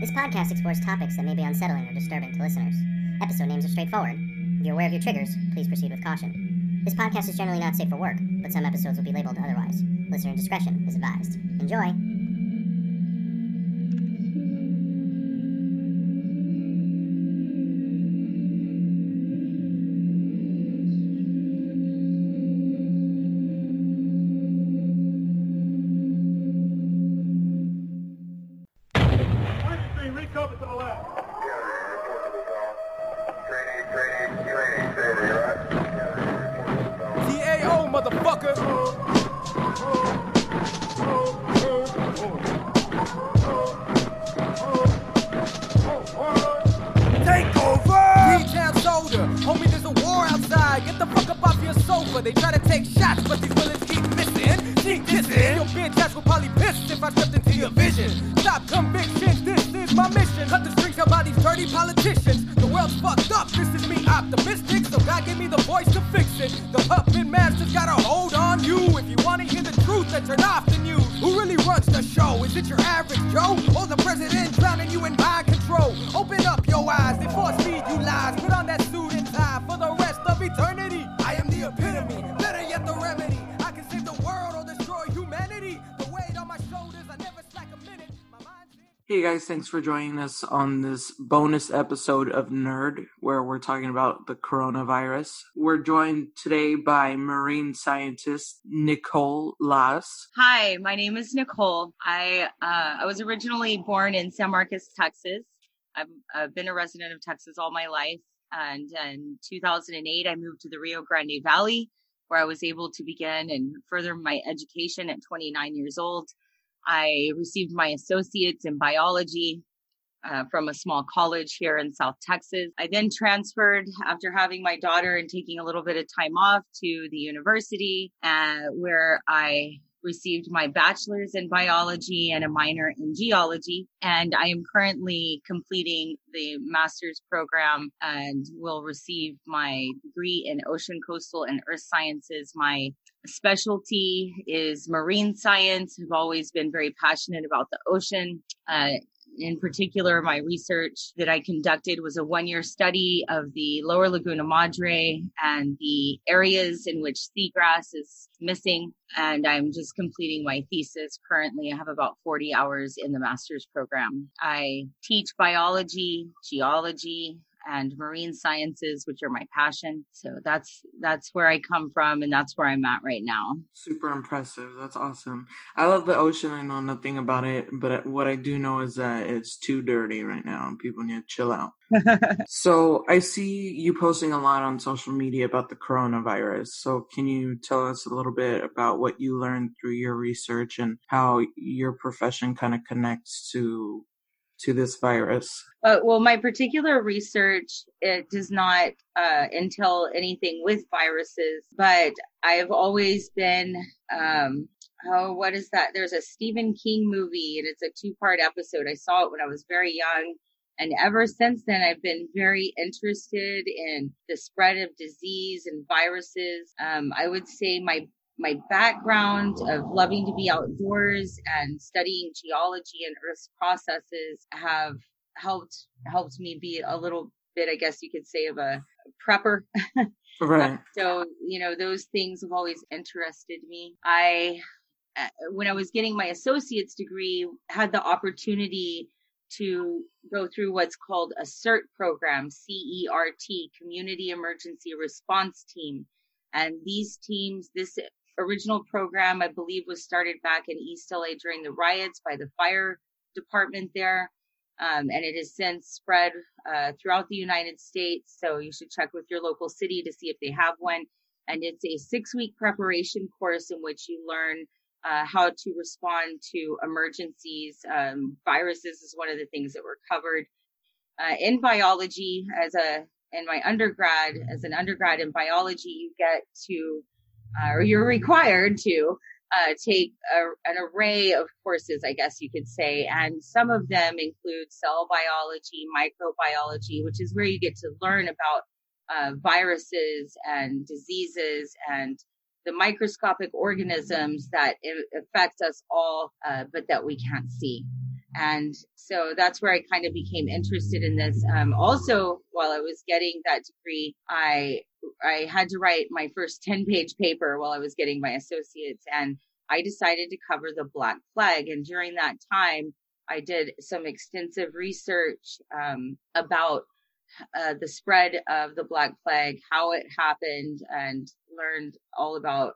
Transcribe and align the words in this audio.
This 0.00 0.10
podcast 0.12 0.50
explores 0.50 0.80
topics 0.80 1.16
that 1.16 1.26
may 1.26 1.34
be 1.34 1.42
unsettling 1.42 1.86
or 1.86 1.92
disturbing 1.92 2.32
to 2.32 2.40
listeners. 2.40 2.74
Episode 3.20 3.48
names 3.48 3.66
are 3.66 3.68
straightforward. 3.68 4.16
If 4.58 4.64
you're 4.64 4.72
aware 4.72 4.86
of 4.86 4.94
your 4.94 5.02
triggers, 5.02 5.28
please 5.52 5.68
proceed 5.68 5.90
with 5.90 6.02
caution. 6.02 6.80
This 6.86 6.94
podcast 6.94 7.28
is 7.28 7.36
generally 7.36 7.60
not 7.60 7.76
safe 7.76 7.90
for 7.90 7.96
work, 7.96 8.16
but 8.40 8.50
some 8.50 8.64
episodes 8.64 8.96
will 8.96 9.04
be 9.04 9.12
labeled 9.12 9.36
otherwise. 9.36 9.82
Listener 10.08 10.34
discretion 10.34 10.86
is 10.88 10.94
advised. 10.94 11.34
Enjoy! 11.60 12.09
Guys, 89.30 89.44
thanks 89.44 89.68
for 89.68 89.80
joining 89.80 90.18
us 90.18 90.42
on 90.42 90.80
this 90.80 91.12
bonus 91.16 91.70
episode 91.70 92.28
of 92.32 92.48
Nurd, 92.48 93.06
where 93.20 93.40
we're 93.40 93.60
talking 93.60 93.88
about 93.88 94.26
the 94.26 94.34
coronavirus. 94.34 95.42
We're 95.54 95.78
joined 95.78 96.30
today 96.34 96.74
by 96.74 97.14
marine 97.14 97.72
scientist 97.74 98.58
Nicole 98.64 99.54
Las. 99.60 100.26
Hi, 100.36 100.78
my 100.78 100.96
name 100.96 101.16
is 101.16 101.32
Nicole. 101.32 101.94
I 102.04 102.48
uh, 102.60 103.02
I 103.02 103.06
was 103.06 103.20
originally 103.20 103.76
born 103.76 104.16
in 104.16 104.32
San 104.32 104.50
Marcos, 104.50 104.88
Texas. 104.98 105.44
I've, 105.94 106.08
I've 106.34 106.52
been 106.52 106.66
a 106.66 106.74
resident 106.74 107.12
of 107.12 107.20
Texas 107.20 107.56
all 107.56 107.70
my 107.70 107.86
life, 107.86 108.18
and 108.50 108.90
in 109.06 109.38
2008 109.48 110.26
I 110.26 110.34
moved 110.34 110.62
to 110.62 110.68
the 110.68 110.80
Rio 110.80 111.02
Grande 111.02 111.40
Valley, 111.44 111.88
where 112.26 112.40
I 112.40 112.46
was 112.46 112.64
able 112.64 112.90
to 112.90 113.04
begin 113.04 113.48
and 113.48 113.76
further 113.88 114.16
my 114.16 114.40
education 114.50 115.08
at 115.08 115.22
29 115.22 115.76
years 115.76 115.98
old. 115.98 116.30
I 116.86 117.30
received 117.36 117.72
my 117.72 117.88
associates 117.88 118.64
in 118.64 118.78
biology 118.78 119.62
uh, 120.28 120.44
from 120.50 120.68
a 120.68 120.74
small 120.74 121.04
college 121.12 121.56
here 121.58 121.78
in 121.78 121.92
South 121.92 122.16
Texas. 122.22 122.68
I 122.78 122.88
then 122.90 123.08
transferred 123.10 123.86
after 124.06 124.32
having 124.34 124.62
my 124.62 124.78
daughter 124.78 125.16
and 125.16 125.28
taking 125.28 125.58
a 125.58 125.64
little 125.64 125.82
bit 125.82 125.96
of 125.96 126.04
time 126.18 126.36
off 126.36 126.62
to 126.82 127.08
the 127.10 127.16
university, 127.16 128.12
uh, 128.22 128.64
where 128.72 129.22
I 129.26 129.80
received 130.02 130.46
my 130.50 130.66
bachelor's 130.66 131.34
in 131.34 131.48
biology 131.48 132.32
and 132.32 132.44
a 132.44 132.48
minor 132.48 132.92
in 132.96 133.14
geology. 133.14 133.86
And 134.02 134.34
I 134.34 134.48
am 134.48 134.62
currently 134.72 135.42
completing 135.46 136.16
the 136.32 136.56
master's 136.60 137.20
program 137.30 137.90
and 138.00 138.46
will 138.56 138.82
receive 138.82 139.36
my 139.46 139.88
degree 140.02 140.44
in 140.46 140.60
ocean, 140.66 141.00
coastal, 141.06 141.44
and 141.44 141.60
earth 141.70 141.82
sciences. 141.82 142.52
My 142.54 142.90
specialty 143.26 144.44
is 144.46 144.88
marine 144.88 145.34
science. 145.34 145.98
I've 146.00 146.12
always 146.12 146.50
been 146.50 146.72
very 146.72 146.94
passionate 147.02 147.44
about 147.44 147.68
the 147.70 147.78
ocean. 147.86 148.42
Uh, 148.68 148.90
in 149.38 149.58
particular, 149.58 150.22
my 150.22 150.38
research 150.38 151.12
that 151.16 151.28
I 151.28 151.40
conducted 151.40 152.00
was 152.02 152.16
a 152.16 152.24
one 152.24 152.46
year 152.46 152.62
study 152.62 153.24
of 153.28 153.52
the 153.54 153.80
lower 153.84 154.08
Laguna 154.08 154.44
Madre 154.44 155.22
and 155.42 155.76
the 155.78 156.18
areas 156.28 156.86
in 156.86 157.00
which 157.00 157.28
seagrass 157.36 157.88
is 157.92 158.28
missing. 158.40 158.92
And 159.16 159.46
I'm 159.46 159.72
just 159.72 159.94
completing 159.94 160.44
my 160.44 160.64
thesis 160.70 161.18
currently. 161.28 161.72
I 161.72 161.76
have 161.76 161.88
about 161.88 162.16
40 162.24 162.54
hours 162.54 162.96
in 162.98 163.12
the 163.12 163.20
master's 163.20 163.66
program. 163.72 164.28
I 164.40 164.86
teach 165.02 165.28
biology, 165.38 166.28
geology, 166.48 167.38
and 167.68 167.94
marine 167.96 168.32
sciences, 168.34 169.04
which 169.06 169.20
are 169.22 169.30
my 169.30 169.46
passion. 169.54 170.04
So 170.12 170.36
that's 170.44 170.82
that's 171.00 171.30
where 171.32 171.48
I 171.48 171.60
come 171.60 171.90
from 171.92 172.22
and 172.22 172.32
that's 172.32 172.56
where 172.56 172.68
I'm 172.68 172.84
at 172.84 173.00
right 173.04 173.22
now. 173.24 173.56
Super 173.74 174.10
impressive. 174.10 174.70
That's 174.78 174.96
awesome. 174.96 175.46
I 175.76 175.86
love 175.86 176.06
the 176.06 176.16
ocean. 176.16 176.52
I 176.52 176.62
know 176.62 176.80
nothing 176.80 177.18
about 177.18 177.44
it, 177.44 177.68
but 177.72 178.06
what 178.06 178.26
I 178.26 178.36
do 178.36 178.58
know 178.58 178.80
is 178.80 178.96
that 178.96 179.28
it's 179.28 179.58
too 179.58 179.82
dirty 179.82 180.22
right 180.22 180.44
now 180.44 180.68
and 180.68 180.78
people 180.78 181.04
need 181.04 181.20
to 181.20 181.24
chill 181.26 181.52
out. 181.52 181.70
So 182.46 183.04
I 183.08 183.18
see 183.18 183.70
you 183.70 183.94
posting 183.98 184.32
a 184.32 184.40
lot 184.40 184.62
on 184.62 184.78
social 184.78 185.12
media 185.12 185.46
about 185.46 185.68
the 185.68 185.76
coronavirus. 185.76 186.68
So 186.68 187.06
can 187.12 187.26
you 187.26 187.56
tell 187.56 187.86
us 187.88 188.06
a 188.06 188.14
little 188.14 188.34
bit 188.34 188.62
about 188.62 188.98
what 188.98 189.20
you 189.20 189.38
learned 189.38 189.70
through 189.80 189.92
your 189.92 190.14
research 190.14 190.78
and 190.78 190.98
how 191.08 191.40
your 191.56 191.92
profession 191.92 192.54
kind 192.54 192.74
of 192.74 192.80
connects 192.86 193.50
to 193.52 194.04
to 194.64 194.72
this 194.72 194.96
virus? 195.00 195.64
Uh, 195.84 195.98
well, 196.02 196.20
my 196.20 196.36
particular 196.36 197.02
research 197.02 197.84
it 198.00 198.28
does 198.30 198.50
not 198.50 198.90
uh, 199.16 199.46
entail 199.56 200.08
anything 200.14 200.62
with 200.64 200.84
viruses, 200.90 201.64
but 201.76 202.12
I've 202.42 202.70
always 202.70 203.30
been. 203.30 203.74
Um, 204.14 204.68
oh, 205.06 205.32
what 205.32 205.54
is 205.54 205.70
that? 205.70 205.90
There's 205.94 206.12
a 206.12 206.22
Stephen 206.22 206.74
King 206.74 207.08
movie, 207.10 207.58
and 207.58 207.66
it's 207.66 207.82
a 207.82 207.90
two-part 207.98 208.40
episode. 208.40 208.86
I 208.88 208.94
saw 208.94 209.24
it 209.24 209.32
when 209.32 209.40
I 209.40 209.46
was 209.46 209.64
very 209.68 209.94
young, 209.96 210.34
and 210.78 210.92
ever 210.98 211.26
since 211.26 211.62
then, 211.66 211.82
I've 211.82 212.02
been 212.02 212.28
very 212.34 212.72
interested 212.78 213.64
in 213.66 214.12
the 214.28 214.36
spread 214.36 214.78
of 214.78 214.96
disease 214.96 215.66
and 215.66 215.86
viruses. 215.86 216.72
Um, 216.82 217.12
I 217.16 217.28
would 217.28 217.46
say 217.46 217.80
my 217.80 218.06
my 218.40 218.56
background 218.70 219.58
of 219.68 219.84
loving 219.92 220.24
to 220.26 220.34
be 220.34 220.50
outdoors 220.50 221.38
and 221.60 221.80
studying 221.80 222.32
geology 222.42 223.04
and 223.06 223.14
earth's 223.30 223.50
processes 223.58 224.46
have 224.52 224.94
helped 225.36 225.86
helped 226.06 226.40
me 226.40 226.58
be 226.60 226.82
a 226.84 226.96
little 226.96 227.30
bit 227.54 227.68
i 227.70 227.76
guess 227.76 228.02
you 228.02 228.10
could 228.10 228.26
say 228.26 228.46
of 228.46 228.58
a 228.58 228.82
prepper. 229.26 229.60
Right. 230.42 230.78
so 230.96 231.26
you 231.46 231.60
know 231.60 231.74
those 231.74 232.04
things 232.04 232.40
have 232.40 232.52
always 232.52 232.82
interested 232.90 233.60
me. 233.68 233.96
I 234.02 234.62
uh, 235.14 235.28
when 235.50 235.66
i 235.66 235.72
was 235.72 235.90
getting 235.90 236.16
my 236.16 236.26
associate's 236.26 236.94
degree 236.94 237.46
had 237.68 237.92
the 237.92 238.02
opportunity 238.02 239.08
to 239.58 240.02
go 240.32 240.48
through 240.48 240.72
what's 240.72 240.96
called 240.96 241.34
a 241.38 241.42
cert 241.42 241.80
program 241.94 242.48
c-e-r-t 242.50 243.70
community 243.78 244.30
emergency 244.30 244.92
response 244.98 245.64
team. 245.74 246.06
And 246.54 246.76
these 246.86 247.18
teams 247.18 247.68
this 247.74 247.98
original 248.40 248.84
program, 248.90 249.42
I 249.42 249.48
believe, 249.48 249.84
was 249.86 250.02
started 250.02 250.36
back 250.42 250.64
in 250.68 250.78
East 250.78 251.10
LA 251.12 251.34
during 251.40 251.62
the 251.62 251.72
riots 251.72 252.20
by 252.24 252.36
the 252.36 252.50
fire 252.56 252.98
department 253.34 253.90
there. 253.94 254.30
Um, 254.80 255.10
and 255.10 255.24
it 255.24 255.36
has 255.36 255.54
since 255.54 255.88
spread 255.88 256.32
uh, 256.70 256.92
throughout 257.00 257.28
the 257.28 257.36
United 257.36 257.78
States. 257.80 258.36
So 258.38 258.58
you 258.58 258.72
should 258.72 258.90
check 258.90 259.10
with 259.12 259.26
your 259.30 259.42
local 259.42 259.68
city 259.68 260.02
to 260.02 260.12
see 260.12 260.28
if 260.28 260.36
they 260.40 260.50
have 260.50 260.74
one. 260.78 261.04
And 261.48 261.62
it's 261.62 261.84
a 261.84 261.98
six 261.98 262.34
week 262.34 262.56
preparation 262.56 263.28
course 263.38 263.70
in 263.70 263.78
which 263.80 264.08
you 264.08 264.24
learn 264.26 264.64
uh, 265.04 265.24
how 265.26 265.50
to 265.50 265.74
respond 265.76 266.40
to 266.52 266.78
emergencies. 266.82 267.78
Um, 267.92 268.36
viruses 268.44 269.02
is 269.02 269.14
one 269.16 269.28
of 269.28 269.38
the 269.38 269.46
things 269.46 269.72
that 269.74 269.84
were 269.84 269.98
covered. 270.10 270.46
Uh, 271.18 271.34
in 271.38 271.60
biology, 271.60 272.46
as 272.64 272.74
a 272.74 273.04
in 273.32 273.46
my 273.46 273.60
undergrad, 273.64 274.36
as 274.50 274.64
an 274.64 274.72
undergrad 274.72 275.20
in 275.20 275.30
biology, 275.30 275.90
you 275.90 276.12
get 276.18 276.42
to 276.66 277.02
uh, 277.62 277.72
or 277.72 277.82
you're 277.82 278.06
required 278.06 278.76
to 278.78 279.18
uh, 279.52 279.74
take 279.84 280.12
a, 280.34 280.70
an 280.70 280.76
array 280.78 281.32
of 281.32 281.48
courses, 281.62 282.02
I 282.06 282.12
guess 282.12 282.40
you 282.40 282.50
could 282.50 282.68
say. 282.68 283.08
And 283.10 283.42
some 283.42 283.70
of 283.70 283.88
them 283.88 284.14
include 284.18 284.70
cell 284.70 285.08
biology, 285.10 285.86
microbiology, 285.96 287.04
which 287.04 287.20
is 287.20 287.34
where 287.34 287.44
you 287.44 287.58
get 287.58 287.76
to 287.76 287.90
learn 288.00 288.28
about 288.28 288.62
uh, 289.14 289.32
viruses 289.42 290.36
and 290.44 290.86
diseases 290.86 291.74
and 291.90 292.18
the 292.66 292.72
microscopic 292.72 293.50
organisms 293.54 294.48
that 294.52 294.74
affect 295.16 295.62
us 295.66 295.82
all, 295.90 296.32
uh, 296.46 296.64
but 296.72 296.86
that 296.88 297.04
we 297.04 297.18
can't 297.18 297.50
see. 297.50 297.84
And 298.36 298.74
so 298.94 299.32
that's 299.36 299.60
where 299.60 299.72
I 299.72 299.82
kind 299.92 300.06
of 300.06 300.14
became 300.14 300.48
interested 300.48 301.02
in 301.02 301.16
this. 301.16 301.44
Um, 301.54 301.74
also, 301.74 302.40
while 302.52 302.70
I 302.70 302.78
was 302.78 303.02
getting 303.08 303.40
that 303.44 303.62
degree, 303.64 304.14
I 304.28 304.82
I 305.22 305.46
had 305.50 305.68
to 305.70 305.78
write 305.78 306.06
my 306.10 306.30
first 306.34 306.62
10 306.64 306.86
page 306.86 307.16
paper 307.20 307.58
while 307.58 307.72
I 307.72 307.78
was 307.78 307.94
getting 307.94 308.20
my 308.20 308.30
associates 308.30 309.04
and 309.12 309.36
I 309.70 309.82
decided 309.82 310.30
to 310.30 310.38
cover 310.50 310.68
the 310.74 310.88
Black 310.92 311.18
Plague. 311.34 311.68
And 311.68 311.84
during 311.84 312.14
that 312.14 312.36
time, 312.52 312.92
I 313.28 313.40
did 313.40 313.72
some 313.78 314.06
extensive 314.06 314.70
research 314.74 315.58
um, 315.72 316.18
about 316.34 316.82
uh, 317.56 317.74
the 317.80 317.86
spread 317.86 318.42
of 318.48 318.74
the 318.74 318.82
Black 318.82 319.14
Plague, 319.22 319.60
how 319.70 319.92
it 319.92 320.06
happened, 320.18 320.80
and 320.90 321.28
learned 321.56 321.94
all 322.18 322.36
about, 322.36 322.74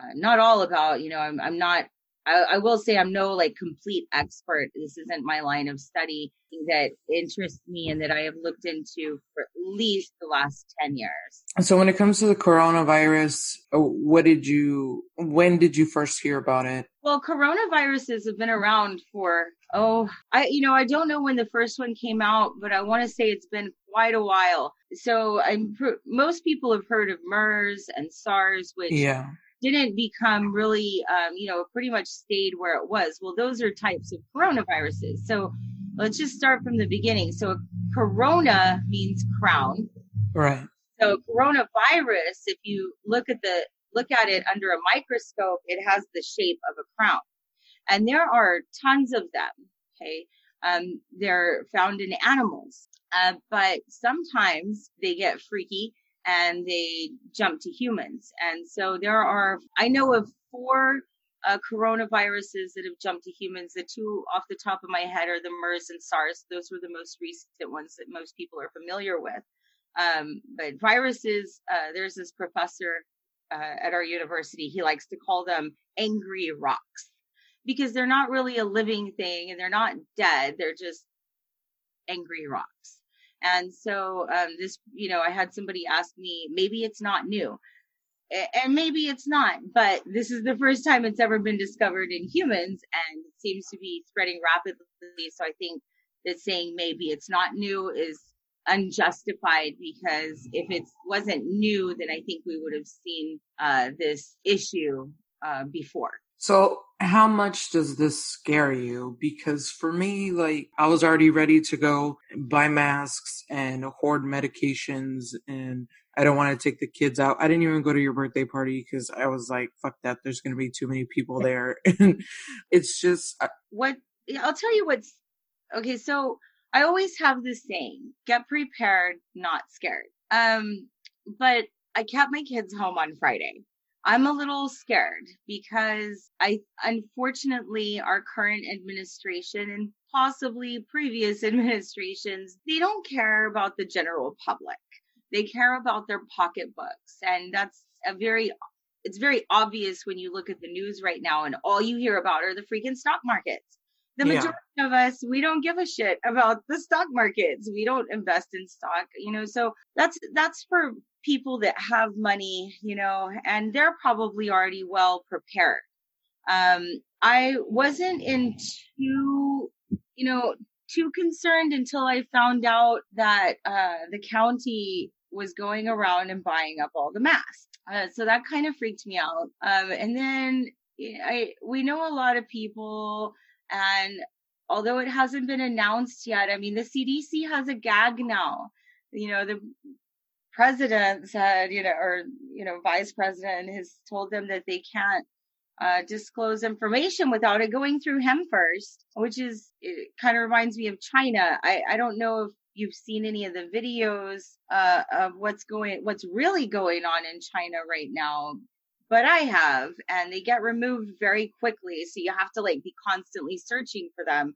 uh, 0.00 0.12
not 0.14 0.38
all 0.38 0.62
about, 0.62 1.00
you 1.00 1.10
know, 1.10 1.18
I'm, 1.18 1.40
I'm 1.40 1.58
not 1.58 1.86
I, 2.28 2.54
I 2.54 2.58
will 2.58 2.78
say 2.78 2.98
I'm 2.98 3.12
no 3.12 3.32
like 3.32 3.56
complete 3.56 4.06
expert. 4.12 4.68
This 4.74 4.98
isn't 4.98 5.24
my 5.24 5.40
line 5.40 5.68
of 5.68 5.80
study 5.80 6.32
that 6.68 6.90
interests 7.12 7.60
me 7.66 7.88
and 7.88 8.00
that 8.02 8.10
I 8.10 8.20
have 8.20 8.34
looked 8.42 8.64
into 8.64 9.18
for 9.34 9.42
at 9.42 9.76
least 9.76 10.12
the 10.20 10.26
last 10.26 10.74
10 10.80 10.96
years. 10.96 11.42
So 11.60 11.76
when 11.76 11.88
it 11.88 11.96
comes 11.96 12.18
to 12.20 12.26
the 12.26 12.36
coronavirus, 12.36 13.54
uh, 13.74 13.78
what 13.78 14.24
did 14.24 14.46
you, 14.46 15.04
when 15.16 15.58
did 15.58 15.76
you 15.76 15.86
first 15.86 16.20
hear 16.22 16.38
about 16.38 16.66
it? 16.66 16.86
Well, 17.02 17.20
coronaviruses 17.20 18.26
have 18.26 18.38
been 18.38 18.50
around 18.50 19.02
for, 19.12 19.46
oh, 19.74 20.08
I, 20.32 20.48
you 20.50 20.60
know, 20.60 20.74
I 20.74 20.84
don't 20.84 21.08
know 21.08 21.22
when 21.22 21.36
the 21.36 21.48
first 21.52 21.78
one 21.78 21.94
came 21.94 22.22
out, 22.22 22.52
but 22.60 22.72
I 22.72 22.82
want 22.82 23.02
to 23.02 23.08
say 23.08 23.30
it's 23.30 23.46
been 23.46 23.72
quite 23.92 24.14
a 24.14 24.22
while. 24.22 24.74
So 24.92 25.40
I'm, 25.40 25.74
most 26.06 26.44
people 26.44 26.72
have 26.72 26.86
heard 26.88 27.10
of 27.10 27.18
MERS 27.24 27.88
and 27.94 28.12
SARS, 28.12 28.72
which 28.74 28.92
yeah 28.92 29.26
didn't 29.60 29.96
become 29.96 30.52
really, 30.52 31.04
um, 31.08 31.34
you 31.36 31.48
know, 31.48 31.64
pretty 31.72 31.90
much 31.90 32.06
stayed 32.06 32.52
where 32.56 32.76
it 32.76 32.88
was. 32.88 33.18
Well, 33.20 33.34
those 33.36 33.60
are 33.60 33.70
types 33.72 34.12
of 34.12 34.20
coronaviruses. 34.34 35.24
So 35.24 35.52
let's 35.96 36.18
just 36.18 36.36
start 36.36 36.62
from 36.62 36.76
the 36.76 36.86
beginning. 36.86 37.32
So 37.32 37.58
corona 37.94 38.82
means 38.88 39.24
crown. 39.40 39.88
Right. 40.34 40.66
So 41.00 41.18
coronavirus, 41.28 42.42
if 42.46 42.58
you 42.62 42.92
look 43.06 43.28
at 43.28 43.38
the 43.42 43.66
look 43.94 44.10
at 44.10 44.28
it 44.28 44.44
under 44.52 44.70
a 44.70 44.78
microscope, 44.94 45.60
it 45.66 45.82
has 45.84 46.04
the 46.14 46.22
shape 46.22 46.58
of 46.70 46.76
a 46.78 46.86
crown. 46.96 47.20
And 47.88 48.06
there 48.06 48.22
are 48.22 48.60
tons 48.84 49.12
of 49.12 49.22
them. 49.32 49.50
Okay. 50.00 50.26
Um, 50.62 51.00
they're 51.18 51.64
found 51.74 52.00
in 52.00 52.12
animals. 52.26 52.88
Uh, 53.12 53.34
but 53.50 53.80
sometimes 53.88 54.90
they 55.02 55.14
get 55.14 55.40
freaky 55.40 55.94
and 56.28 56.66
they 56.66 57.10
jump 57.34 57.60
to 57.62 57.70
humans. 57.70 58.32
And 58.52 58.68
so 58.68 58.98
there 59.00 59.22
are, 59.22 59.58
I 59.78 59.88
know 59.88 60.12
of 60.12 60.30
four 60.50 61.00
uh, 61.48 61.58
coronaviruses 61.72 62.74
that 62.76 62.84
have 62.84 62.98
jumped 63.02 63.24
to 63.24 63.30
humans. 63.32 63.72
The 63.74 63.86
two 63.92 64.24
off 64.34 64.42
the 64.50 64.58
top 64.62 64.80
of 64.84 64.90
my 64.90 65.00
head 65.00 65.28
are 65.28 65.40
the 65.42 65.50
MERS 65.62 65.88
and 65.88 66.02
SARS. 66.02 66.44
Those 66.50 66.68
were 66.70 66.80
the 66.82 66.92
most 66.92 67.16
recent 67.22 67.72
ones 67.72 67.96
that 67.96 68.06
most 68.10 68.36
people 68.36 68.60
are 68.60 68.70
familiar 68.78 69.18
with. 69.18 69.42
Um, 69.98 70.42
but 70.56 70.74
viruses, 70.80 71.60
uh, 71.72 71.92
there's 71.94 72.14
this 72.14 72.32
professor 72.32 73.04
uh, 73.50 73.76
at 73.82 73.94
our 73.94 74.04
university. 74.04 74.68
He 74.68 74.82
likes 74.82 75.06
to 75.08 75.16
call 75.16 75.46
them 75.46 75.74
angry 75.98 76.50
rocks 76.58 77.10
because 77.64 77.92
they're 77.94 78.06
not 78.06 78.30
really 78.30 78.58
a 78.58 78.64
living 78.64 79.12
thing 79.16 79.50
and 79.50 79.58
they're 79.58 79.70
not 79.70 79.94
dead. 80.16 80.56
They're 80.58 80.74
just 80.78 81.04
angry 82.08 82.46
rocks. 82.46 82.97
And 83.42 83.72
so 83.72 84.26
um, 84.34 84.48
this, 84.58 84.78
you 84.92 85.08
know, 85.08 85.20
I 85.20 85.30
had 85.30 85.54
somebody 85.54 85.84
ask 85.86 86.10
me, 86.18 86.48
maybe 86.52 86.84
it's 86.84 87.00
not 87.00 87.26
new. 87.26 87.58
And 88.62 88.74
maybe 88.74 89.06
it's 89.06 89.26
not, 89.26 89.60
but 89.72 90.02
this 90.04 90.30
is 90.30 90.44
the 90.44 90.56
first 90.58 90.84
time 90.84 91.06
it's 91.06 91.20
ever 91.20 91.38
been 91.38 91.56
discovered 91.56 92.10
in 92.10 92.28
humans 92.28 92.82
and 92.92 93.24
it 93.24 93.32
seems 93.38 93.66
to 93.68 93.78
be 93.78 94.04
spreading 94.06 94.38
rapidly. 94.44 95.30
So 95.34 95.44
I 95.44 95.52
think 95.58 95.80
that 96.26 96.38
saying 96.38 96.74
maybe 96.76 97.06
it's 97.06 97.30
not 97.30 97.54
new 97.54 97.88
is 97.88 98.20
unjustified 98.66 99.72
because 99.80 100.46
if 100.52 100.70
it 100.70 100.82
wasn't 101.06 101.46
new, 101.46 101.96
then 101.98 102.08
I 102.10 102.20
think 102.26 102.44
we 102.44 102.60
would 102.62 102.74
have 102.74 102.86
seen 102.86 103.40
uh, 103.58 103.90
this 103.98 104.36
issue 104.44 105.10
uh, 105.42 105.64
before. 105.64 106.20
So 106.36 106.82
how 107.00 107.28
much 107.28 107.70
does 107.70 107.96
this 107.96 108.24
scare 108.24 108.72
you? 108.72 109.16
Because 109.20 109.70
for 109.70 109.92
me, 109.92 110.32
like, 110.32 110.70
I 110.78 110.88
was 110.88 111.04
already 111.04 111.30
ready 111.30 111.60
to 111.60 111.76
go 111.76 112.18
buy 112.36 112.68
masks 112.68 113.44
and 113.48 113.84
hoard 113.84 114.24
medications 114.24 115.34
and 115.46 115.86
I 116.16 116.24
don't 116.24 116.36
want 116.36 116.58
to 116.58 116.70
take 116.70 116.80
the 116.80 116.88
kids 116.88 117.20
out. 117.20 117.36
I 117.38 117.46
didn't 117.46 117.62
even 117.62 117.82
go 117.82 117.92
to 117.92 118.00
your 118.00 118.12
birthday 118.12 118.44
party 118.44 118.84
because 118.84 119.08
I 119.10 119.28
was 119.28 119.48
like, 119.48 119.70
fuck 119.80 119.94
that. 120.02 120.18
There's 120.24 120.40
going 120.40 120.52
to 120.52 120.58
be 120.58 120.70
too 120.76 120.88
many 120.88 121.04
people 121.04 121.40
there. 121.40 121.76
and 122.00 122.20
it's 122.72 123.00
just. 123.00 123.40
What, 123.70 123.96
I'll 124.40 124.54
tell 124.54 124.74
you 124.74 124.84
what's, 124.84 125.14
okay. 125.76 125.96
So 125.96 126.38
I 126.72 126.82
always 126.82 127.16
have 127.20 127.44
this 127.44 127.62
saying, 127.64 128.12
get 128.26 128.48
prepared, 128.48 129.16
not 129.36 129.62
scared. 129.68 130.06
Um, 130.32 130.88
but 131.38 131.66
I 131.94 132.02
kept 132.02 132.32
my 132.32 132.42
kids 132.42 132.74
home 132.76 132.98
on 132.98 133.14
Friday 133.14 133.62
I'm 134.08 134.26
a 134.26 134.32
little 134.32 134.70
scared 134.70 135.26
because 135.46 136.30
I, 136.40 136.60
unfortunately, 136.82 138.00
our 138.00 138.22
current 138.34 138.64
administration 138.72 139.70
and 139.70 139.90
possibly 140.14 140.86
previous 140.90 141.44
administrations, 141.44 142.56
they 142.66 142.78
don't 142.78 143.06
care 143.06 143.46
about 143.46 143.74
the 143.76 143.84
general 143.84 144.34
public. 144.46 144.78
They 145.30 145.42
care 145.42 145.78
about 145.78 146.08
their 146.08 146.22
pocketbooks. 146.34 147.18
And 147.22 147.52
that's 147.52 147.84
a 148.06 148.14
very, 148.14 148.50
it's 149.04 149.18
very 149.18 149.44
obvious 149.50 150.06
when 150.06 150.16
you 150.16 150.32
look 150.32 150.48
at 150.48 150.62
the 150.62 150.72
news 150.72 151.02
right 151.04 151.20
now 151.20 151.44
and 151.44 151.56
all 151.62 151.82
you 151.82 151.98
hear 151.98 152.16
about 152.16 152.44
are 152.44 152.54
the 152.54 152.62
freaking 152.62 152.96
stock 152.96 153.20
markets. 153.26 153.66
The 154.16 154.24
majority 154.24 154.56
yeah. 154.78 154.86
of 154.86 154.92
us, 154.94 155.22
we 155.28 155.42
don't 155.42 155.60
give 155.60 155.76
a 155.76 155.84
shit 155.84 156.18
about 156.26 156.62
the 156.66 156.80
stock 156.80 157.08
markets. 157.10 157.68
We 157.70 157.84
don't 157.84 158.10
invest 158.10 158.48
in 158.54 158.66
stock, 158.68 159.06
you 159.18 159.32
know, 159.32 159.44
so 159.44 159.74
that's, 159.96 160.18
that's 160.32 160.64
for 160.70 160.92
people 161.24 161.58
that 161.60 161.74
have 161.78 162.10
money, 162.16 162.74
you 162.82 162.96
know, 162.96 163.30
and 163.44 163.72
they're 163.72 163.96
probably 164.00 164.50
already 164.50 164.84
well 164.84 165.24
prepared. 165.28 165.80
Um, 166.50 166.86
I 167.20 167.56
wasn't 167.66 168.22
in 168.22 168.56
too, 168.96 169.70
you 170.16 170.24
know, 170.24 170.54
too 170.88 171.10
concerned 171.14 171.72
until 171.72 172.04
I 172.04 172.22
found 172.32 172.64
out 172.64 173.00
that 173.14 173.54
uh, 173.64 174.06
the 174.10 174.22
county 174.30 175.12
was 175.30 175.52
going 175.52 175.88
around 175.88 176.30
and 176.30 176.42
buying 176.42 176.76
up 176.82 176.90
all 176.94 177.10
the 177.12 177.20
masks. 177.20 177.68
Uh, 177.92 178.06
so 178.12 178.24
that 178.24 178.42
kind 178.50 178.66
of 178.66 178.76
freaked 178.76 179.06
me 179.06 179.18
out. 179.18 179.50
Um, 179.62 179.90
and 179.90 180.16
then 180.16 180.66
I, 181.24 181.54
we 181.64 181.82
know 181.82 182.08
a 182.08 182.14
lot 182.14 182.36
of 182.36 182.48
people, 182.48 183.34
and 183.70 184.20
although 184.68 184.98
it 184.98 185.08
hasn't 185.08 185.46
been 185.46 185.60
announced 185.60 186.26
yet, 186.26 186.50
I 186.50 186.58
mean, 186.58 186.74
the 186.74 186.82
CDC 186.82 187.48
has 187.48 187.68
a 187.68 187.74
gag 187.74 188.18
now. 188.18 188.70
You 189.12 189.28
know, 189.28 189.44
the 189.46 189.60
president 190.58 191.30
said, 191.30 191.70
you 191.70 191.84
know, 191.84 191.96
or, 192.06 192.24
you 192.52 192.64
know, 192.64 192.80
vice 192.82 193.12
president 193.12 193.70
has 193.78 193.94
told 194.10 194.32
them 194.32 194.48
that 194.48 194.64
they 194.66 194.82
can't 194.92 195.24
uh, 195.80 196.02
disclose 196.14 196.64
information 196.64 197.30
without 197.30 197.60
it 197.60 197.70
going 197.70 198.00
through 198.00 198.20
him 198.20 198.38
first, 198.50 199.04
which 199.14 199.38
is, 199.38 199.70
kind 200.20 200.36
of 200.36 200.42
reminds 200.42 200.76
me 200.76 200.88
of 200.88 201.00
China. 201.00 201.44
I, 201.62 201.82
I 201.92 201.96
don't 201.96 202.18
know 202.18 202.46
if 202.46 202.50
you've 202.74 202.94
seen 203.06 203.24
any 203.24 203.44
of 203.44 203.54
the 203.54 203.70
videos 203.72 204.42
uh, 204.78 205.02
of 205.16 205.32
what's 205.36 205.62
going, 205.62 206.00
what's 206.02 206.24
really 206.42 206.66
going 206.66 207.04
on 207.04 207.24
in 207.24 207.38
China 207.40 207.78
right 207.88 208.08
now, 208.10 208.54
but 209.08 209.24
I 209.24 209.38
have, 209.38 209.90
and 210.08 210.32
they 210.32 210.40
get 210.40 210.62
removed 210.62 211.12
very 211.20 211.52
quickly. 211.60 212.04
So 212.04 212.14
you 212.16 212.32
have 212.36 212.50
to 212.56 212.62
like 212.62 212.82
be 212.82 212.94
constantly 213.08 213.58
searching 213.58 214.10
for 214.16 214.24
them. 214.24 214.54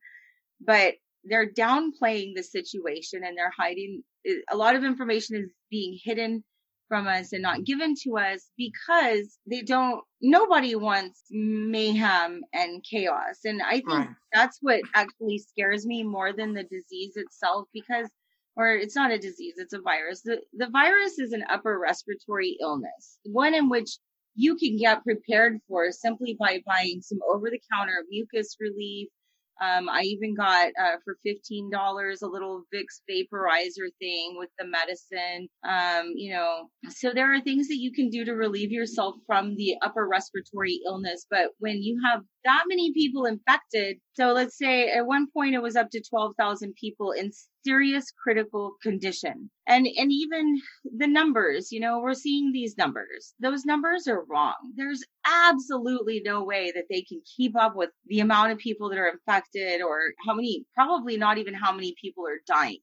But 0.60 0.94
they're 1.24 1.52
downplaying 1.52 2.34
the 2.34 2.42
situation 2.42 3.22
and 3.24 3.38
they're 3.38 3.54
hiding 3.56 4.02
a 4.50 4.56
lot 4.56 4.76
of 4.76 4.84
information 4.84 5.36
is 5.36 5.50
being 5.70 5.98
hidden 6.02 6.44
from 6.92 7.06
us 7.06 7.32
and 7.32 7.40
not 7.40 7.64
given 7.64 7.94
to 7.94 8.18
us 8.18 8.50
because 8.58 9.38
they 9.50 9.62
don't 9.62 10.02
nobody 10.20 10.74
wants 10.74 11.22
mayhem 11.30 12.42
and 12.52 12.84
chaos 12.84 13.38
and 13.44 13.62
i 13.62 13.76
think 13.76 13.88
right. 13.88 14.08
that's 14.34 14.58
what 14.60 14.80
actually 14.94 15.38
scares 15.38 15.86
me 15.86 16.02
more 16.02 16.34
than 16.34 16.52
the 16.52 16.64
disease 16.64 17.12
itself 17.16 17.66
because 17.72 18.08
or 18.56 18.74
it's 18.74 18.94
not 18.94 19.10
a 19.10 19.18
disease 19.18 19.54
it's 19.56 19.72
a 19.72 19.80
virus 19.80 20.20
the, 20.20 20.38
the 20.52 20.68
virus 20.68 21.18
is 21.18 21.32
an 21.32 21.42
upper 21.48 21.78
respiratory 21.78 22.58
illness 22.60 23.18
one 23.24 23.54
in 23.54 23.70
which 23.70 23.96
you 24.34 24.54
can 24.56 24.76
get 24.76 25.02
prepared 25.02 25.58
for 25.66 25.90
simply 25.92 26.36
by 26.38 26.62
buying 26.66 27.00
some 27.00 27.20
over 27.26 27.48
the 27.48 27.60
counter 27.72 28.04
mucus 28.10 28.56
relief 28.60 29.08
um, 29.62 29.88
I 29.88 30.02
even 30.02 30.34
got 30.34 30.68
uh, 30.82 30.96
for 31.04 31.16
fifteen 31.24 31.70
dollars 31.70 32.22
a 32.22 32.26
little 32.26 32.64
Vicks 32.74 33.00
vaporizer 33.08 33.88
thing 34.00 34.36
with 34.38 34.50
the 34.58 34.66
medicine. 34.66 35.48
Um, 35.68 36.12
you 36.16 36.32
know, 36.32 36.68
so 36.88 37.12
there 37.14 37.32
are 37.32 37.40
things 37.40 37.68
that 37.68 37.78
you 37.78 37.92
can 37.92 38.10
do 38.10 38.24
to 38.24 38.32
relieve 38.32 38.72
yourself 38.72 39.14
from 39.26 39.54
the 39.56 39.76
upper 39.82 40.08
respiratory 40.08 40.80
illness. 40.84 41.26
But 41.30 41.50
when 41.58 41.82
you 41.82 42.00
have 42.10 42.22
that 42.44 42.64
many 42.68 42.92
people 42.92 43.24
infected, 43.26 43.98
So 44.14 44.32
let's 44.32 44.58
say 44.58 44.90
at 44.90 45.06
one 45.06 45.26
point 45.30 45.54
it 45.54 45.62
was 45.62 45.76
up 45.76 45.90
to 45.90 46.02
12,000 46.02 46.74
people 46.74 47.12
in 47.12 47.30
serious 47.64 48.10
critical 48.10 48.76
condition. 48.82 49.50
And, 49.66 49.86
and 49.86 50.12
even 50.12 50.60
the 50.84 51.06
numbers, 51.06 51.72
you 51.72 51.80
know, 51.80 52.00
we're 52.00 52.14
seeing 52.14 52.52
these 52.52 52.76
numbers. 52.76 53.34
Those 53.40 53.64
numbers 53.64 54.06
are 54.08 54.24
wrong. 54.24 54.54
There's 54.76 55.02
absolutely 55.24 56.20
no 56.24 56.44
way 56.44 56.72
that 56.74 56.84
they 56.90 57.02
can 57.02 57.22
keep 57.36 57.56
up 57.56 57.74
with 57.74 57.90
the 58.06 58.20
amount 58.20 58.52
of 58.52 58.58
people 58.58 58.90
that 58.90 58.98
are 58.98 59.08
infected 59.08 59.80
or 59.80 60.12
how 60.26 60.34
many, 60.34 60.66
probably 60.74 61.16
not 61.16 61.38
even 61.38 61.54
how 61.54 61.72
many 61.72 61.94
people 62.00 62.24
are 62.26 62.40
dying. 62.46 62.80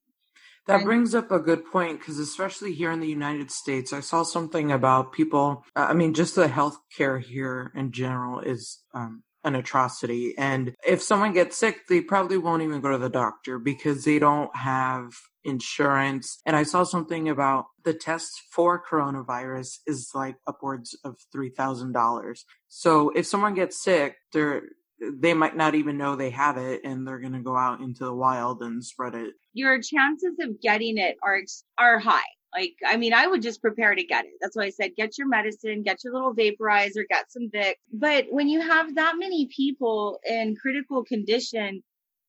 That 0.66 0.84
brings 0.84 1.14
up 1.14 1.32
a 1.32 1.40
good 1.40 1.64
point 1.66 1.98
because, 1.98 2.18
especially 2.18 2.74
here 2.74 2.92
in 2.92 3.00
the 3.00 3.08
United 3.08 3.50
States, 3.50 3.92
I 3.92 4.00
saw 4.00 4.22
something 4.22 4.70
about 4.70 5.12
people. 5.12 5.64
I 5.74 5.94
mean, 5.94 6.14
just 6.14 6.36
the 6.36 6.46
healthcare 6.46 7.20
here 7.20 7.72
in 7.74 7.90
general 7.90 8.38
is 8.40 8.80
um, 8.94 9.24
an 9.44 9.54
atrocity. 9.54 10.34
And 10.36 10.74
if 10.86 11.02
someone 11.02 11.32
gets 11.32 11.56
sick, 11.56 11.86
they 11.88 12.00
probably 12.00 12.38
won't 12.38 12.62
even 12.62 12.80
go 12.80 12.90
to 12.90 12.98
the 12.98 13.08
doctor 13.08 13.58
because 13.58 14.04
they 14.04 14.18
don't 14.18 14.54
have 14.54 15.12
insurance. 15.44 16.40
And 16.44 16.56
I 16.56 16.64
saw 16.64 16.84
something 16.84 17.28
about 17.28 17.66
the 17.84 17.94
test 17.94 18.42
for 18.50 18.82
coronavirus 18.84 19.78
is 19.86 20.10
like 20.14 20.36
upwards 20.46 20.96
of 21.04 21.16
$3,000. 21.34 22.38
So 22.68 23.10
if 23.10 23.26
someone 23.26 23.54
gets 23.54 23.82
sick, 23.82 24.16
they're 24.32 24.62
they 25.00 25.32
might 25.32 25.56
not 25.56 25.74
even 25.74 25.96
know 25.96 26.14
they 26.14 26.30
have 26.30 26.58
it 26.58 26.82
and 26.84 27.06
they're 27.06 27.20
going 27.20 27.32
to 27.32 27.40
go 27.40 27.56
out 27.56 27.80
into 27.80 28.04
the 28.04 28.14
wild 28.14 28.60
and 28.62 28.84
spread 28.84 29.14
it. 29.14 29.32
Your 29.54 29.80
chances 29.80 30.34
of 30.40 30.60
getting 30.60 30.98
it 30.98 31.16
are 31.22 31.40
are 31.78 31.98
high. 31.98 32.20
Like, 32.54 32.74
I 32.86 32.96
mean, 32.96 33.14
I 33.14 33.26
would 33.26 33.42
just 33.42 33.62
prepare 33.62 33.94
to 33.94 34.04
get 34.04 34.24
it. 34.24 34.32
That's 34.40 34.56
why 34.56 34.64
I 34.64 34.70
said, 34.70 34.96
get 34.96 35.16
your 35.16 35.28
medicine, 35.28 35.82
get 35.82 36.02
your 36.02 36.12
little 36.12 36.34
vaporizer, 36.34 37.06
get 37.08 37.30
some 37.30 37.48
Vicks. 37.48 37.74
But 37.92 38.26
when 38.30 38.48
you 38.48 38.60
have 38.60 38.96
that 38.96 39.14
many 39.18 39.48
people 39.54 40.18
in 40.24 40.56
critical 40.56 41.04
condition, 41.04 41.82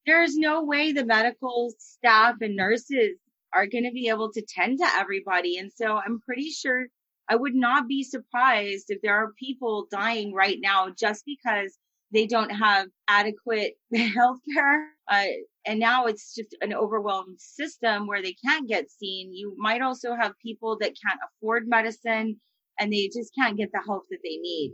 there's 0.06 0.36
no 0.38 0.64
way 0.64 0.92
the 0.92 1.06
medical 1.06 1.74
staff 1.80 2.36
and 2.42 2.56
nurses 2.56 3.18
are 3.54 3.66
going 3.66 3.84
to 3.84 3.92
be 3.92 4.10
able 4.10 4.32
to 4.34 4.44
tend 4.48 4.80
to 4.80 4.88
everybody. 5.00 5.58
And 5.58 5.72
so 5.74 5.98
I'm 5.98 6.20
pretty 6.22 6.50
sure 6.50 6.86
I 7.28 7.36
would 7.36 7.56
not 7.56 7.88
be 7.88 8.04
surprised 8.04 8.86
if 8.90 9.02
there 9.02 9.16
are 9.16 9.34
people 9.40 9.88
dying 9.92 10.34
right 10.34 10.58
now 10.62 10.90
just 10.98 11.24
because 11.26 11.78
they 12.12 12.28
don't 12.28 12.50
have 12.50 12.88
adequate 13.08 13.74
health 13.94 14.40
care. 14.54 14.90
Uh, 15.08 15.26
and 15.66 15.80
now 15.80 16.06
it's 16.06 16.34
just 16.36 16.56
an 16.62 16.74
overwhelmed 16.74 17.40
system 17.40 18.08
where 18.08 18.22
they 18.22 18.36
can't 18.46 18.68
get 18.68 18.90
seen. 18.90 19.34
You 19.34 19.56
might 19.58 19.82
also 19.82 20.16
have 20.16 20.34
people 20.44 20.78
that 20.80 20.94
can't 21.06 21.20
afford 21.30 21.68
medicine 21.68 22.40
and 22.80 22.92
they 22.92 23.10
just 23.14 23.32
can't 23.38 23.58
get 23.58 23.70
the 23.72 23.82
help 23.86 24.04
that 24.10 24.20
they 24.24 24.38
need. 24.38 24.74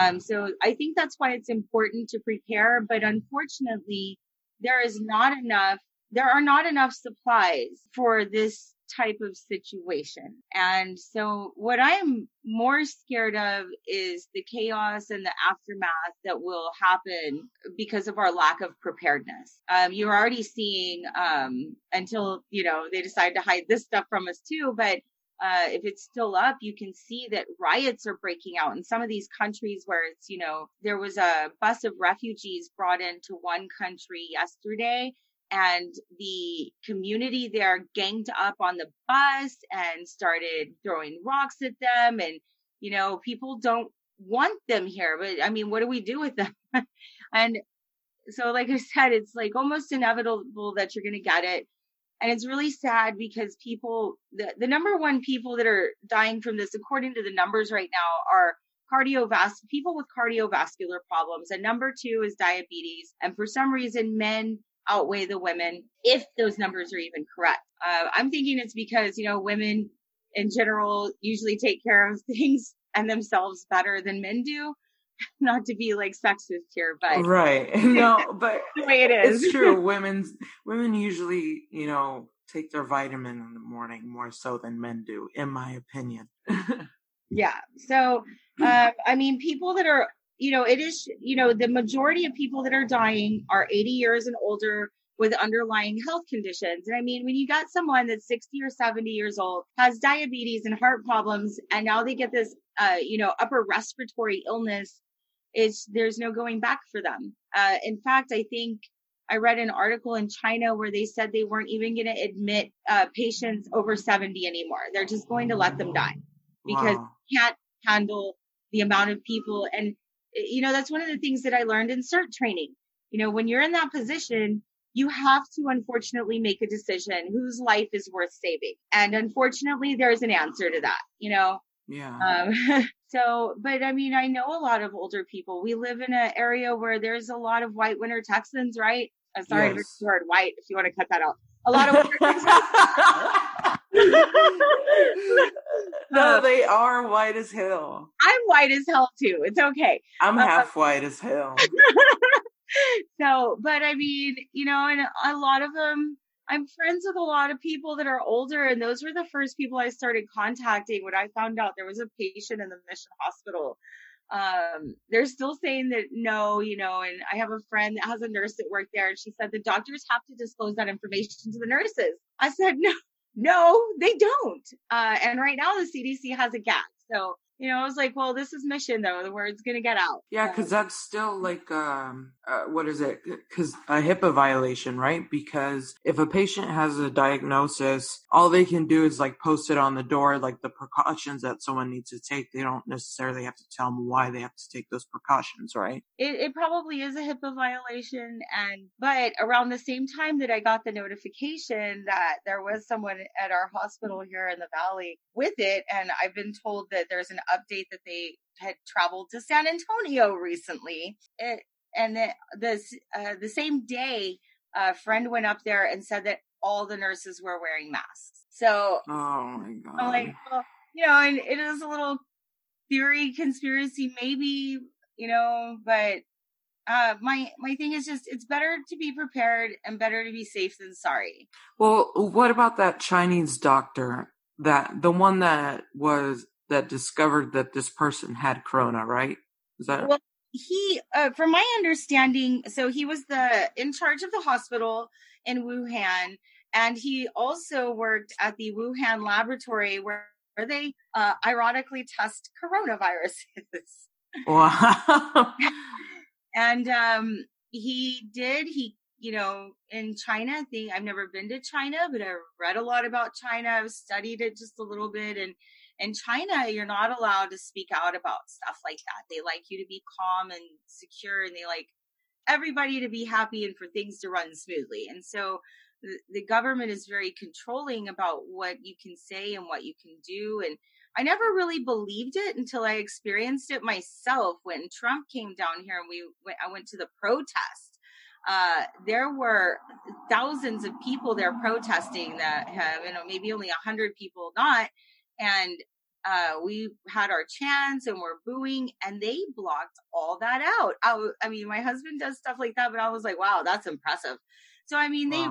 Um, 0.00 0.20
so 0.20 0.52
I 0.62 0.74
think 0.74 0.96
that's 0.96 1.16
why 1.18 1.32
it's 1.32 1.48
important 1.50 2.08
to 2.10 2.20
prepare. 2.20 2.80
But 2.88 3.04
unfortunately, 3.04 4.18
there 4.60 4.84
is 4.84 5.00
not 5.00 5.36
enough, 5.36 5.78
there 6.10 6.28
are 6.28 6.40
not 6.40 6.66
enough 6.66 6.92
supplies 6.92 7.82
for 7.94 8.24
this 8.24 8.73
type 8.96 9.18
of 9.22 9.36
situation. 9.36 10.36
And 10.54 10.98
so 10.98 11.52
what 11.56 11.80
I 11.80 11.92
am 11.92 12.28
more 12.44 12.84
scared 12.84 13.36
of 13.36 13.66
is 13.86 14.28
the 14.34 14.44
chaos 14.50 15.10
and 15.10 15.24
the 15.24 15.32
aftermath 15.50 16.14
that 16.24 16.40
will 16.40 16.70
happen 16.80 17.48
because 17.76 18.08
of 18.08 18.18
our 18.18 18.32
lack 18.32 18.60
of 18.60 18.78
preparedness. 18.80 19.60
Um, 19.68 19.92
you're 19.92 20.14
already 20.14 20.42
seeing, 20.42 21.02
um, 21.16 21.76
until, 21.92 22.44
you 22.50 22.64
know, 22.64 22.84
they 22.92 23.02
decide 23.02 23.34
to 23.34 23.40
hide 23.40 23.64
this 23.68 23.84
stuff 23.84 24.04
from 24.08 24.28
us 24.28 24.40
too, 24.40 24.74
but 24.76 24.98
uh, 25.42 25.66
if 25.68 25.82
it's 25.84 26.04
still 26.04 26.36
up, 26.36 26.56
you 26.60 26.74
can 26.74 26.94
see 26.94 27.28
that 27.30 27.46
riots 27.60 28.06
are 28.06 28.18
breaking 28.22 28.54
out 28.60 28.76
in 28.76 28.84
some 28.84 29.02
of 29.02 29.08
these 29.08 29.28
countries 29.36 29.82
where 29.84 30.08
it's, 30.08 30.28
you 30.28 30.38
know, 30.38 30.68
there 30.82 30.98
was 30.98 31.16
a 31.16 31.50
bus 31.60 31.84
of 31.84 31.92
refugees 32.00 32.70
brought 32.76 33.00
into 33.00 33.34
one 33.40 33.66
country 33.76 34.26
yesterday 34.30 35.12
and 35.50 35.94
the 36.18 36.72
community 36.84 37.50
there 37.52 37.84
ganged 37.94 38.28
up 38.38 38.56
on 38.60 38.76
the 38.76 38.86
bus 39.08 39.56
and 39.72 40.08
started 40.08 40.68
throwing 40.82 41.20
rocks 41.24 41.56
at 41.62 41.72
them. 41.80 42.20
And 42.20 42.40
you 42.84 42.90
know 42.90 43.18
people 43.24 43.58
don't 43.58 43.90
want 44.18 44.60
them 44.68 44.86
here 44.86 45.16
but 45.18 45.42
i 45.42 45.48
mean 45.50 45.70
what 45.70 45.80
do 45.80 45.88
we 45.88 46.00
do 46.00 46.20
with 46.20 46.36
them? 46.36 46.54
And 47.32 47.58
so 48.28 48.52
like 48.52 48.70
i 48.70 48.76
said 48.76 49.12
it's 49.12 49.32
like 49.34 49.56
almost 49.56 49.90
inevitable 49.90 50.74
that 50.76 50.94
you're 50.94 51.02
going 51.02 51.20
to 51.20 51.30
get 51.34 51.44
it. 51.44 51.66
And 52.20 52.30
it's 52.30 52.46
really 52.46 52.70
sad 52.70 53.14
because 53.18 53.56
people 53.62 54.16
the, 54.32 54.54
the 54.58 54.66
number 54.66 54.96
one 54.96 55.20
people 55.20 55.56
that 55.56 55.66
are 55.66 55.90
dying 56.06 56.42
from 56.42 56.56
this 56.58 56.74
according 56.74 57.14
to 57.14 57.22
the 57.22 57.34
numbers 57.34 57.72
right 57.72 57.88
now 57.90 58.36
are 58.36 58.54
cardiovascular 58.92 59.68
people 59.70 59.96
with 59.96 60.06
cardiovascular 60.16 61.00
problems. 61.10 61.50
And 61.50 61.62
number 61.62 61.92
two 62.00 62.22
is 62.24 62.34
diabetes. 62.34 63.14
And 63.22 63.34
for 63.34 63.46
some 63.46 63.72
reason 63.72 64.18
men 64.18 64.58
outweigh 64.88 65.26
the 65.26 65.38
women 65.38 65.84
if 66.02 66.24
those 66.36 66.58
numbers 66.58 66.92
are 66.92 66.98
even 66.98 67.24
correct. 67.34 67.60
Uh, 67.86 68.04
I'm 68.12 68.30
thinking 68.30 68.58
it's 68.58 68.74
because, 68.74 69.18
you 69.18 69.24
know, 69.24 69.40
women 69.40 69.90
in 70.34 70.48
general 70.56 71.10
usually 71.20 71.56
take 71.56 71.82
care 71.82 72.10
of 72.10 72.20
things 72.30 72.74
and 72.94 73.08
themselves 73.08 73.66
better 73.70 74.00
than 74.04 74.20
men 74.20 74.42
do. 74.42 74.74
Not 75.40 75.64
to 75.66 75.76
be 75.76 75.94
like 75.94 76.12
sexist 76.12 76.66
here, 76.74 76.98
but 77.00 77.24
right. 77.24 77.74
No, 77.84 78.18
but 78.38 78.62
the 78.76 78.84
way 78.84 79.02
it 79.02 79.10
is. 79.10 79.42
It's 79.42 79.52
true. 79.52 79.80
Women's 79.80 80.32
women 80.66 80.92
usually, 80.92 81.62
you 81.70 81.86
know, 81.86 82.28
take 82.52 82.70
their 82.70 82.84
vitamin 82.84 83.38
in 83.38 83.54
the 83.54 83.60
morning 83.60 84.02
more 84.06 84.32
so 84.32 84.58
than 84.58 84.80
men 84.80 85.04
do, 85.06 85.28
in 85.34 85.48
my 85.48 85.72
opinion. 85.72 86.28
yeah. 87.30 87.54
So, 87.76 88.24
uh, 88.62 88.90
I 89.06 89.14
mean, 89.14 89.38
people 89.38 89.74
that 89.74 89.86
are 89.86 90.08
you 90.38 90.50
know, 90.50 90.64
it 90.64 90.80
is, 90.80 91.06
you 91.20 91.36
know, 91.36 91.52
the 91.52 91.68
majority 91.68 92.26
of 92.26 92.34
people 92.34 92.62
that 92.64 92.74
are 92.74 92.86
dying 92.86 93.44
are 93.50 93.68
80 93.70 93.90
years 93.90 94.26
and 94.26 94.36
older 94.42 94.90
with 95.18 95.32
underlying 95.34 95.98
health 96.06 96.22
conditions. 96.28 96.88
And 96.88 96.96
I 96.96 97.00
mean, 97.00 97.24
when 97.24 97.36
you 97.36 97.46
got 97.46 97.70
someone 97.70 98.06
that's 98.06 98.26
60 98.26 98.58
or 98.62 98.70
70 98.70 99.08
years 99.10 99.38
old, 99.38 99.64
has 99.78 99.98
diabetes 99.98 100.64
and 100.64 100.76
heart 100.78 101.04
problems, 101.04 101.60
and 101.70 101.86
now 101.86 102.02
they 102.02 102.16
get 102.16 102.32
this, 102.32 102.54
uh, 102.78 102.96
you 103.00 103.18
know, 103.18 103.32
upper 103.38 103.64
respiratory 103.68 104.42
illness, 104.46 105.00
it's, 105.52 105.86
there's 105.86 106.18
no 106.18 106.32
going 106.32 106.58
back 106.58 106.80
for 106.90 107.00
them. 107.00 107.34
Uh, 107.56 107.76
in 107.84 108.00
fact, 108.00 108.32
I 108.32 108.44
think 108.50 108.80
I 109.30 109.36
read 109.36 109.58
an 109.58 109.70
article 109.70 110.16
in 110.16 110.28
China 110.28 110.74
where 110.74 110.90
they 110.90 111.04
said 111.06 111.32
they 111.32 111.44
weren't 111.44 111.70
even 111.70 111.94
going 111.94 112.14
to 112.14 112.22
admit 112.22 112.72
uh, 112.88 113.06
patients 113.14 113.68
over 113.72 113.96
70 113.96 114.46
anymore. 114.46 114.80
They're 114.92 115.06
just 115.06 115.28
going 115.28 115.48
to 115.48 115.56
let 115.56 115.78
them 115.78 115.92
die 115.92 116.16
because 116.66 116.96
wow. 116.96 117.08
can't 117.32 117.56
handle 117.86 118.36
the 118.72 118.80
amount 118.80 119.10
of 119.10 119.22
people. 119.22 119.68
And 119.72 119.94
you 120.34 120.62
know, 120.62 120.72
that's 120.72 120.90
one 120.90 121.02
of 121.02 121.08
the 121.08 121.18
things 121.18 121.42
that 121.42 121.54
I 121.54 121.62
learned 121.62 121.90
in 121.90 122.00
CERT 122.00 122.32
training. 122.36 122.74
You 123.10 123.18
know, 123.18 123.30
when 123.30 123.48
you're 123.48 123.62
in 123.62 123.72
that 123.72 123.92
position, 123.92 124.62
you 124.94 125.08
have 125.08 125.44
to 125.56 125.66
unfortunately 125.68 126.38
make 126.38 126.62
a 126.62 126.66
decision 126.66 127.28
whose 127.32 127.60
life 127.60 127.88
is 127.92 128.08
worth 128.12 128.32
saving. 128.32 128.74
And 128.92 129.14
unfortunately, 129.14 129.96
there's 129.96 130.22
an 130.22 130.30
answer 130.30 130.70
to 130.70 130.80
that, 130.80 131.00
you 131.18 131.30
know? 131.30 131.58
Yeah. 131.88 132.16
Um, 132.18 132.88
so, 133.08 133.54
but 133.60 133.82
I 133.82 133.92
mean, 133.92 134.14
I 134.14 134.28
know 134.28 134.46
a 134.46 134.60
lot 134.60 134.82
of 134.82 134.94
older 134.94 135.24
people. 135.24 135.62
We 135.62 135.74
live 135.74 136.00
in 136.00 136.12
an 136.14 136.32
area 136.36 136.74
where 136.74 137.00
there's 137.00 137.28
a 137.28 137.36
lot 137.36 137.62
of 137.62 137.74
white 137.74 137.98
winter 137.98 138.22
Texans, 138.24 138.76
right? 138.78 139.10
I'm 139.36 139.42
uh, 139.42 139.46
sorry, 139.46 139.74
yes. 139.74 139.96
the 140.00 140.06
word 140.06 140.22
white, 140.26 140.54
if 140.56 140.64
you 140.70 140.76
want 140.76 140.86
to 140.86 140.92
cut 140.92 141.08
that 141.10 141.22
out. 141.22 141.36
A 141.66 141.72
lot 141.72 141.88
of 141.88 141.94
no, 146.10 146.40
they 146.40 146.64
are 146.64 147.06
white 147.06 147.36
as 147.36 147.52
hell. 147.52 148.10
I'm 148.20 148.40
white 148.46 148.72
as 148.72 148.84
hell 148.88 149.10
too. 149.22 149.42
It's 149.44 149.58
okay. 149.58 150.00
I'm 150.20 150.38
uh, 150.38 150.42
half 150.42 150.74
white 150.74 151.04
as 151.04 151.20
hell. 151.20 151.54
so, 153.20 153.56
but 153.60 153.82
I 153.82 153.94
mean, 153.94 154.36
you 154.52 154.64
know, 154.64 154.88
and 154.90 155.00
a 155.00 155.38
lot 155.38 155.62
of 155.62 155.72
them, 155.74 156.18
I'm 156.48 156.66
friends 156.66 157.04
with 157.06 157.16
a 157.16 157.22
lot 157.22 157.52
of 157.52 157.60
people 157.60 157.96
that 157.96 158.06
are 158.06 158.20
older, 158.20 158.64
and 158.64 158.82
those 158.82 159.02
were 159.02 159.12
the 159.14 159.26
first 159.30 159.56
people 159.56 159.78
I 159.78 159.90
started 159.90 160.24
contacting 160.34 161.04
when 161.04 161.14
I 161.14 161.28
found 161.28 161.60
out 161.60 161.74
there 161.76 161.86
was 161.86 162.00
a 162.00 162.08
patient 162.18 162.60
in 162.60 162.68
the 162.68 162.76
mission 162.88 163.12
hospital. 163.20 163.78
Um, 164.30 164.96
they're 165.10 165.26
still 165.26 165.56
saying 165.62 165.90
that 165.90 166.04
no, 166.10 166.60
you 166.60 166.76
know, 166.76 167.02
and 167.02 167.20
I 167.32 167.36
have 167.36 167.50
a 167.50 167.60
friend 167.70 167.96
that 167.96 168.06
has 168.06 168.22
a 168.22 168.28
nurse 168.28 168.56
that 168.56 168.66
worked 168.70 168.90
there, 168.92 169.08
and 169.08 169.18
she 169.18 169.32
said 169.40 169.52
the 169.52 169.60
doctors 169.60 170.04
have 170.10 170.22
to 170.28 170.34
disclose 170.34 170.74
that 170.76 170.88
information 170.88 171.52
to 171.52 171.58
the 171.58 171.66
nurses. 171.66 172.18
I 172.40 172.50
said, 172.50 172.76
no, 172.78 172.92
no, 173.36 173.82
they 174.00 174.14
don't. 174.16 174.68
Uh, 174.90 175.16
and 175.22 175.40
right 175.40 175.56
now 175.56 175.74
the 175.74 175.90
CDC 175.90 176.36
has 176.36 176.54
a 176.54 176.58
gap. 176.58 176.84
So 177.12 177.36
you 177.58 177.68
know, 177.68 177.78
I 177.78 177.84
was 177.84 177.96
like, 177.96 178.16
well, 178.16 178.34
this 178.34 178.52
is 178.52 178.64
mission 178.64 179.02
though. 179.02 179.22
The 179.22 179.32
word's 179.32 179.62
gonna 179.62 179.80
get 179.80 179.96
out. 179.96 180.22
Yeah, 180.30 180.48
because 180.48 180.70
that's 180.70 180.94
still 180.94 181.40
like, 181.40 181.70
um, 181.70 182.32
uh, 182.46 182.64
what 182.64 182.88
is 182.88 183.00
it? 183.00 183.20
Because 183.24 183.74
a 183.88 184.00
HIPAA 184.00 184.34
violation, 184.34 184.98
right? 184.98 185.22
Because 185.30 185.94
if 186.04 186.18
a 186.18 186.26
patient 186.26 186.68
has 186.68 186.98
a 186.98 187.10
diagnosis, 187.10 188.24
all 188.30 188.48
they 188.50 188.64
can 188.64 188.86
do 188.86 189.04
is 189.04 189.20
like 189.20 189.38
post 189.38 189.70
it 189.70 189.78
on 189.78 189.94
the 189.94 190.02
door, 190.02 190.38
like 190.38 190.60
the 190.62 190.68
precautions 190.68 191.42
that 191.42 191.62
someone 191.62 191.90
needs 191.90 192.10
to 192.10 192.18
take. 192.18 192.50
They 192.52 192.62
don't 192.62 192.86
necessarily 192.86 193.44
have 193.44 193.56
to 193.56 193.64
tell 193.70 193.86
them 193.86 194.08
why 194.08 194.30
they 194.30 194.40
have 194.40 194.54
to 194.54 194.68
take 194.72 194.90
those 194.90 195.04
precautions, 195.04 195.74
right? 195.74 196.02
It, 196.18 196.34
it 196.34 196.54
probably 196.54 197.02
is 197.02 197.16
a 197.16 197.20
HIPAA 197.20 197.54
violation, 197.54 198.40
and 198.56 198.88
but 198.98 199.32
around 199.40 199.68
the 199.68 199.78
same 199.78 200.06
time 200.06 200.38
that 200.40 200.50
I 200.50 200.60
got 200.60 200.82
the 200.84 200.92
notification 200.92 202.04
that 202.06 202.38
there 202.44 202.62
was 202.62 202.86
someone 202.86 203.18
at 203.42 203.50
our 203.50 203.70
hospital 203.72 204.22
here 204.28 204.48
in 204.48 204.58
the 204.58 204.68
valley 204.74 205.18
with 205.34 205.54
it, 205.58 205.84
and 205.92 206.10
I've 206.22 206.34
been 206.34 206.52
told 206.62 206.88
that 206.90 207.06
there's 207.08 207.30
an 207.30 207.40
update 207.52 207.86
that 207.90 208.00
they 208.06 208.36
had 208.58 208.74
traveled 208.86 209.28
to 209.30 209.40
San 209.40 209.66
Antonio 209.66 210.34
recently. 210.34 211.16
It, 211.38 211.60
and 211.96 212.16
the 212.16 212.28
the 212.58 212.80
uh, 213.16 213.34
the 213.40 213.48
same 213.48 213.86
day, 213.86 214.38
a 214.74 214.94
friend 214.94 215.30
went 215.30 215.46
up 215.46 215.58
there 215.64 215.86
and 215.86 216.04
said 216.04 216.24
that 216.24 216.38
all 216.62 216.86
the 216.86 216.96
nurses 216.96 217.40
were 217.42 217.60
wearing 217.60 217.90
masks. 217.90 218.44
So, 218.50 219.00
oh 219.08 219.58
my 219.58 219.74
god, 219.84 219.94
I'm 219.98 220.08
like, 220.08 220.34
well, 220.50 220.64
you 220.94 221.06
know, 221.06 221.18
and 221.18 221.38
it 221.38 221.58
is 221.58 221.82
a 221.82 221.88
little 221.88 222.18
theory 222.88 223.32
conspiracy, 223.32 224.14
maybe, 224.20 224.78
you 225.16 225.28
know, 225.28 225.76
but 225.84 226.22
uh 226.86 227.14
my 227.20 227.50
my 227.58 227.74
thing 227.76 227.92
is 227.92 228.04
just 228.04 228.24
it's 228.26 228.44
better 228.44 228.76
to 228.88 228.96
be 228.96 229.12
prepared 229.12 229.70
and 229.84 229.98
better 229.98 230.24
to 230.24 230.32
be 230.32 230.44
safe 230.44 230.76
than 230.78 230.94
sorry 230.94 231.48
well 231.78 232.10
what 232.14 232.50
about 232.50 232.76
that 232.76 233.00
chinese 233.00 233.56
doctor 233.56 234.32
that 234.58 234.92
the 235.00 235.10
one 235.10 235.38
that 235.40 235.82
was 235.94 236.46
that 236.68 236.88
discovered 236.88 237.52
that 237.52 237.72
this 237.72 237.90
person 237.90 238.34
had 238.34 238.64
corona 238.64 239.04
right? 239.04 239.38
Is 239.78 239.86
that 239.86 240.08
well 240.08 240.18
he 240.54 241.00
uh, 241.14 241.30
from 241.30 241.50
my 241.50 241.64
understanding 241.78 242.62
so 242.68 242.88
he 242.88 243.04
was 243.04 243.26
the 243.26 243.70
in 243.76 243.92
charge 243.92 244.22
of 244.22 244.30
the 244.30 244.40
hospital 244.40 245.08
in 245.44 245.64
wuhan 245.64 246.38
and 246.72 246.96
he 246.96 247.28
also 247.34 247.90
worked 247.90 248.32
at 248.40 248.56
the 248.56 248.72
wuhan 248.76 249.24
laboratory 249.26 249.98
where, 249.98 250.26
they 250.68 250.94
uh, 251.14 251.32
ironically 251.44 252.06
test 252.16 252.50
coronaviruses. 252.62 253.34
Wow. 254.46 255.52
And 256.56 256.88
um 256.88 257.44
he 257.72 258.28
did 258.32 258.68
he 258.68 258.96
you 259.18 259.32
know 259.32 259.70
in 259.90 260.14
china 260.14 260.52
i 260.52 260.62
think 260.64 260.92
i've 260.92 261.02
never 261.02 261.26
been 261.26 261.48
to 261.48 261.58
china 261.60 261.96
but 262.12 262.22
i 262.22 262.34
read 262.60 262.76
a 262.76 262.82
lot 262.82 263.04
about 263.04 263.34
china 263.34 263.68
i've 263.68 263.90
studied 263.90 264.40
it 264.40 264.56
just 264.56 264.78
a 264.78 264.82
little 264.82 265.10
bit 265.10 265.36
and 265.36 265.54
in 265.98 266.12
china 266.12 266.68
you're 266.68 266.86
not 266.86 267.16
allowed 267.16 267.50
to 267.50 267.58
speak 267.58 267.88
out 267.94 268.16
about 268.16 268.48
stuff 268.48 268.78
like 268.84 268.98
that 268.98 269.24
they 269.30 269.40
like 269.44 269.64
you 269.68 269.78
to 269.78 269.88
be 269.88 270.02
calm 270.18 270.50
and 270.50 270.60
secure 270.86 271.44
and 271.44 271.54
they 271.56 271.66
like 271.66 271.88
everybody 272.48 273.00
to 273.00 273.08
be 273.08 273.24
happy 273.24 273.64
and 273.64 273.76
for 273.76 273.86
things 273.86 274.18
to 274.18 274.28
run 274.28 274.54
smoothly 274.54 275.06
and 275.08 275.24
so 275.24 275.60
the, 276.30 276.44
government 276.44 276.90
is 276.90 277.06
very 277.06 277.30
controlling 277.30 278.08
about 278.08 278.40
what 278.46 278.76
you 278.82 278.94
can 279.02 279.16
say 279.16 279.54
and 279.54 279.64
what 279.66 279.84
you 279.84 279.94
can 280.02 280.12
do 280.26 280.62
and 280.66 280.76
I 281.16 281.22
never 281.22 281.44
really 281.54 281.78
believed 281.78 282.34
it 282.36 282.56
until 282.56 282.82
I 282.82 282.94
experienced 282.94 283.70
it 283.70 283.82
myself 283.82 284.56
when 284.64 284.88
Trump 284.92 285.28
came 285.28 285.54
down 285.54 285.84
here 285.84 285.98
and 286.00 286.08
we 286.08 286.24
went, 286.44 286.58
I 286.64 286.72
went 286.72 286.88
to 286.88 286.96
the 286.96 287.08
protest. 287.20 288.00
Uh, 288.48 288.82
there 289.06 289.32
were 289.32 289.78
thousands 290.28 290.84
of 290.84 290.92
people 291.02 291.34
there 291.34 291.54
protesting 291.60 292.36
that 292.38 292.68
have, 292.68 293.04
you 293.06 293.12
know, 293.12 293.24
maybe 293.26 293.52
only 293.52 293.68
a 293.68 293.88
hundred 293.88 294.16
people 294.16 294.52
not. 294.56 294.90
And, 295.38 295.78
uh, 296.26 296.54
we 296.64 296.90
had 297.08 297.30
our 297.30 297.44
chance 297.44 298.06
and 298.06 298.18
we're 298.18 298.38
booing 298.46 298.90
and 299.04 299.20
they 299.20 299.38
blocked 299.54 299.98
all 300.12 300.38
that 300.40 300.62
out. 300.80 300.94
I, 301.02 301.28
I 301.42 301.48
mean, 301.50 301.68
my 301.68 301.80
husband 301.80 302.20
does 302.20 302.38
stuff 302.38 302.56
like 302.58 302.74
that, 302.76 302.92
but 302.92 303.00
I 303.00 303.10
was 303.10 303.24
like, 303.24 303.38
wow, 303.38 303.62
that's 303.62 303.86
impressive. 303.86 304.38
So, 304.86 304.96
I 304.96 305.08
mean, 305.08 305.30
they 305.30 305.46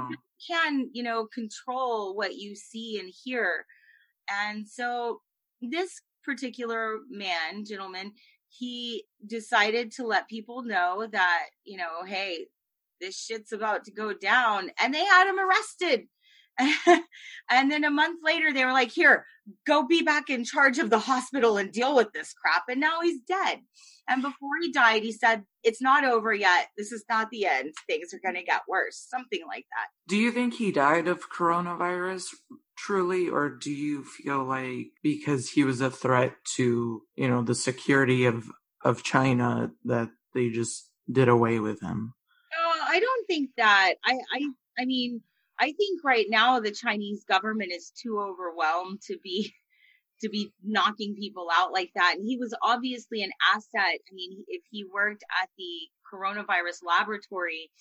can, 0.47 0.89
you 0.93 1.03
know, 1.03 1.27
control 1.33 2.15
what 2.15 2.35
you 2.35 2.55
see 2.55 2.99
and 2.99 3.11
hear. 3.23 3.65
And 4.29 4.67
so 4.67 5.21
this 5.61 6.01
particular 6.23 6.99
man, 7.09 7.65
gentleman, 7.65 8.13
he 8.49 9.05
decided 9.25 9.91
to 9.93 10.05
let 10.05 10.27
people 10.27 10.63
know 10.63 11.07
that, 11.11 11.45
you 11.65 11.77
know, 11.77 12.03
hey, 12.05 12.45
this 13.01 13.17
shit's 13.17 13.51
about 13.51 13.83
to 13.85 13.91
go 13.91 14.13
down. 14.13 14.69
And 14.81 14.93
they 14.93 15.03
had 15.03 15.27
him 15.27 15.39
arrested. 15.39 16.07
and 17.50 17.72
then 17.72 17.83
a 17.83 17.91
month 17.91 18.19
later, 18.24 18.53
they 18.53 18.65
were 18.65 18.72
like, 18.72 18.91
here, 18.91 19.25
go 19.65 19.86
be 19.86 20.01
back 20.01 20.29
in 20.29 20.45
charge 20.45 20.79
of 20.79 20.89
the 20.89 21.00
hospital 21.00 21.57
and 21.57 21.72
deal 21.72 21.95
with 21.95 22.12
this 22.13 22.33
crap. 22.33 22.63
And 22.69 22.79
now 22.79 23.01
he's 23.01 23.22
dead. 23.22 23.60
And 24.07 24.22
before 24.22 24.50
he 24.62 24.72
died, 24.72 25.03
he 25.03 25.12
said, 25.12 25.43
it's 25.63 25.81
not 25.81 26.03
over 26.03 26.33
yet. 26.33 26.67
This 26.77 26.91
is 26.91 27.05
not 27.10 27.29
the 27.31 27.45
end. 27.45 27.74
Things 27.88 28.13
are 28.13 28.19
going 28.19 28.36
to 28.36 28.43
get 28.43 28.62
worse. 28.67 28.98
Something 29.10 29.41
like 29.48 29.65
that. 29.72 29.88
Do 30.07 30.17
you 30.17 30.31
think 30.31 30.55
he 30.55 30.72
died 30.72 31.07
of 31.07 31.31
coronavirus 31.31 32.25
truly? 32.77 33.29
Or 33.29 33.50
do 33.50 33.72
you 33.72 34.03
feel 34.03 34.43
like 34.43 34.88
because 35.01 35.51
he 35.51 35.63
was 35.63 35.79
a 35.79 35.89
threat 35.89 36.36
to, 36.55 37.01
you 37.15 37.29
know, 37.29 37.41
the 37.41 37.55
security 37.55 38.25
of, 38.25 38.50
of 38.83 39.03
China 39.03 39.72
that 39.86 40.10
they 40.33 40.50
just 40.50 40.89
did 41.10 41.29
away 41.29 41.60
with 41.60 41.81
him? 41.81 42.13
Uh, 42.51 42.86
I 42.89 43.00
don't 43.00 43.25
think 43.25 43.51
that. 43.57 43.93
I, 44.05 44.19
I, 44.33 44.50
I 44.77 44.86
mean, 44.86 45.22
I 45.63 45.72
think 45.72 46.03
right 46.03 46.25
now 46.29 46.60
the 46.60 46.72
Chinese 46.72 47.24
government 47.24 47.72
is 47.72 47.93
too 48.01 48.20
overwhelmed 48.20 49.01
to 49.08 49.17
be 49.24 49.54
to 50.21 50.30
be 50.30 50.54
knocking 50.63 51.15
people 51.15 51.47
out 51.54 51.73
like 51.73 51.91
that. 51.95 52.15
And 52.17 52.26
he 52.26 52.38
was 52.38 52.54
obviously 52.62 53.23
an 53.23 53.32
asset. 53.54 53.99
I 53.99 54.13
mean, 54.13 54.43
if 54.47 54.62
he 54.69 54.86
worked 54.86 55.23
at 55.41 55.49
the 55.58 55.89
coronavirus 56.13 56.80
laboratory, 56.86 57.71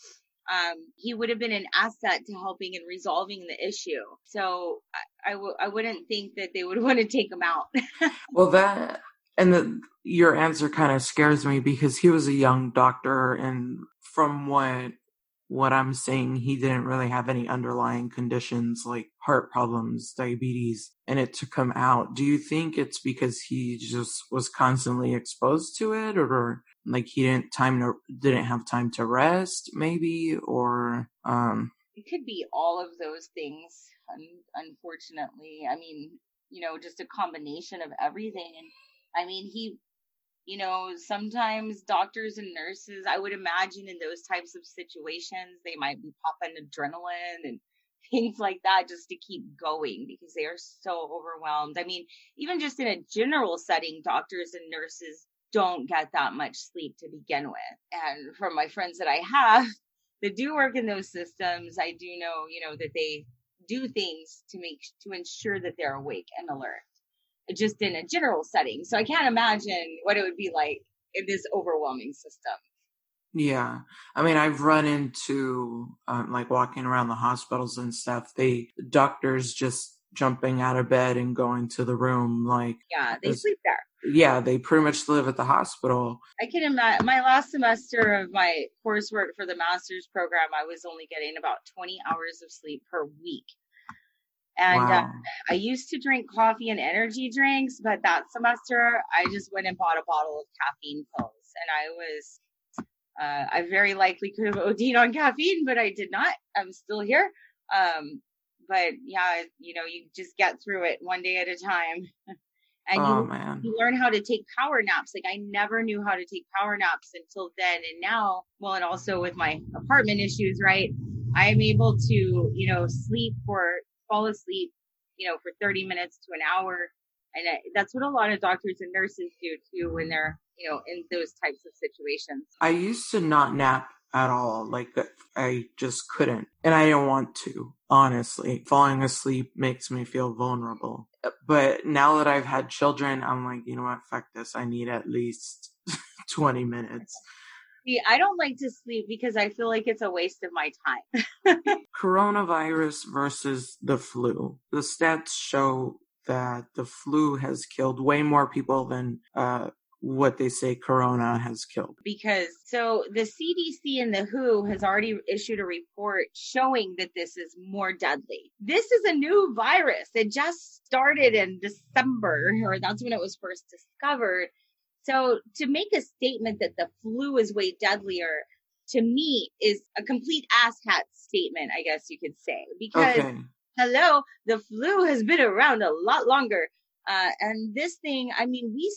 um, 0.52 0.74
he 0.96 1.14
would 1.14 1.28
have 1.28 1.38
been 1.38 1.52
an 1.52 1.66
asset 1.74 2.22
to 2.26 2.32
helping 2.34 2.74
and 2.74 2.84
resolving 2.88 3.46
the 3.48 3.68
issue. 3.68 4.02
So 4.24 4.82
I 5.24 5.68
wouldn't 5.68 6.08
think 6.08 6.32
that 6.36 6.50
they 6.54 6.64
would 6.64 6.82
want 6.82 6.98
to 6.98 7.06
take 7.06 7.30
him 7.30 7.42
out. 7.44 7.66
well, 8.32 8.50
that 8.50 9.00
and 9.36 9.52
the, 9.52 9.80
your 10.04 10.36
answer 10.36 10.68
kind 10.68 10.92
of 10.92 11.02
scares 11.02 11.46
me 11.46 11.60
because 11.60 11.98
he 11.98 12.10
was 12.10 12.28
a 12.28 12.32
young 12.32 12.70
doctor, 12.70 13.34
and 13.34 13.80
from 14.00 14.46
what 14.46 14.92
what 15.52 15.72
I'm 15.74 15.92
saying, 15.92 16.36
he 16.36 16.56
didn't 16.56 16.86
really 16.86 17.10
have 17.10 17.28
any 17.28 17.46
underlying 17.46 18.08
conditions 18.08 18.84
like 18.86 19.08
heart 19.18 19.52
problems, 19.52 20.14
diabetes, 20.16 20.92
and 21.06 21.18
it 21.18 21.34
took 21.34 21.54
him 21.54 21.74
out. 21.76 22.14
Do 22.14 22.24
you 22.24 22.38
think 22.38 22.78
it's 22.78 22.98
because 22.98 23.38
he 23.42 23.76
just 23.76 24.24
was 24.30 24.48
constantly 24.48 25.14
exposed 25.14 25.76
to 25.78 25.92
it 25.92 26.16
or 26.16 26.62
like 26.86 27.06
he 27.06 27.24
didn't 27.24 27.50
time 27.50 27.80
to 27.80 27.92
didn't 28.18 28.44
have 28.44 28.66
time 28.66 28.90
to 28.92 29.04
rest 29.04 29.70
maybe 29.74 30.38
or 30.42 31.10
um? 31.26 31.72
It 31.96 32.06
could 32.08 32.24
be 32.24 32.46
all 32.50 32.80
of 32.82 32.96
those 32.98 33.28
things 33.34 33.88
unfortunately. 34.54 35.68
I 35.70 35.76
mean 35.76 36.12
you 36.48 36.62
know 36.62 36.78
just 36.82 37.00
a 37.00 37.06
combination 37.14 37.82
of 37.82 37.90
everything. 38.02 38.54
And 38.58 39.22
i 39.22 39.26
mean 39.26 39.50
he 39.52 39.76
you 40.46 40.58
know, 40.58 40.90
sometimes 40.96 41.82
doctors 41.82 42.38
and 42.38 42.52
nurses, 42.54 43.04
I 43.08 43.18
would 43.18 43.32
imagine 43.32 43.88
in 43.88 43.98
those 43.98 44.22
types 44.22 44.54
of 44.56 44.66
situations, 44.66 45.60
they 45.64 45.76
might 45.76 46.02
be 46.02 46.12
popping 46.24 46.56
adrenaline 46.56 47.44
and 47.44 47.60
things 48.10 48.38
like 48.38 48.60
that 48.64 48.88
just 48.88 49.08
to 49.08 49.16
keep 49.16 49.44
going 49.60 50.06
because 50.08 50.34
they 50.34 50.44
are 50.44 50.56
so 50.56 51.08
overwhelmed. 51.12 51.76
I 51.78 51.84
mean, 51.84 52.06
even 52.36 52.60
just 52.60 52.80
in 52.80 52.88
a 52.88 53.02
general 53.12 53.56
setting, 53.56 54.02
doctors 54.04 54.54
and 54.54 54.68
nurses 54.70 55.26
don't 55.52 55.88
get 55.88 56.08
that 56.12 56.32
much 56.32 56.56
sleep 56.56 56.96
to 56.98 57.08
begin 57.08 57.48
with. 57.48 57.78
And 57.92 58.34
from 58.36 58.54
my 58.54 58.68
friends 58.68 58.98
that 58.98 59.08
I 59.08 59.20
have 59.32 59.66
that 60.22 60.36
do 60.36 60.54
work 60.54 60.76
in 60.76 60.86
those 60.86 61.10
systems, 61.10 61.76
I 61.80 61.92
do 61.92 62.06
know, 62.18 62.46
you 62.48 62.60
know, 62.66 62.76
that 62.76 62.90
they 62.94 63.26
do 63.68 63.86
things 63.86 64.42
to 64.50 64.58
make 64.58 64.80
to 65.02 65.12
ensure 65.12 65.60
that 65.60 65.74
they're 65.78 65.94
awake 65.94 66.26
and 66.36 66.48
alert 66.50 66.82
just 67.56 67.80
in 67.80 67.96
a 67.96 68.06
general 68.06 68.44
setting. 68.44 68.84
So 68.84 68.96
I 68.96 69.04
can't 69.04 69.26
imagine 69.26 69.98
what 70.04 70.16
it 70.16 70.22
would 70.22 70.36
be 70.36 70.50
like 70.54 70.82
in 71.14 71.24
this 71.26 71.42
overwhelming 71.54 72.12
system. 72.12 72.54
Yeah. 73.34 73.80
I 74.14 74.22
mean, 74.22 74.36
I've 74.36 74.60
run 74.60 74.84
into, 74.84 75.88
um, 76.06 76.30
like 76.32 76.50
walking 76.50 76.84
around 76.84 77.08
the 77.08 77.14
hospitals 77.14 77.78
and 77.78 77.94
stuff, 77.94 78.32
they, 78.36 78.68
doctors 78.90 79.54
just 79.54 79.98
jumping 80.14 80.60
out 80.60 80.76
of 80.76 80.88
bed 80.88 81.16
and 81.16 81.34
going 81.34 81.68
to 81.70 81.84
the 81.84 81.96
room. 81.96 82.44
Like, 82.46 82.76
yeah, 82.90 83.16
they 83.22 83.32
sleep 83.32 83.58
there. 83.64 83.78
Yeah, 84.12 84.40
they 84.40 84.58
pretty 84.58 84.84
much 84.84 85.08
live 85.08 85.28
at 85.28 85.36
the 85.36 85.44
hospital. 85.44 86.18
I 86.40 86.46
can 86.46 86.64
imagine 86.64 87.06
my 87.06 87.20
last 87.20 87.52
semester 87.52 88.14
of 88.14 88.32
my 88.32 88.64
coursework 88.84 89.28
for 89.36 89.46
the 89.46 89.56
master's 89.56 90.08
program, 90.12 90.48
I 90.58 90.66
was 90.66 90.84
only 90.84 91.06
getting 91.08 91.34
about 91.38 91.58
20 91.76 91.98
hours 92.10 92.42
of 92.44 92.50
sleep 92.50 92.82
per 92.90 93.04
week. 93.22 93.46
And 94.58 94.82
uh, 94.82 94.86
wow. 94.86 95.04
uh, 95.04 95.52
I 95.52 95.54
used 95.54 95.88
to 95.90 95.98
drink 95.98 96.26
coffee 96.30 96.70
and 96.70 96.78
energy 96.78 97.30
drinks, 97.34 97.80
but 97.82 98.00
that 98.02 98.24
semester 98.30 99.02
I 99.16 99.24
just 99.32 99.50
went 99.52 99.66
and 99.66 99.76
bought 99.76 99.98
a 99.98 100.02
bottle 100.06 100.40
of 100.40 100.46
caffeine 100.60 101.06
pills. 101.16 101.32
And 101.56 101.70
I 101.70 101.88
was, 101.96 102.40
uh, 103.20 103.56
I 103.56 103.66
very 103.70 103.94
likely 103.94 104.32
could 104.36 104.46
have 104.46 104.58
OD'd 104.58 104.96
on 104.96 105.12
caffeine, 105.12 105.64
but 105.64 105.78
I 105.78 105.90
did 105.90 106.10
not. 106.10 106.34
I'm 106.56 106.72
still 106.72 107.00
here. 107.00 107.30
Um, 107.74 108.20
but 108.68 108.92
yeah, 109.04 109.42
you 109.58 109.74
know, 109.74 109.84
you 109.84 110.06
just 110.14 110.36
get 110.36 110.56
through 110.62 110.84
it 110.84 110.98
one 111.00 111.22
day 111.22 111.36
at 111.36 111.48
a 111.48 111.56
time. 111.56 112.06
and 112.88 113.00
oh, 113.00 113.20
you, 113.20 113.28
man. 113.28 113.60
you 113.62 113.74
learn 113.78 113.96
how 113.96 114.10
to 114.10 114.20
take 114.20 114.44
power 114.58 114.82
naps. 114.82 115.12
Like 115.14 115.24
I 115.26 115.38
never 115.50 115.82
knew 115.82 116.04
how 116.06 116.14
to 116.14 116.24
take 116.24 116.44
power 116.58 116.76
naps 116.76 117.10
until 117.14 117.50
then. 117.58 117.76
And 117.76 118.00
now, 118.00 118.42
well, 118.60 118.74
and 118.74 118.84
also 118.84 119.20
with 119.20 119.36
my 119.36 119.60
apartment 119.74 120.20
issues, 120.20 120.60
right? 120.62 120.90
I'm 121.34 121.60
able 121.60 121.96
to, 121.96 122.50
you 122.54 122.72
know, 122.72 122.86
sleep 122.86 123.34
for 123.46 123.76
fall 124.12 124.26
asleep, 124.26 124.72
you 125.16 125.28
know, 125.28 125.36
for 125.42 125.52
30 125.60 125.86
minutes 125.86 126.18
to 126.26 126.32
an 126.34 126.40
hour. 126.42 126.90
And 127.34 127.46
that's 127.74 127.94
what 127.94 128.04
a 128.04 128.10
lot 128.10 128.30
of 128.30 128.40
doctors 128.40 128.76
and 128.80 128.92
nurses 128.92 129.32
do 129.40 129.56
too 129.72 129.94
when 129.94 130.10
they're, 130.10 130.38
you 130.58 130.68
know, 130.68 130.80
in 130.86 131.04
those 131.10 131.32
types 131.42 131.60
of 131.66 131.72
situations. 131.74 132.44
I 132.60 132.68
used 132.68 133.10
to 133.12 133.20
not 133.20 133.54
nap 133.54 133.88
at 134.12 134.28
all. 134.28 134.68
Like 134.68 134.88
uh, 134.98 135.04
I 135.34 135.64
just 135.78 136.08
couldn't. 136.14 136.48
And 136.62 136.74
I 136.74 136.90
don't 136.90 137.06
want 137.06 137.34
to, 137.46 137.72
honestly. 137.88 138.64
Falling 138.66 139.02
asleep 139.02 139.52
makes 139.56 139.90
me 139.90 140.04
feel 140.04 140.34
vulnerable. 140.34 141.08
But 141.46 141.86
now 141.86 142.18
that 142.18 142.26
I've 142.26 142.44
had 142.44 142.68
children, 142.68 143.22
I'm 143.22 143.46
like, 143.46 143.60
you 143.64 143.76
know 143.76 143.84
what? 143.84 144.00
Fuck 144.10 144.26
this. 144.34 144.54
I 144.54 144.66
need 144.66 144.88
at 144.88 145.08
least 145.08 145.70
20 146.30 146.64
minutes. 146.64 147.18
See, 147.84 148.00
I 148.08 148.18
don't 148.18 148.38
like 148.38 148.56
to 148.58 148.70
sleep 148.70 149.06
because 149.08 149.36
I 149.36 149.48
feel 149.48 149.68
like 149.68 149.84
it's 149.86 150.02
a 150.02 150.10
waste 150.10 150.42
of 150.44 150.50
my 150.52 150.70
time. 150.86 151.62
Coronavirus 152.00 153.06
versus 153.12 153.76
the 153.82 153.98
flu. 153.98 154.58
The 154.70 154.78
stats 154.78 155.30
show 155.32 155.98
that 156.26 156.66
the 156.76 156.84
flu 156.84 157.36
has 157.36 157.66
killed 157.66 158.00
way 158.00 158.22
more 158.22 158.48
people 158.48 158.86
than 158.86 159.20
uh, 159.34 159.70
what 160.02 160.36
they 160.36 160.48
say 160.48 160.74
corona 160.74 161.38
has 161.38 161.64
killed. 161.64 161.96
because 162.04 162.48
so 162.66 163.04
the 163.12 163.22
CDC 163.22 164.02
and 164.02 164.12
the 164.12 164.24
WHO 164.24 164.64
has 164.66 164.82
already 164.82 165.16
issued 165.28 165.60
a 165.60 165.64
report 165.64 166.26
showing 166.34 166.96
that 166.98 167.10
this 167.14 167.36
is 167.36 167.54
more 167.56 167.92
deadly. 167.92 168.50
This 168.60 168.90
is 168.90 169.04
a 169.04 169.14
new 169.14 169.54
virus. 169.54 170.08
It 170.14 170.32
just 170.32 170.84
started 170.86 171.34
in 171.34 171.60
December, 171.60 172.52
or 172.64 172.80
that's 172.80 173.02
when 173.02 173.12
it 173.12 173.20
was 173.20 173.38
first 173.40 173.64
discovered. 173.70 174.48
So 175.04 175.40
to 175.56 175.66
make 175.66 175.88
a 175.94 176.00
statement 176.00 176.58
that 176.60 176.76
the 176.76 176.88
flu 177.02 177.36
is 177.38 177.54
way 177.54 177.76
deadlier 177.80 178.44
to 178.90 179.02
me 179.02 179.50
is 179.60 179.82
a 179.98 180.02
complete 180.02 180.46
asshat 180.64 181.02
statement, 181.12 181.70
I 181.76 181.82
guess 181.82 182.06
you 182.08 182.18
could 182.18 182.38
say, 182.38 182.66
because 182.78 183.16
Okay. 183.16 183.34
hello, 183.78 184.22
the 184.46 184.58
flu 184.58 185.04
has 185.04 185.22
been 185.22 185.40
around 185.40 185.82
a 185.82 185.90
lot 185.90 186.26
longer. 186.26 186.68
Uh, 187.08 187.30
and 187.40 187.74
this 187.74 187.96
thing, 187.96 188.30
I 188.38 188.46
mean, 188.46 188.72
we, 188.74 188.94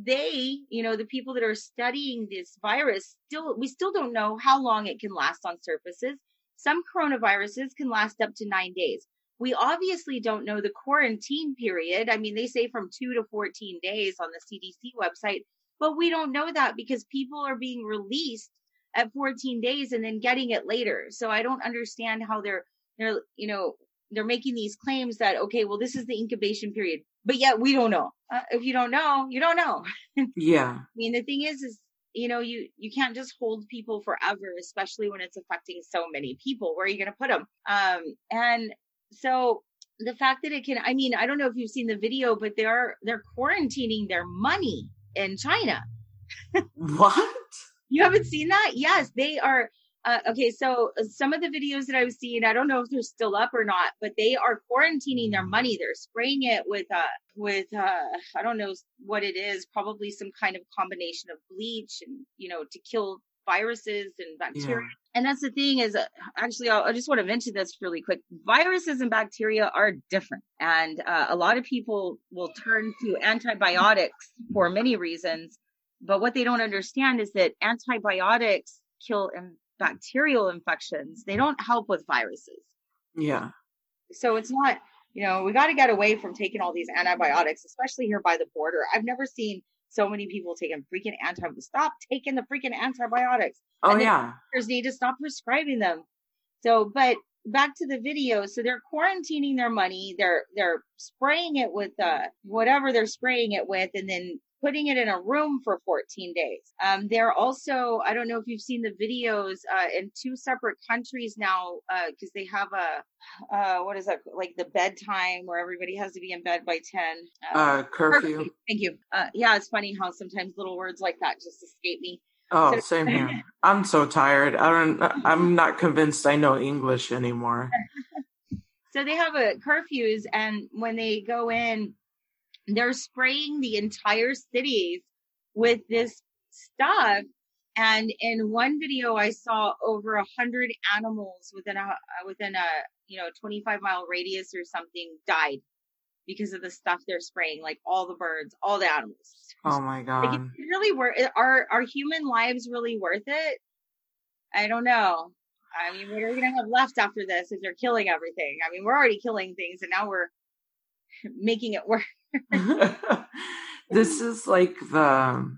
they, 0.00 0.58
you 0.68 0.82
know, 0.82 0.96
the 0.96 1.04
people 1.06 1.34
that 1.34 1.42
are 1.42 1.54
studying 1.54 2.28
this 2.30 2.56
virus 2.62 3.16
still, 3.26 3.56
we 3.58 3.66
still 3.66 3.92
don't 3.92 4.12
know 4.12 4.38
how 4.42 4.62
long 4.62 4.86
it 4.86 5.00
can 5.00 5.12
last 5.12 5.40
on 5.44 5.56
surfaces. 5.62 6.16
Some 6.56 6.82
coronaviruses 6.94 7.74
can 7.76 7.88
last 7.90 8.20
up 8.20 8.30
to 8.36 8.48
nine 8.48 8.72
days. 8.74 9.06
We 9.40 9.54
obviously 9.54 10.20
don't 10.20 10.44
know 10.44 10.60
the 10.60 10.70
quarantine 10.84 11.54
period. 11.56 12.10
I 12.10 12.18
mean, 12.18 12.34
they 12.34 12.46
say 12.46 12.68
from 12.68 12.90
two 12.96 13.14
to 13.14 13.24
14 13.30 13.80
days 13.82 14.16
on 14.20 14.28
the 14.30 14.40
CDC 14.58 14.92
website, 15.00 15.44
but 15.80 15.96
we 15.96 16.10
don't 16.10 16.30
know 16.30 16.52
that 16.52 16.76
because 16.76 17.04
people 17.04 17.44
are 17.46 17.56
being 17.56 17.82
released 17.82 18.50
at 18.94 19.12
14 19.12 19.62
days 19.62 19.92
and 19.92 20.04
then 20.04 20.20
getting 20.20 20.50
it 20.50 20.66
later. 20.66 21.06
So 21.08 21.30
I 21.30 21.42
don't 21.42 21.64
understand 21.64 22.22
how 22.28 22.42
they're, 22.42 22.64
they're, 22.98 23.22
you 23.36 23.48
know, 23.48 23.76
they're 24.10 24.24
making 24.24 24.54
these 24.54 24.76
claims 24.76 25.18
that, 25.18 25.36
okay, 25.36 25.64
well, 25.64 25.78
this 25.78 25.96
is 25.96 26.04
the 26.04 26.18
incubation 26.18 26.72
period, 26.72 27.00
but 27.24 27.36
yet 27.36 27.58
we 27.58 27.72
don't 27.72 27.90
know. 27.90 28.10
Uh, 28.32 28.40
if 28.50 28.62
you 28.62 28.72
don't 28.72 28.90
know, 28.90 29.26
you 29.30 29.40
don't 29.40 29.56
know. 29.56 29.84
Yeah. 30.36 30.80
I 30.80 30.96
mean, 30.96 31.12
the 31.12 31.22
thing 31.22 31.42
is, 31.42 31.62
is, 31.62 31.78
you 32.12 32.28
know, 32.28 32.40
you, 32.40 32.68
you 32.76 32.90
can't 32.90 33.14
just 33.14 33.34
hold 33.40 33.66
people 33.68 34.02
forever, 34.02 34.52
especially 34.58 35.08
when 35.08 35.22
it's 35.22 35.38
affecting 35.38 35.80
so 35.88 36.06
many 36.12 36.36
people. 36.44 36.76
Where 36.76 36.84
are 36.84 36.88
you 36.88 36.98
going 36.98 37.06
to 37.06 37.16
put 37.18 37.28
them? 37.28 37.46
Um, 37.66 38.02
and 38.30 38.74
so 39.12 39.62
the 39.98 40.14
fact 40.14 40.40
that 40.42 40.52
it 40.52 40.64
can, 40.64 40.78
I 40.84 40.94
mean, 40.94 41.14
I 41.14 41.26
don't 41.26 41.38
know 41.38 41.46
if 41.46 41.56
you've 41.56 41.70
seen 41.70 41.86
the 41.86 41.96
video, 41.96 42.36
but 42.36 42.52
they're, 42.56 42.96
they're 43.02 43.22
quarantining 43.36 44.08
their 44.08 44.24
money 44.24 44.90
in 45.14 45.36
China. 45.36 45.82
What? 46.74 47.34
You 47.88 48.04
haven't 48.04 48.26
seen 48.26 48.48
that? 48.48 48.72
Yes, 48.74 49.10
they 49.16 49.38
are. 49.38 49.70
Uh, 50.04 50.18
okay, 50.30 50.50
so 50.50 50.92
uh, 50.98 51.04
some 51.04 51.32
of 51.32 51.42
the 51.42 51.48
videos 51.48 51.86
that 51.86 51.96
I've 51.96 52.12
seen, 52.12 52.44
I 52.44 52.54
don't 52.54 52.68
know 52.68 52.80
if 52.80 52.88
they're 52.88 53.02
still 53.02 53.36
up 53.36 53.50
or 53.52 53.64
not, 53.64 53.92
but 54.00 54.12
they 54.16 54.34
are 54.36 54.62
quarantining 54.70 55.30
their 55.30 55.44
money. 55.44 55.76
They're 55.78 55.94
spraying 55.94 56.44
it 56.44 56.62
with, 56.66 56.86
uh, 56.94 57.02
with, 57.36 57.66
uh, 57.74 58.06
I 58.36 58.42
don't 58.42 58.56
know 58.56 58.72
what 59.04 59.24
it 59.24 59.36
is, 59.36 59.66
probably 59.66 60.10
some 60.10 60.30
kind 60.40 60.56
of 60.56 60.62
combination 60.78 61.30
of 61.30 61.38
bleach 61.50 61.98
and, 62.06 62.20
you 62.38 62.48
know, 62.48 62.64
to 62.70 62.78
kill 62.90 63.18
viruses 63.44 64.12
and 64.18 64.38
bacteria. 64.38 64.86
And 65.14 65.26
that's 65.26 65.40
the 65.40 65.50
thing 65.50 65.80
is, 65.80 65.96
uh, 65.96 66.04
actually, 66.36 66.68
I'll, 66.68 66.84
I 66.84 66.92
just 66.92 67.08
want 67.08 67.20
to 67.20 67.26
mention 67.26 67.52
this 67.54 67.76
really 67.80 68.00
quick. 68.00 68.20
Viruses 68.44 69.00
and 69.00 69.10
bacteria 69.10 69.70
are 69.74 69.94
different. 70.08 70.44
And 70.60 71.02
uh, 71.04 71.26
a 71.28 71.36
lot 71.36 71.58
of 71.58 71.64
people 71.64 72.18
will 72.30 72.50
turn 72.62 72.92
to 73.02 73.16
antibiotics 73.20 74.30
for 74.52 74.70
many 74.70 74.96
reasons. 74.96 75.58
But 76.00 76.20
what 76.20 76.34
they 76.34 76.44
don't 76.44 76.60
understand 76.60 77.20
is 77.20 77.32
that 77.32 77.52
antibiotics 77.60 78.78
kill 79.06 79.30
in 79.36 79.56
bacterial 79.78 80.48
infections. 80.48 81.24
They 81.24 81.36
don't 81.36 81.60
help 81.60 81.88
with 81.88 82.04
viruses. 82.06 82.60
Yeah. 83.16 83.50
So 84.12 84.36
it's 84.36 84.50
not, 84.50 84.78
you 85.12 85.24
know, 85.24 85.42
we 85.42 85.52
got 85.52 85.66
to 85.66 85.74
get 85.74 85.90
away 85.90 86.16
from 86.16 86.34
taking 86.34 86.60
all 86.60 86.72
these 86.72 86.88
antibiotics, 86.94 87.64
especially 87.64 88.06
here 88.06 88.20
by 88.20 88.36
the 88.36 88.46
border. 88.54 88.84
I've 88.94 89.04
never 89.04 89.26
seen 89.26 89.62
so 89.90 90.08
many 90.08 90.26
people 90.26 90.54
taking 90.54 90.84
freaking 90.92 91.14
antibiotics. 91.26 91.66
stop 91.66 91.92
taking 92.10 92.34
the 92.34 92.42
freaking 92.42 92.74
antibiotics 92.74 93.60
Oh 93.82 93.92
And 93.92 94.00
yeah. 94.00 94.32
doctors 94.52 94.68
need 94.68 94.82
to 94.82 94.92
stop 94.92 95.16
prescribing 95.20 95.78
them. 95.78 96.04
So, 96.62 96.90
but 96.94 97.16
back 97.46 97.74
to 97.76 97.86
the 97.86 97.98
video. 97.98 98.46
So 98.46 98.62
they're 98.62 98.82
quarantining 98.92 99.56
their 99.56 99.70
money. 99.70 100.14
They're, 100.18 100.44
they're 100.54 100.82
spraying 100.96 101.56
it 101.56 101.72
with, 101.72 101.92
uh, 102.02 102.26
whatever 102.44 102.92
they're 102.92 103.06
spraying 103.06 103.52
it 103.52 103.66
with 103.66 103.90
and 103.94 104.08
then 104.08 104.40
putting 104.62 104.88
it 104.88 104.96
in 104.98 105.08
a 105.08 105.20
room 105.20 105.60
for 105.64 105.80
14 105.84 106.34
days. 106.34 106.60
Um, 106.84 107.08
they're 107.08 107.32
also, 107.32 108.00
I 108.04 108.14
don't 108.14 108.28
know 108.28 108.38
if 108.38 108.44
you've 108.46 108.60
seen 108.60 108.82
the 108.82 108.90
videos, 109.02 109.58
uh, 109.74 109.86
in 109.96 110.10
two 110.20 110.36
separate 110.36 110.76
countries 110.88 111.36
now, 111.38 111.78
uh, 111.92 112.06
cause 112.20 112.30
they 112.34 112.46
have 112.46 112.68
a, 112.72 113.54
uh, 113.56 113.78
what 113.84 113.96
is 113.96 114.06
that? 114.06 114.18
Like 114.34 114.54
the 114.56 114.66
bedtime 114.66 115.46
where 115.46 115.58
everybody 115.58 115.96
has 115.96 116.12
to 116.12 116.20
be 116.20 116.32
in 116.32 116.42
bed 116.42 116.64
by 116.66 116.80
10. 116.90 117.02
Uh, 117.54 117.82
curfew. 117.84 118.38
Thank 118.68 118.80
you. 118.80 118.96
Uh, 119.12 119.26
yeah, 119.34 119.56
it's 119.56 119.68
funny 119.68 119.96
how 120.00 120.10
sometimes 120.10 120.54
little 120.56 120.76
words 120.76 121.00
like 121.00 121.16
that 121.20 121.34
just 121.36 121.62
escape 121.62 122.00
me. 122.00 122.20
Oh, 122.52 122.74
So- 122.74 122.80
same 122.80 123.06
here. 123.06 123.42
I'm 123.62 123.84
so 123.84 124.06
tired. 124.06 124.56
I 124.56 124.70
don't. 124.70 125.02
I'm 125.24 125.54
not 125.54 125.78
convinced 125.78 126.26
I 126.26 126.36
know 126.36 126.58
English 126.58 127.12
anymore. 127.12 127.70
So 128.92 129.04
they 129.04 129.14
have 129.14 129.36
a 129.36 129.54
curfews, 129.64 130.24
and 130.32 130.68
when 130.72 130.96
they 130.96 131.20
go 131.20 131.48
in, 131.48 131.94
they're 132.76 132.92
spraying 132.92 133.60
the 133.60 133.76
entire 133.76 134.34
cities 134.34 135.02
with 135.54 135.80
this 135.88 136.22
stuff. 136.50 137.24
And 137.76 138.12
in 138.20 138.50
one 138.50 138.80
video, 138.80 139.14
I 139.14 139.30
saw 139.30 139.72
over 139.84 140.16
a 140.16 140.24
hundred 140.38 140.70
animals 140.96 141.52
within 141.54 141.76
a 141.76 141.94
within 142.26 142.54
a 142.54 142.66
you 143.06 143.18
know 143.18 143.28
25 143.40 143.80
mile 143.80 144.06
radius 144.08 144.52
or 144.54 144.64
something 144.64 145.16
died 145.26 145.60
because 146.26 146.52
of 146.52 146.62
the 146.62 146.70
stuff 146.70 147.00
they're 147.06 147.20
spraying. 147.20 147.62
Like 147.62 147.78
all 147.86 148.06
the 148.06 148.14
birds, 148.14 148.54
all 148.62 148.78
the 148.78 148.90
animals. 148.90 149.34
Oh 149.64 149.80
my 149.80 150.02
god. 150.02 150.34
is 150.34 150.40
it 150.58 150.62
really 150.68 150.92
worth? 150.92 151.16
Are 151.36 151.66
are 151.70 151.82
human 151.82 152.26
lives 152.26 152.68
really 152.70 152.98
worth 152.98 153.22
it? 153.26 153.58
I 154.54 154.66
don't 154.66 154.84
know. 154.84 155.30
I 155.72 155.96
mean, 155.96 156.10
what 156.10 156.22
are 156.22 156.30
we 156.30 156.40
gonna 156.40 156.56
have 156.56 156.68
left 156.68 156.98
after 156.98 157.22
this 157.26 157.52
if 157.52 157.60
they're 157.62 157.74
killing 157.74 158.08
everything? 158.08 158.58
I 158.66 158.70
mean, 158.70 158.84
we're 158.84 158.96
already 158.96 159.20
killing 159.20 159.54
things, 159.54 159.82
and 159.82 159.90
now 159.90 160.08
we're 160.08 160.28
making 161.38 161.74
it 161.74 161.86
work. 161.86 162.04
this 163.90 164.20
is 164.20 164.46
like 164.46 164.76
the 164.90 165.56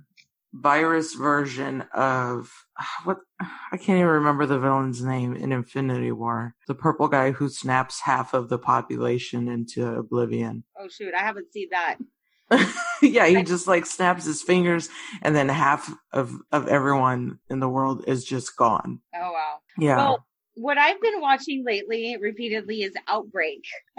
virus 0.52 1.14
version 1.14 1.82
of 1.94 2.50
what 3.04 3.18
I 3.40 3.76
can't 3.76 3.98
even 3.98 4.06
remember 4.06 4.46
the 4.46 4.58
villain's 4.58 5.02
name 5.02 5.34
in 5.34 5.52
Infinity 5.52 6.12
War. 6.12 6.54
The 6.66 6.74
purple 6.74 7.08
guy 7.08 7.32
who 7.32 7.48
snaps 7.48 8.00
half 8.00 8.34
of 8.34 8.48
the 8.48 8.58
population 8.58 9.48
into 9.48 9.86
oblivion. 9.86 10.64
Oh 10.78 10.88
shoot, 10.88 11.14
I 11.14 11.20
haven't 11.20 11.52
seen 11.52 11.68
that. 11.70 11.96
yeah, 13.02 13.26
he 13.26 13.42
just 13.42 13.66
like 13.66 13.86
snaps 13.86 14.24
his 14.24 14.42
fingers 14.42 14.90
and 15.22 15.34
then 15.34 15.48
half 15.48 15.92
of 16.12 16.34
of 16.50 16.68
everyone 16.68 17.38
in 17.48 17.60
the 17.60 17.68
world 17.68 18.04
is 18.06 18.24
just 18.24 18.56
gone. 18.56 19.00
Oh 19.14 19.32
wow. 19.32 19.54
Yeah. 19.78 19.96
Well, 19.96 20.26
what 20.54 20.78
I've 20.78 21.00
been 21.00 21.20
watching 21.20 21.64
lately, 21.66 22.16
repeatedly, 22.20 22.82
is 22.82 22.92
Outbreak. 23.08 23.64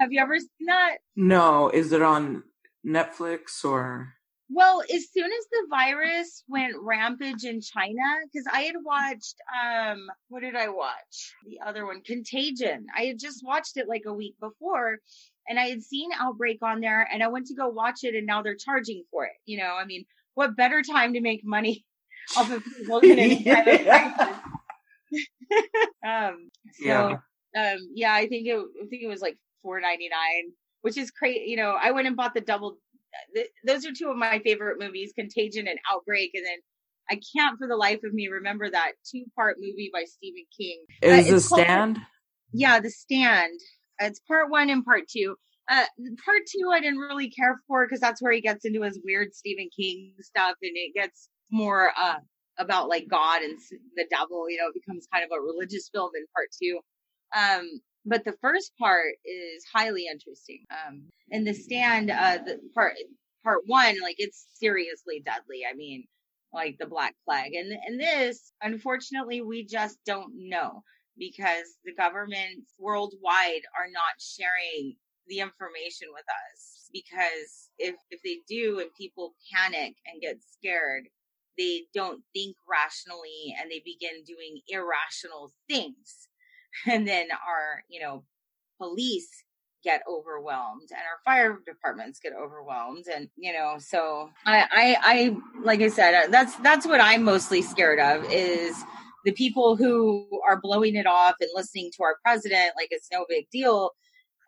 have 0.00 0.12
you 0.12 0.20
ever 0.20 0.38
seen 0.38 0.66
that? 0.66 0.96
no, 1.16 1.70
is 1.70 1.92
it 1.92 2.02
on 2.02 2.42
Netflix 2.86 3.64
or 3.64 4.14
Well, 4.48 4.82
as 4.82 5.06
soon 5.12 5.26
as 5.26 5.46
the 5.50 5.66
virus 5.70 6.44
went 6.48 6.74
rampage 6.80 7.44
in 7.44 7.60
China, 7.60 8.02
because 8.24 8.46
I 8.52 8.62
had 8.62 8.76
watched, 8.84 9.36
um, 9.62 10.06
what 10.28 10.40
did 10.40 10.56
I 10.56 10.68
watch? 10.68 11.34
The 11.46 11.60
other 11.66 11.86
one, 11.86 12.02
Contagion. 12.02 12.86
I 12.96 13.04
had 13.04 13.18
just 13.18 13.44
watched 13.44 13.76
it 13.76 13.88
like 13.88 14.02
a 14.06 14.12
week 14.12 14.34
before 14.40 14.98
and 15.48 15.58
I 15.58 15.66
had 15.66 15.82
seen 15.82 16.10
Outbreak 16.18 16.58
on 16.62 16.80
there 16.80 17.06
and 17.10 17.22
I 17.22 17.28
went 17.28 17.46
to 17.46 17.54
go 17.54 17.68
watch 17.68 18.00
it 18.02 18.14
and 18.14 18.26
now 18.26 18.42
they're 18.42 18.56
charging 18.56 19.04
for 19.10 19.24
it. 19.24 19.32
You 19.46 19.58
know, 19.58 19.74
I 19.74 19.84
mean, 19.84 20.04
what 20.34 20.56
better 20.56 20.82
time 20.82 21.14
to 21.14 21.20
make 21.20 21.42
money 21.44 21.84
off 22.36 22.50
of 22.50 22.64
people 22.64 23.00
than 23.00 23.18
any 23.18 23.44
kind 23.44 23.68
of 23.68 23.80
crisis? 23.82 24.36
um, 26.06 26.50
so, 26.72 26.84
Yeah. 26.86 27.16
um, 27.56 27.78
yeah, 27.94 28.12
I 28.14 28.26
think 28.28 28.46
it, 28.46 28.56
I 28.56 28.86
think 28.88 29.02
it 29.02 29.08
was 29.08 29.20
like 29.22 29.36
four 29.62 29.80
ninety 29.80 30.08
nine, 30.08 30.52
which 30.82 30.96
is 30.96 31.10
crazy. 31.10 31.44
You 31.48 31.56
know, 31.56 31.76
I 31.80 31.90
went 31.92 32.06
and 32.06 32.16
bought 32.16 32.34
the 32.34 32.40
double. 32.40 32.78
Th- 33.34 33.48
those 33.66 33.86
are 33.86 33.92
two 33.92 34.10
of 34.10 34.16
my 34.16 34.40
favorite 34.40 34.78
movies, 34.80 35.12
Contagion 35.16 35.68
and 35.68 35.78
Outbreak, 35.92 36.32
and 36.34 36.44
then 36.44 36.58
I 37.10 37.20
can't 37.36 37.58
for 37.58 37.68
the 37.68 37.76
life 37.76 38.00
of 38.04 38.12
me 38.12 38.28
remember 38.28 38.70
that 38.70 38.92
two 39.10 39.24
part 39.36 39.56
movie 39.60 39.90
by 39.92 40.04
Stephen 40.04 40.44
King. 40.58 40.84
is 41.02 41.12
Uh, 41.28 41.36
the 41.36 41.48
called- 41.48 41.60
stand? 41.66 41.98
Yeah, 42.52 42.80
The 42.80 42.90
Stand. 42.90 43.58
It's 44.00 44.20
part 44.20 44.48
one 44.50 44.70
and 44.70 44.84
part 44.84 45.02
two. 45.08 45.36
Uh, 45.70 45.86
part 46.24 46.42
two 46.46 46.70
I 46.72 46.80
didn't 46.80 46.98
really 46.98 47.30
care 47.30 47.60
for 47.66 47.86
because 47.86 48.00
that's 48.00 48.20
where 48.22 48.32
he 48.32 48.40
gets 48.40 48.64
into 48.64 48.82
his 48.82 49.00
weird 49.04 49.32
Stephen 49.34 49.68
King 49.76 50.14
stuff, 50.20 50.56
and 50.62 50.72
it 50.74 50.92
gets 50.94 51.28
more 51.50 51.90
uh 51.96 52.16
about 52.58 52.88
like 52.88 53.08
God 53.08 53.42
and 53.42 53.58
the 53.96 54.06
devil. 54.10 54.48
You 54.48 54.58
know, 54.58 54.68
it 54.68 54.74
becomes 54.74 55.06
kind 55.12 55.24
of 55.24 55.30
a 55.36 55.40
religious 55.40 55.88
film 55.92 56.10
in 56.16 56.24
part 56.34 56.48
two. 56.60 56.80
Um, 57.36 57.80
but 58.06 58.24
the 58.24 58.36
first 58.40 58.72
part 58.78 59.14
is 59.24 59.64
highly 59.72 60.06
interesting. 60.10 60.64
Um, 60.70 61.04
and 61.30 61.46
the 61.46 61.54
stand, 61.54 62.10
uh, 62.10 62.38
the 62.44 62.60
part 62.74 62.94
part 63.42 63.62
one, 63.66 64.00
like 64.00 64.16
it's 64.18 64.46
seriously 64.54 65.22
deadly. 65.24 65.62
I 65.70 65.74
mean, 65.74 66.04
like 66.52 66.76
the 66.78 66.86
Black 66.86 67.14
Plague. 67.24 67.54
And, 67.54 67.72
and 67.86 68.00
this, 68.00 68.52
unfortunately, 68.62 69.42
we 69.42 69.66
just 69.66 69.98
don't 70.06 70.32
know 70.36 70.82
because 71.18 71.76
the 71.84 71.94
governments 71.94 72.72
worldwide 72.78 73.62
are 73.78 73.90
not 73.92 74.14
sharing 74.18 74.96
the 75.28 75.40
information 75.40 76.08
with 76.12 76.24
us 76.52 76.90
because 76.92 77.70
if 77.78 77.94
if 78.10 78.20
they 78.22 78.38
do 78.48 78.78
and 78.78 78.90
people 78.98 79.34
panic 79.52 79.94
and 80.06 80.20
get 80.20 80.36
scared 80.42 81.04
they 81.58 81.84
don't 81.94 82.22
think 82.34 82.56
rationally 82.68 83.54
and 83.60 83.70
they 83.70 83.82
begin 83.84 84.24
doing 84.26 84.60
irrational 84.68 85.52
things. 85.68 86.28
And 86.88 87.06
then 87.06 87.28
our 87.30 87.84
you 87.88 88.00
know 88.00 88.24
police 88.80 89.28
get 89.84 90.02
overwhelmed 90.10 90.88
and 90.90 90.98
our 90.98 91.20
fire 91.24 91.60
departments 91.64 92.18
get 92.18 92.32
overwhelmed 92.32 93.04
and 93.06 93.28
you 93.36 93.52
know 93.52 93.76
so 93.78 94.28
I, 94.44 94.66
I 94.72 94.96
i 95.02 95.36
like 95.62 95.82
i 95.82 95.88
said 95.88 96.14
uh, 96.14 96.26
that's 96.30 96.56
that's 96.56 96.84
what 96.84 97.00
i'm 97.00 97.22
mostly 97.22 97.62
scared 97.62 98.00
of 98.00 98.24
is 98.32 98.82
the 99.24 99.32
people 99.32 99.76
who 99.76 100.28
are 100.46 100.60
blowing 100.60 100.94
it 100.96 101.06
off 101.06 101.34
and 101.40 101.50
listening 101.54 101.90
to 101.96 102.02
our 102.02 102.16
president 102.22 102.72
like 102.76 102.88
it's 102.90 103.08
no 103.10 103.24
big 103.28 103.48
deal. 103.50 103.90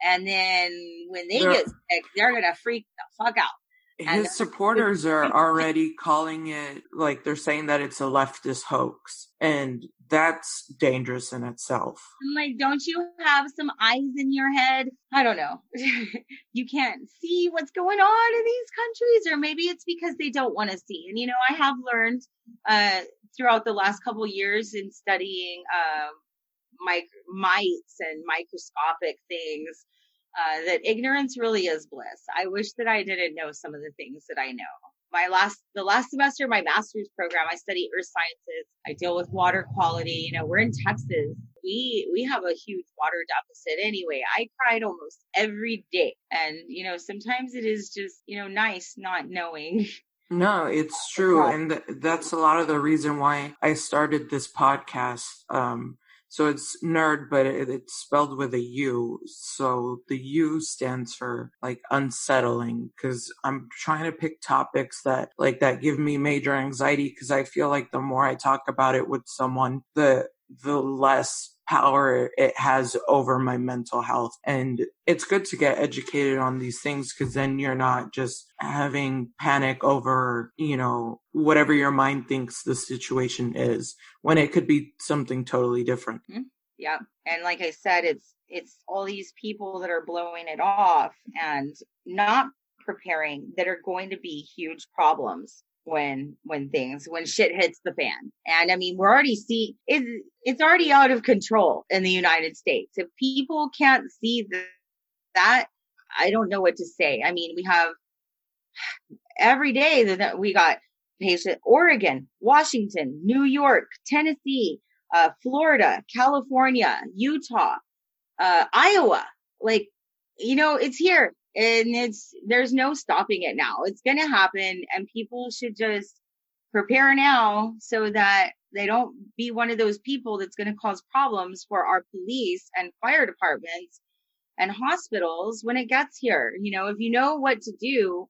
And 0.05 0.27
then 0.27 0.71
when 1.09 1.27
they 1.29 1.41
they're, 1.41 1.53
get 1.53 1.67
sick 1.67 2.05
they're 2.15 2.33
gonna 2.33 2.55
freak 2.55 2.87
the 2.97 3.25
fuck 3.25 3.39
out 3.39 3.51
his 3.99 4.37
supporters 4.37 5.07
are 5.07 5.25
already 5.25 5.95
calling 5.95 6.49
it 6.49 6.83
like 6.93 7.25
they're 7.25 7.37
saying 7.37 7.67
that 7.67 7.81
it's 7.81 8.01
a 8.01 8.05
leftist 8.05 8.65
hoax 8.65 9.29
and 9.41 9.87
that's 10.09 10.67
dangerous 10.79 11.33
in 11.33 11.43
itself. 11.45 12.03
I'm 12.23 12.35
like 12.35 12.59
don't 12.59 12.85
you 12.87 13.07
have 13.25 13.47
some 13.57 13.71
eyes 13.81 14.13
in 14.17 14.33
your 14.33 14.53
head? 14.53 14.89
I 15.13 15.23
don't 15.23 15.37
know. 15.37 15.63
You 16.53 16.65
can't 16.65 17.03
see 17.21 17.49
what's 17.51 17.71
going 17.71 17.99
on 17.99 18.35
in 18.35 18.45
these 18.45 18.71
countries 18.75 19.35
or 19.35 19.37
maybe 19.37 19.65
it's 19.65 19.85
because 19.85 20.17
they 20.17 20.31
don't 20.31 20.55
want 20.55 20.71
to 20.71 20.79
see. 20.79 21.05
And 21.09 21.19
you 21.19 21.27
know 21.27 21.35
i 21.51 21.53
have 21.53 21.77
learned 21.93 22.23
uh 22.69 23.01
throughout 23.37 23.65
the 23.67 23.75
last 23.75 24.01
couple 24.03 24.27
years 24.27 24.73
in 24.75 24.91
studying 24.91 25.63
um 25.75 26.15
mites 27.29 27.97
and 28.01 28.23
microscopic 28.27 29.19
things 29.29 29.85
uh, 30.37 30.65
that 30.67 30.81
ignorance 30.85 31.39
really 31.39 31.67
is 31.67 31.87
bliss. 31.87 32.23
I 32.37 32.47
wish 32.47 32.73
that 32.75 32.87
I 32.87 33.03
didn't 33.03 33.35
know 33.35 33.53
some 33.53 33.75
of 33.75 33.81
the 33.81 33.93
things 33.97 34.25
that 34.29 34.41
I 34.41 34.53
know. 34.53 34.65
My 35.13 35.29
last, 35.31 35.59
the 35.75 35.85
last 35.85 36.11
semester, 36.11 36.45
of 36.45 36.51
my 36.51 36.63
master's 36.63 37.09
program, 37.17 37.47
I 37.51 37.57
study 37.57 37.89
earth 37.97 38.07
sciences. 38.07 38.67
I 38.87 38.93
deal 38.93 39.17
with 39.17 39.29
water 39.31 39.67
quality. 39.75 40.29
You 40.31 40.39
know, 40.39 40.45
we're 40.45 40.59
in 40.59 40.73
Texas. 40.87 41.37
We, 41.65 42.09
we 42.13 42.25
have 42.25 42.45
a 42.45 42.55
huge 42.55 42.87
water 42.99 43.25
deficit 43.29 43.85
anyway. 43.85 44.23
I 44.37 44.49
cried 44.61 44.83
almost 44.83 45.25
every 45.35 45.85
day. 45.93 46.17
And, 46.31 46.59
you 46.69 46.85
know, 46.85 46.97
sometimes 46.97 47.55
it 47.55 47.65
is 47.65 47.91
just, 47.97 48.17
you 48.27 48.39
know, 48.39 48.49
nice 48.49 48.95
not 48.97 49.29
knowing 49.29 49.87
No, 50.29 50.67
it's 50.67 51.13
true. 51.13 51.47
And 51.47 51.81
that's 52.01 52.33
a 52.33 52.37
lot 52.37 52.59
of 52.59 52.67
the 52.67 52.81
reason 52.81 53.19
why 53.19 53.55
I 53.63 53.75
started 53.75 54.29
this 54.29 54.51
podcast. 54.51 55.45
Um, 55.49 55.99
so 56.29 56.49
it's 56.49 56.83
nerd, 56.83 57.31
but 57.31 57.47
it, 57.47 57.69
it's 57.69 57.95
spelled 57.95 58.37
with 58.37 58.53
a 58.55 58.61
U. 58.61 59.21
So 59.27 60.01
the 60.09 60.19
U 60.19 60.61
stands 60.61 61.15
for 61.15 61.51
like 61.63 61.81
unsettling 61.91 62.91
because 62.97 63.33
I'm 63.45 63.69
trying 63.73 64.05
to 64.05 64.13
pick 64.13 64.41
topics 64.41 65.03
that 65.05 65.31
like 65.39 65.61
that 65.61 65.81
give 65.81 65.99
me 65.99 66.19
major 66.19 66.55
anxiety 66.55 67.09
because 67.09 67.31
I 67.31 67.45
feel 67.45 67.69
like 67.69 67.91
the 67.91 68.01
more 68.01 68.27
I 68.27 68.35
talk 68.35 68.63
about 68.69 68.95
it 68.95 69.09
with 69.09 69.23
someone, 69.27 69.83
the 69.95 70.29
the 70.63 70.81
less 70.81 71.57
power 71.69 72.31
it 72.37 72.57
has 72.57 72.97
over 73.09 73.39
my 73.39 73.57
mental 73.57 74.01
health. 74.01 74.33
And 74.45 74.87
it's 75.07 75.25
good 75.25 75.45
to 75.47 75.57
get 75.57 75.79
educated 75.79 76.39
on 76.39 76.59
these 76.59 76.81
things 76.81 77.13
because 77.13 77.35
then 77.35 77.59
you're 77.59 77.75
not 77.75 78.13
just 78.13 78.47
having 78.61 79.31
panic 79.41 79.83
over, 79.83 80.53
you 80.57 80.77
know, 80.77 81.21
whatever 81.33 81.73
your 81.73 81.91
mind 81.91 82.29
thinks 82.29 82.63
the 82.63 82.75
situation 82.75 83.57
is 83.57 83.97
when 84.23 84.39
it 84.39 84.53
could 84.53 84.67
be 84.67 84.95
something 85.01 85.45
totally 85.45 85.83
different. 85.83 86.23
Mm-hmm. 86.31 86.43
Yeah. 86.79 86.99
And 87.27 87.43
like 87.43 87.61
I 87.61 87.71
said, 87.71 88.05
it's, 88.05 88.35
it's 88.49 88.77
all 88.87 89.05
these 89.05 89.33
people 89.41 89.81
that 89.81 89.91
are 89.91 90.05
blowing 90.07 90.47
it 90.47 90.61
off 90.61 91.15
and 91.41 91.75
not 92.05 92.47
preparing 92.85 93.53
that 93.57 93.67
are 93.67 93.81
going 93.85 94.11
to 94.11 94.19
be 94.19 94.47
huge 94.57 94.87
problems 94.95 95.65
when 95.87 96.37
when 96.45 96.69
things 96.69 97.07
when 97.09 97.27
shit 97.27 97.53
hits 97.55 97.81
the 97.85 97.93
fan. 97.95 98.33
And 98.47 98.71
i 98.71 98.77
mean 98.77 98.97
we're 98.97 99.11
already 99.11 99.37
see 99.37 99.77
it's 99.87 100.07
it's 100.43 100.63
already 100.63 100.93
out 100.93 101.11
of 101.11 101.23
control 101.23 101.85
in 101.91 102.03
the 102.03 102.11
united 102.11 102.57
states. 102.57 102.93
If 102.97 103.09
people 103.19 103.71
can't 103.77 104.11
see 104.21 104.47
that 105.35 105.67
i 106.19 106.31
don't 106.31 106.49
know 106.49 106.61
what 106.61 106.77
to 106.77 106.85
say. 106.85 107.23
I 107.25 107.33
mean 107.33 107.53
we 107.57 107.63
have 107.65 107.93
every 109.39 109.73
day 109.73 110.15
that 110.17 110.39
we 110.39 110.53
got 110.53 110.79
patient 111.21 111.59
oregon 111.65 112.29
washington 112.41 113.21
new 113.25 113.43
york 113.43 113.89
tennessee 114.07 114.81
uh, 115.15 115.31
florida 115.43 116.03
california 116.15 117.01
utah 117.15 117.77
uh, 118.39 118.65
iowa. 118.73 119.25
Like 119.61 119.89
you 120.39 120.57
know 120.57 120.77
it's 120.77 120.97
here 120.97 121.33
and 121.57 121.87
it's 121.89 122.35
there's 122.47 122.73
no 122.73 122.95
stopping 122.95 123.43
it 123.43 123.57
now. 123.57 123.79
It's 123.85 124.03
going 124.03 124.19
to 124.19 124.29
happen 124.29 124.83
and 124.95 125.09
people 125.13 125.51
should 125.51 125.77
just 125.77 126.21
prepare 126.73 127.15
now 127.15 127.75
so 127.81 128.11
that 128.11 128.53
they 128.75 128.87
don't 128.87 129.15
be 129.37 129.51
one 129.51 129.71
of 129.71 129.79
those 129.79 129.99
people 129.99 130.39
that's 130.39 130.57
going 130.57 130.69
to 130.69 130.75
cause 130.75 131.03
problems 131.11 131.65
for 131.69 131.87
our 131.87 132.05
police 132.11 132.69
and 132.77 132.93
fire 133.01 133.25
departments 133.25 134.01
and 134.59 134.71
hospitals 134.71 135.63
when 135.65 135.77
it 135.79 135.89
gets 135.89 136.19
here. 136.19 136.55
You 136.61 136.73
know 136.73 136.89
if 136.89 136.99
you 136.99 137.11
know 137.11 137.37
what 137.37 137.63
to 137.63 137.73
do 137.81 138.29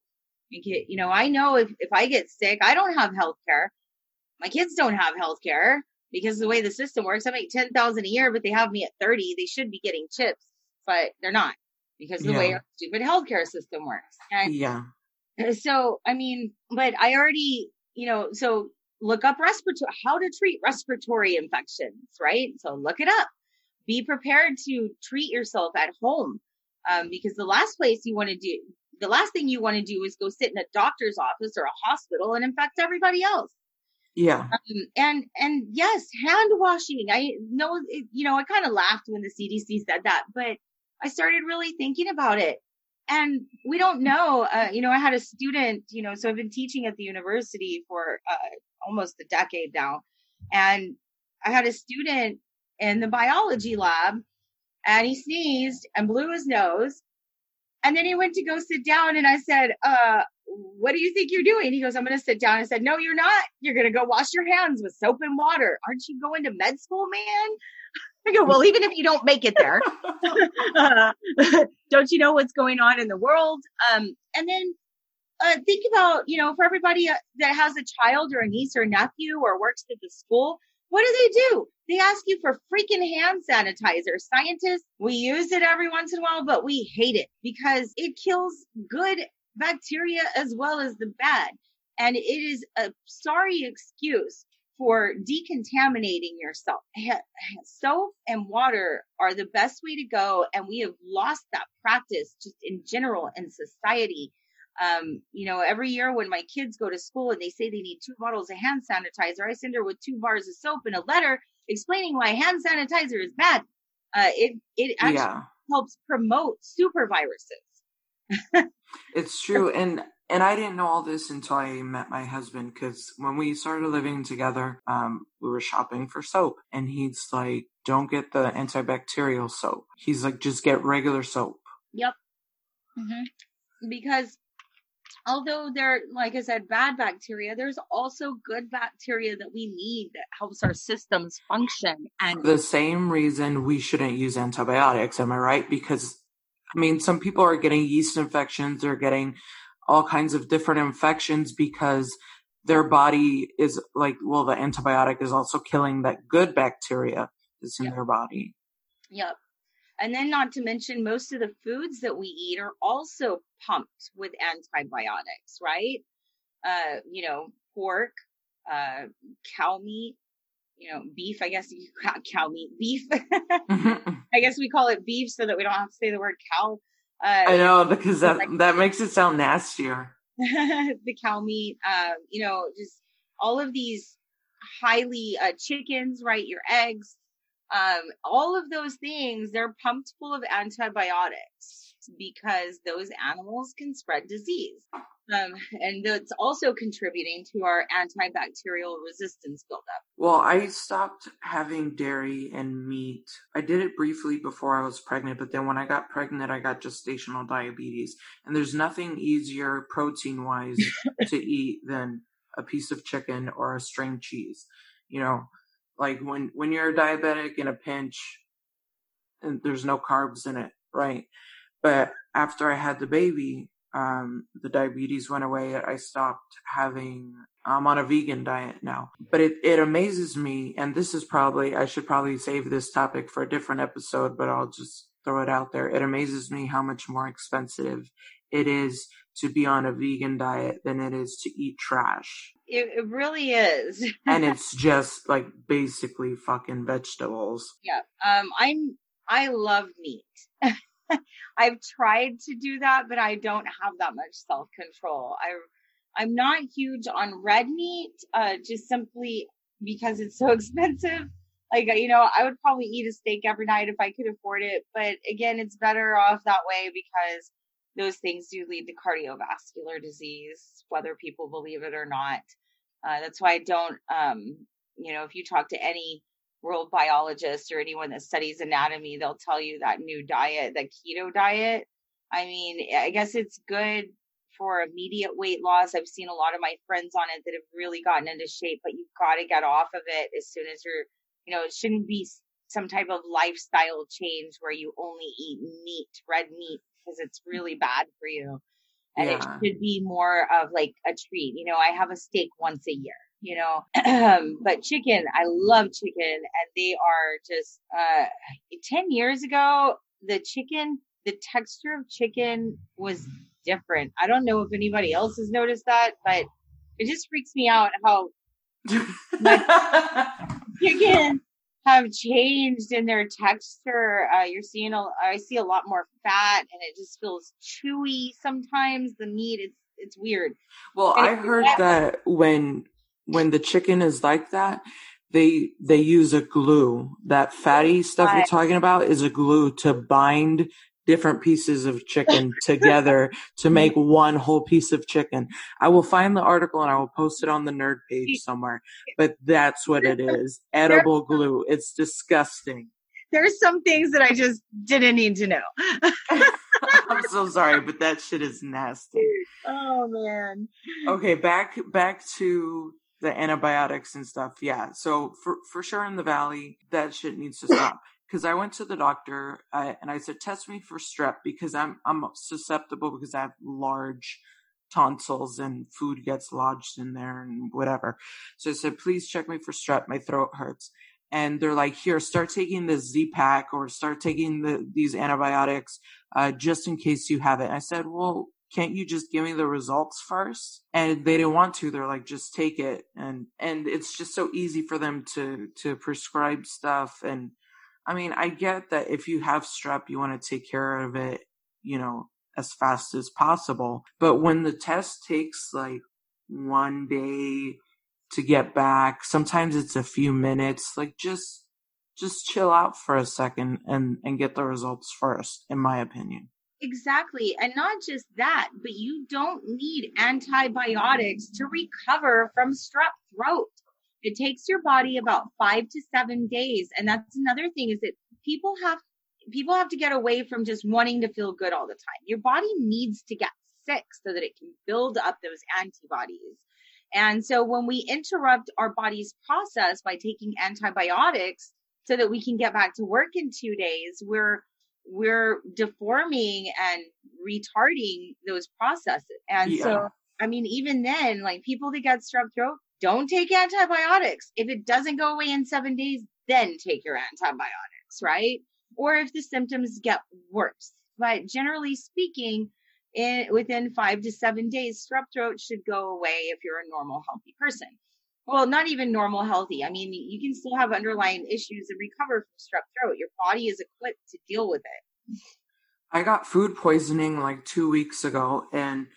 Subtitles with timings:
[0.50, 3.72] you know i know if, if i get sick i don't have health care
[4.40, 7.26] my kids don't have health care because the way the system works.
[7.26, 10.06] I make 10000 a year but they have me at 30 they should be getting
[10.10, 10.46] CHIPs
[10.86, 11.54] but they're not
[11.98, 12.38] because the yeah.
[12.38, 14.16] way our stupid healthcare system works.
[14.30, 14.82] And yeah.
[15.60, 18.68] So, I mean, but I already, you know, so
[19.00, 22.52] look up respiratory, how to treat respiratory infections, right?
[22.58, 23.28] So look it up.
[23.86, 26.40] Be prepared to treat yourself at home.
[26.90, 28.60] Um, because the last place you want to do,
[29.00, 31.64] the last thing you want to do is go sit in a doctor's office or
[31.64, 33.50] a hospital and infect everybody else.
[34.14, 34.40] Yeah.
[34.40, 37.06] Um, and, and yes, hand washing.
[37.10, 37.78] I know,
[38.12, 40.56] you know, I kind of laughed when the CDC said that, but
[41.02, 42.58] I started really thinking about it.
[43.08, 46.36] And we don't know, uh, you know, I had a student, you know, so I've
[46.36, 48.36] been teaching at the university for uh,
[48.86, 50.00] almost a decade now.
[50.52, 50.96] And
[51.44, 52.38] I had a student
[52.80, 54.16] in the biology lab
[54.84, 57.00] and he sneezed and blew his nose.
[57.84, 61.12] And then he went to go sit down and I said, uh, what do you
[61.14, 61.72] think you're doing?
[61.72, 62.58] He goes, I'm going to sit down.
[62.58, 63.44] I said, no, you're not.
[63.60, 65.78] You're going to go wash your hands with soap and water.
[65.86, 67.56] Aren't you going to med school, man?
[68.26, 69.80] I go, well, even if you don't make it there,
[70.76, 71.12] uh,
[71.90, 73.60] don't you know what's going on in the world?
[73.92, 74.74] Um, and then
[75.44, 78.74] uh, think about, you know, for everybody uh, that has a child or a niece
[78.76, 80.58] or nephew or works at the school,
[80.88, 81.66] what do they do?
[81.88, 84.18] They ask you for freaking hand sanitizer.
[84.18, 88.18] Scientists, we use it every once in a while, but we hate it because it
[88.22, 88.54] kills
[88.88, 89.18] good
[89.56, 91.50] bacteria as well as the bad.
[91.98, 94.45] And it is a sorry excuse
[94.78, 96.80] for decontaminating yourself.
[97.64, 100.46] Soap and water are the best way to go.
[100.54, 104.32] And we have lost that practice just in general in society.
[104.82, 107.80] Um, you know, every year when my kids go to school and they say they
[107.80, 110.94] need two bottles of hand sanitizer, I send her with two bars of soap and
[110.94, 113.62] a letter explaining why hand sanitizer is bad.
[114.14, 115.42] Uh, it, it actually yeah.
[115.70, 118.70] helps promote super viruses.
[119.14, 119.70] it's true.
[119.70, 123.54] And and I didn't know all this until I met my husband because when we
[123.54, 128.50] started living together, um, we were shopping for soap and he's like, don't get the
[128.50, 129.86] antibacterial soap.
[129.96, 131.60] He's like, just get regular soap.
[131.92, 132.14] Yep.
[132.98, 133.88] Mm-hmm.
[133.88, 134.36] Because
[135.28, 140.26] although there, like I said, bad bacteria, there's also good bacteria that we need that
[140.36, 142.08] helps our systems function.
[142.20, 145.70] And the same reason we shouldn't use antibiotics, am I right?
[145.70, 146.20] Because
[146.74, 149.36] I mean, some people are getting yeast infections, they're getting
[149.88, 152.10] all kinds of different infections because
[152.64, 157.30] their body is like, well, the antibiotic is also killing that good bacteria
[157.62, 157.94] that's in yep.
[157.94, 158.54] their body.
[159.10, 159.36] Yep.
[159.98, 164.10] And then, not to mention, most of the foods that we eat are also pumped
[164.14, 166.00] with antibiotics, right?
[166.66, 168.12] Uh, you know, pork,
[168.70, 169.04] uh,
[169.56, 170.16] cow meat,
[170.76, 171.40] you know, beef.
[171.40, 171.88] I guess you
[172.34, 173.08] cow meat, beef.
[173.08, 174.10] Mm-hmm.
[174.34, 176.34] I guess we call it beef so that we don't have to say the word
[176.52, 176.78] cow.
[177.24, 180.12] Uh, I know because that like, that makes it sound nastier.
[180.38, 183.00] the cow meat, uh, you know, just
[183.40, 184.16] all of these
[184.82, 186.46] highly uh, chickens, right?
[186.46, 187.16] Your eggs,
[187.74, 194.28] um, all of those things, they're pumped full of antibiotics because those animals can spread
[194.28, 194.82] disease.
[195.32, 199.84] Um, and that's also contributing to our antibacterial resistance buildup.
[200.16, 203.24] Well, I stopped having dairy and meat.
[203.54, 206.60] I did it briefly before I was pregnant, but then when I got pregnant, I
[206.60, 208.14] got gestational diabetes.
[208.44, 210.78] And there's nothing easier protein wise
[211.26, 212.22] to eat than
[212.56, 214.66] a piece of chicken or a string cheese.
[215.08, 215.44] You know,
[215.98, 218.40] like when, when you're diabetic in a pinch
[219.42, 221.24] and there's no carbs in it, right?
[221.82, 225.74] But after I had the baby, um, the diabetes went away.
[225.74, 227.32] I stopped having,
[227.64, 229.10] I'm on a vegan diet now.
[229.30, 233.30] But it, it amazes me, and this is probably, I should probably save this topic
[233.30, 235.88] for a different episode, but I'll just throw it out there.
[235.88, 238.10] It amazes me how much more expensive
[238.52, 242.52] it is to be on a vegan diet than it is to eat trash.
[242.66, 244.12] It, it really is.
[244.26, 247.78] and it's just like basically fucking vegetables.
[247.82, 248.00] Yeah.
[248.24, 250.24] Um, I'm, I love meat.
[251.58, 255.36] I've tried to do that, but I don't have that much self control.
[255.40, 259.48] I, I'm not huge on red meat, uh, just simply
[259.82, 261.28] because it's so expensive.
[261.72, 264.62] Like, you know, I would probably eat a steak every night if I could afford
[264.62, 264.84] it.
[264.94, 267.50] But again, it's better off that way because
[267.96, 272.40] those things do lead to cardiovascular disease, whether people believe it or not.
[273.06, 274.56] Uh, that's why I don't, um,
[274.96, 276.22] you know, if you talk to any
[276.66, 281.32] world biologist or anyone that studies anatomy, they'll tell you that new diet, the keto
[281.32, 281.86] diet.
[282.32, 284.06] I mean, I guess it's good
[284.58, 285.94] for immediate weight loss.
[285.94, 288.80] I've seen a lot of my friends on it that have really gotten into shape,
[288.82, 291.04] but you've got to get off of it as soon as you're,
[291.46, 292.26] you know, it shouldn't be
[292.66, 297.74] some type of lifestyle change where you only eat meat, red meat, because it's really
[297.74, 297.86] mm-hmm.
[297.86, 298.58] bad for you.
[299.16, 299.36] And yeah.
[299.36, 301.54] it should be more of like a treat.
[301.56, 303.84] You know, I have a steak once a year you know.
[304.62, 307.80] but chicken, I love chicken, and they are just.
[307.96, 308.26] Uh,
[308.84, 309.94] Ten years ago,
[310.26, 313.26] the chicken, the texture of chicken was
[313.64, 314.12] different.
[314.20, 316.44] I don't know if anybody else has noticed that, but
[316.98, 318.28] it just freaks me out how
[320.82, 321.40] chicken
[321.84, 324.28] have changed in their texture.
[324.32, 328.30] Uh, you're seeing a, I see a lot more fat, and it just feels chewy.
[328.40, 330.52] Sometimes the meat, it's it's weird.
[330.94, 332.84] Well, and I heard that when
[333.26, 334.80] when the chicken is like that,
[335.32, 337.16] they they use a glue.
[337.26, 340.70] That fatty stuff you're talking about is a glue to bind
[341.06, 345.48] different pieces of chicken together to make one whole piece of chicken.
[345.80, 348.82] I will find the article and I will post it on the Nurd page somewhere.
[349.16, 350.60] But that's what it is.
[350.72, 351.64] Edible glue.
[351.68, 352.88] It's disgusting.
[353.32, 355.62] There's some things that I just didn't need to know.
[356.30, 359.22] I'm so sorry, but that shit is nasty.
[359.66, 360.68] Oh man.
[361.08, 364.54] Okay, back back to the antibiotics and stuff.
[364.60, 364.90] Yeah.
[364.92, 368.00] So for, for sure in the valley, that shit needs to stop.
[368.30, 371.76] Cause I went to the doctor uh, and I said, test me for strep because
[371.76, 374.40] I'm, I'm susceptible because I have large
[374.92, 378.16] tonsils and food gets lodged in there and whatever.
[378.56, 380.08] So I said, please check me for strep.
[380.08, 380.90] My throat hurts.
[381.32, 385.98] And they're like, here, start taking the Z pack or start taking the, these antibiotics,
[386.34, 387.64] uh, just in case you have it.
[387.64, 390.82] And I said, well, can't you just give me the results first?
[390.92, 391.90] And they didn't want to.
[391.90, 393.04] They're like just take it.
[393.16, 397.22] And and it's just so easy for them to to prescribe stuff.
[397.24, 397.52] And
[398.08, 401.16] i mean i get that if you have strep you want to take care of
[401.16, 401.40] it
[401.82, 404.04] you know as fast as possible.
[404.20, 406.02] But when the test takes like
[406.48, 407.76] one day
[408.32, 411.64] to get back sometimes it's a few minutes like just
[412.18, 416.48] just chill out for a second and and get the results first in my opinion
[416.86, 417.56] Exactly.
[417.60, 423.66] And not just that, but you don't need antibiotics to recover from strep throat.
[424.22, 426.88] It takes your body about five to seven days.
[426.96, 428.12] And that's another thing is that
[428.44, 428.98] people have
[429.50, 432.22] people have to get away from just wanting to feel good all the time.
[432.24, 433.50] Your body needs to get
[433.88, 436.56] sick so that it can build up those antibodies.
[437.14, 441.72] And so when we interrupt our body's process by taking antibiotics
[442.04, 444.62] so that we can get back to work in two days, we're
[445.08, 447.02] we're deforming and
[447.46, 449.40] retarding those processes.
[449.48, 449.82] And yeah.
[449.82, 450.08] so,
[450.40, 454.52] I mean, even then, like people that get strep throat, don't take antibiotics.
[454.56, 458.60] If it doesn't go away in seven days, then take your antibiotics, right?
[458.96, 460.92] Or if the symptoms get worse.
[461.18, 462.70] But generally speaking,
[463.14, 467.22] in within five to seven days, strep throat should go away if you're a normal,
[467.28, 467.88] healthy person.
[468.46, 469.84] Well, not even normal, healthy.
[469.84, 473.16] I mean, you can still have underlying issues and recover from strep throat.
[473.18, 475.40] Your body is equipped to deal with it.
[476.12, 479.08] I got food poisoning like two weeks ago, and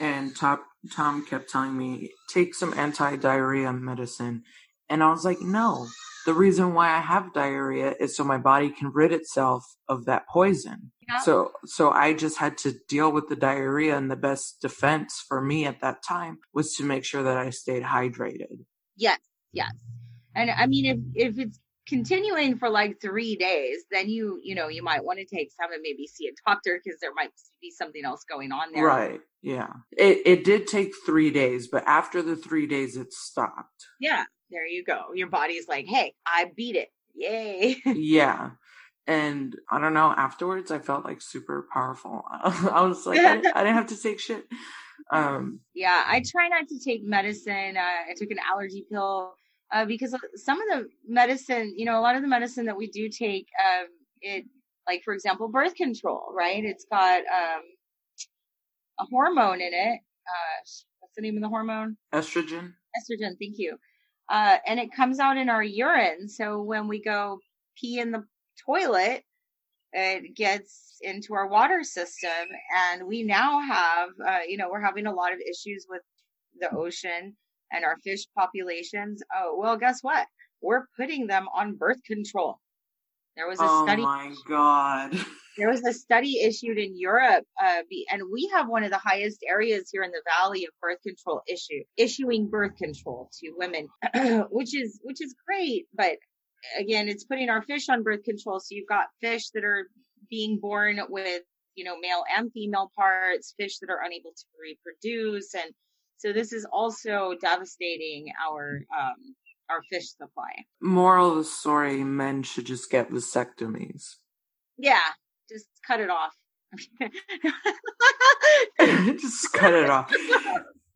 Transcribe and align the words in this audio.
and 0.00 0.34
top 0.34 0.66
Tom 0.92 1.24
kept 1.24 1.48
telling 1.48 1.78
me 1.78 2.10
take 2.28 2.54
some 2.54 2.74
anti-diarrhea 2.74 3.72
medicine, 3.72 4.42
and 4.88 5.02
I 5.02 5.10
was 5.10 5.24
like, 5.24 5.40
no. 5.40 5.86
The 6.26 6.34
reason 6.34 6.74
why 6.74 6.90
I 6.90 7.00
have 7.00 7.34
diarrhea 7.34 7.94
is 8.00 8.16
so 8.16 8.24
my 8.24 8.38
body 8.38 8.70
can 8.70 8.90
rid 8.92 9.12
itself 9.12 9.64
of 9.88 10.06
that 10.06 10.26
poison. 10.28 10.92
Yeah. 11.08 11.20
So 11.20 11.52
so 11.66 11.90
I 11.90 12.14
just 12.14 12.38
had 12.38 12.56
to 12.58 12.74
deal 12.88 13.12
with 13.12 13.28
the 13.28 13.36
diarrhea, 13.36 13.96
and 13.96 14.10
the 14.10 14.16
best 14.16 14.60
defense 14.60 15.22
for 15.26 15.40
me 15.42 15.66
at 15.66 15.80
that 15.80 16.02
time 16.02 16.38
was 16.54 16.74
to 16.76 16.84
make 16.84 17.04
sure 17.04 17.22
that 17.22 17.36
I 17.36 17.50
stayed 17.50 17.82
hydrated. 17.82 18.64
Yes, 18.96 19.20
yes, 19.52 19.72
and 20.34 20.50
I 20.50 20.66
mean 20.66 20.86
if 20.86 20.98
if 21.14 21.38
it's 21.38 21.58
continuing 21.86 22.56
for 22.56 22.70
like 22.70 23.00
three 23.00 23.36
days, 23.36 23.84
then 23.90 24.08
you, 24.08 24.40
you 24.42 24.54
know, 24.54 24.68
you 24.68 24.82
might 24.82 25.04
want 25.04 25.18
to 25.18 25.24
take 25.24 25.50
some 25.52 25.72
and 25.72 25.82
maybe 25.82 26.06
see 26.06 26.26
a 26.26 26.50
doctor 26.50 26.80
because 26.82 26.98
there 27.00 27.12
might 27.14 27.30
be 27.60 27.70
something 27.70 28.04
else 28.04 28.24
going 28.28 28.52
on 28.52 28.72
there. 28.72 28.84
Right. 28.84 29.20
Yeah. 29.42 29.68
It 29.92 30.22
it 30.24 30.44
did 30.44 30.66
take 30.66 30.92
three 31.04 31.30
days, 31.30 31.68
but 31.68 31.84
after 31.86 32.22
the 32.22 32.36
three 32.36 32.66
days, 32.66 32.96
it 32.96 33.12
stopped. 33.12 33.86
Yeah. 34.00 34.24
There 34.54 34.66
you 34.68 34.84
go. 34.84 35.12
Your 35.14 35.26
body's 35.26 35.66
like, 35.66 35.86
hey, 35.86 36.14
I 36.24 36.52
beat 36.56 36.76
it. 36.76 36.88
Yay. 37.12 37.82
yeah. 37.86 38.50
And 39.04 39.56
I 39.68 39.80
don't 39.80 39.94
know, 39.94 40.14
afterwards, 40.16 40.70
I 40.70 40.78
felt 40.78 41.04
like 41.04 41.20
super 41.20 41.66
powerful. 41.72 42.22
I 42.30 42.84
was 42.86 43.04
like, 43.04 43.18
I, 43.18 43.32
I 43.32 43.64
didn't 43.64 43.74
have 43.74 43.88
to 43.88 44.00
take 44.00 44.20
shit. 44.20 44.46
Um, 45.12 45.58
yeah, 45.74 46.04
I 46.06 46.22
try 46.24 46.46
not 46.46 46.68
to 46.68 46.78
take 46.78 47.02
medicine. 47.02 47.76
Uh, 47.76 48.10
I 48.10 48.14
took 48.16 48.30
an 48.30 48.38
allergy 48.48 48.86
pill 48.88 49.34
uh, 49.72 49.86
because 49.86 50.16
some 50.36 50.60
of 50.60 50.68
the 50.68 50.88
medicine, 51.06 51.74
you 51.76 51.84
know, 51.84 51.98
a 51.98 52.00
lot 52.00 52.14
of 52.14 52.22
the 52.22 52.28
medicine 52.28 52.66
that 52.66 52.76
we 52.76 52.86
do 52.86 53.08
take, 53.08 53.48
um, 53.60 53.88
it, 54.20 54.44
like 54.86 55.02
for 55.04 55.14
example, 55.14 55.48
birth 55.48 55.74
control, 55.74 56.22
right? 56.32 56.64
It's 56.64 56.86
got 56.88 57.18
um, 57.18 57.62
a 59.00 59.04
hormone 59.10 59.60
in 59.60 59.74
it. 59.74 59.98
Uh, 59.98 60.60
what's 61.00 61.14
the 61.16 61.22
name 61.22 61.36
of 61.36 61.42
the 61.42 61.48
hormone? 61.48 61.96
Estrogen. 62.14 62.74
Estrogen. 62.96 63.32
Thank 63.40 63.58
you. 63.58 63.78
Uh, 64.28 64.56
and 64.66 64.80
it 64.80 64.94
comes 64.94 65.18
out 65.18 65.36
in 65.36 65.48
our 65.48 65.62
urine. 65.62 66.28
So 66.28 66.62
when 66.62 66.88
we 66.88 67.02
go 67.02 67.38
pee 67.78 67.98
in 67.98 68.10
the 68.10 68.24
toilet, 68.66 69.22
it 69.92 70.34
gets 70.34 70.96
into 71.02 71.34
our 71.34 71.46
water 71.46 71.84
system, 71.84 72.48
and 72.74 73.06
we 73.06 73.22
now 73.22 73.60
have, 73.60 74.08
uh, 74.26 74.38
you 74.48 74.56
know, 74.56 74.68
we're 74.70 74.80
having 74.80 75.06
a 75.06 75.12
lot 75.14 75.32
of 75.32 75.38
issues 75.38 75.86
with 75.88 76.02
the 76.58 76.74
ocean 76.74 77.36
and 77.70 77.84
our 77.84 77.96
fish 78.02 78.26
populations. 78.36 79.22
Oh, 79.34 79.56
well, 79.58 79.76
guess 79.76 80.00
what? 80.02 80.26
We're 80.60 80.86
putting 80.96 81.26
them 81.26 81.46
on 81.54 81.76
birth 81.76 82.02
control. 82.06 82.58
There 83.36 83.48
was 83.48 83.60
a 83.60 83.64
oh 83.64 83.84
study. 83.84 84.02
Oh 84.02 84.06
my 84.06 84.34
god. 84.48 85.18
There 85.56 85.70
was 85.70 85.84
a 85.84 85.92
study 85.92 86.40
issued 86.40 86.78
in 86.78 86.98
Europe, 86.98 87.44
uh, 87.62 87.82
and 88.10 88.22
we 88.32 88.50
have 88.52 88.68
one 88.68 88.82
of 88.82 88.90
the 88.90 88.98
highest 88.98 89.38
areas 89.48 89.88
here 89.88 90.02
in 90.02 90.10
the 90.10 90.20
valley 90.26 90.64
of 90.64 90.72
birth 90.82 91.00
control 91.02 91.42
issue, 91.46 91.84
issuing 91.96 92.48
birth 92.48 92.76
control 92.76 93.30
to 93.38 93.52
women, 93.56 93.86
which 94.50 94.74
is 94.74 94.98
which 95.04 95.22
is 95.22 95.32
great. 95.46 95.86
But 95.94 96.16
again, 96.76 97.08
it's 97.08 97.22
putting 97.22 97.50
our 97.50 97.62
fish 97.62 97.88
on 97.88 98.02
birth 98.02 98.24
control. 98.24 98.58
So 98.58 98.74
you've 98.74 98.88
got 98.88 99.06
fish 99.20 99.50
that 99.50 99.62
are 99.62 99.88
being 100.28 100.58
born 100.58 100.98
with 101.08 101.44
you 101.76 101.84
know 101.84 102.00
male 102.00 102.24
and 102.36 102.50
female 102.52 102.90
parts, 102.96 103.54
fish 103.56 103.78
that 103.78 103.90
are 103.90 104.02
unable 104.04 104.32
to 104.32 104.44
reproduce, 104.60 105.54
and 105.54 105.72
so 106.16 106.32
this 106.32 106.52
is 106.52 106.66
also 106.72 107.34
devastating 107.40 108.32
our 108.44 108.80
um, 108.98 109.36
our 109.70 109.82
fish 109.90 110.10
supply. 110.10 110.64
Moral 110.80 111.32
of 111.32 111.36
the 111.36 111.44
story: 111.44 112.04
Men 112.04 112.42
should 112.42 112.66
just 112.66 112.90
get 112.90 113.10
vasectomies. 113.10 114.16
Yeah, 114.76 114.98
just 115.48 115.66
cut 115.86 116.00
it 116.00 116.10
off. 116.10 116.34
just 119.18 119.52
cut 119.52 119.74
it 119.74 119.90
off. 119.90 120.12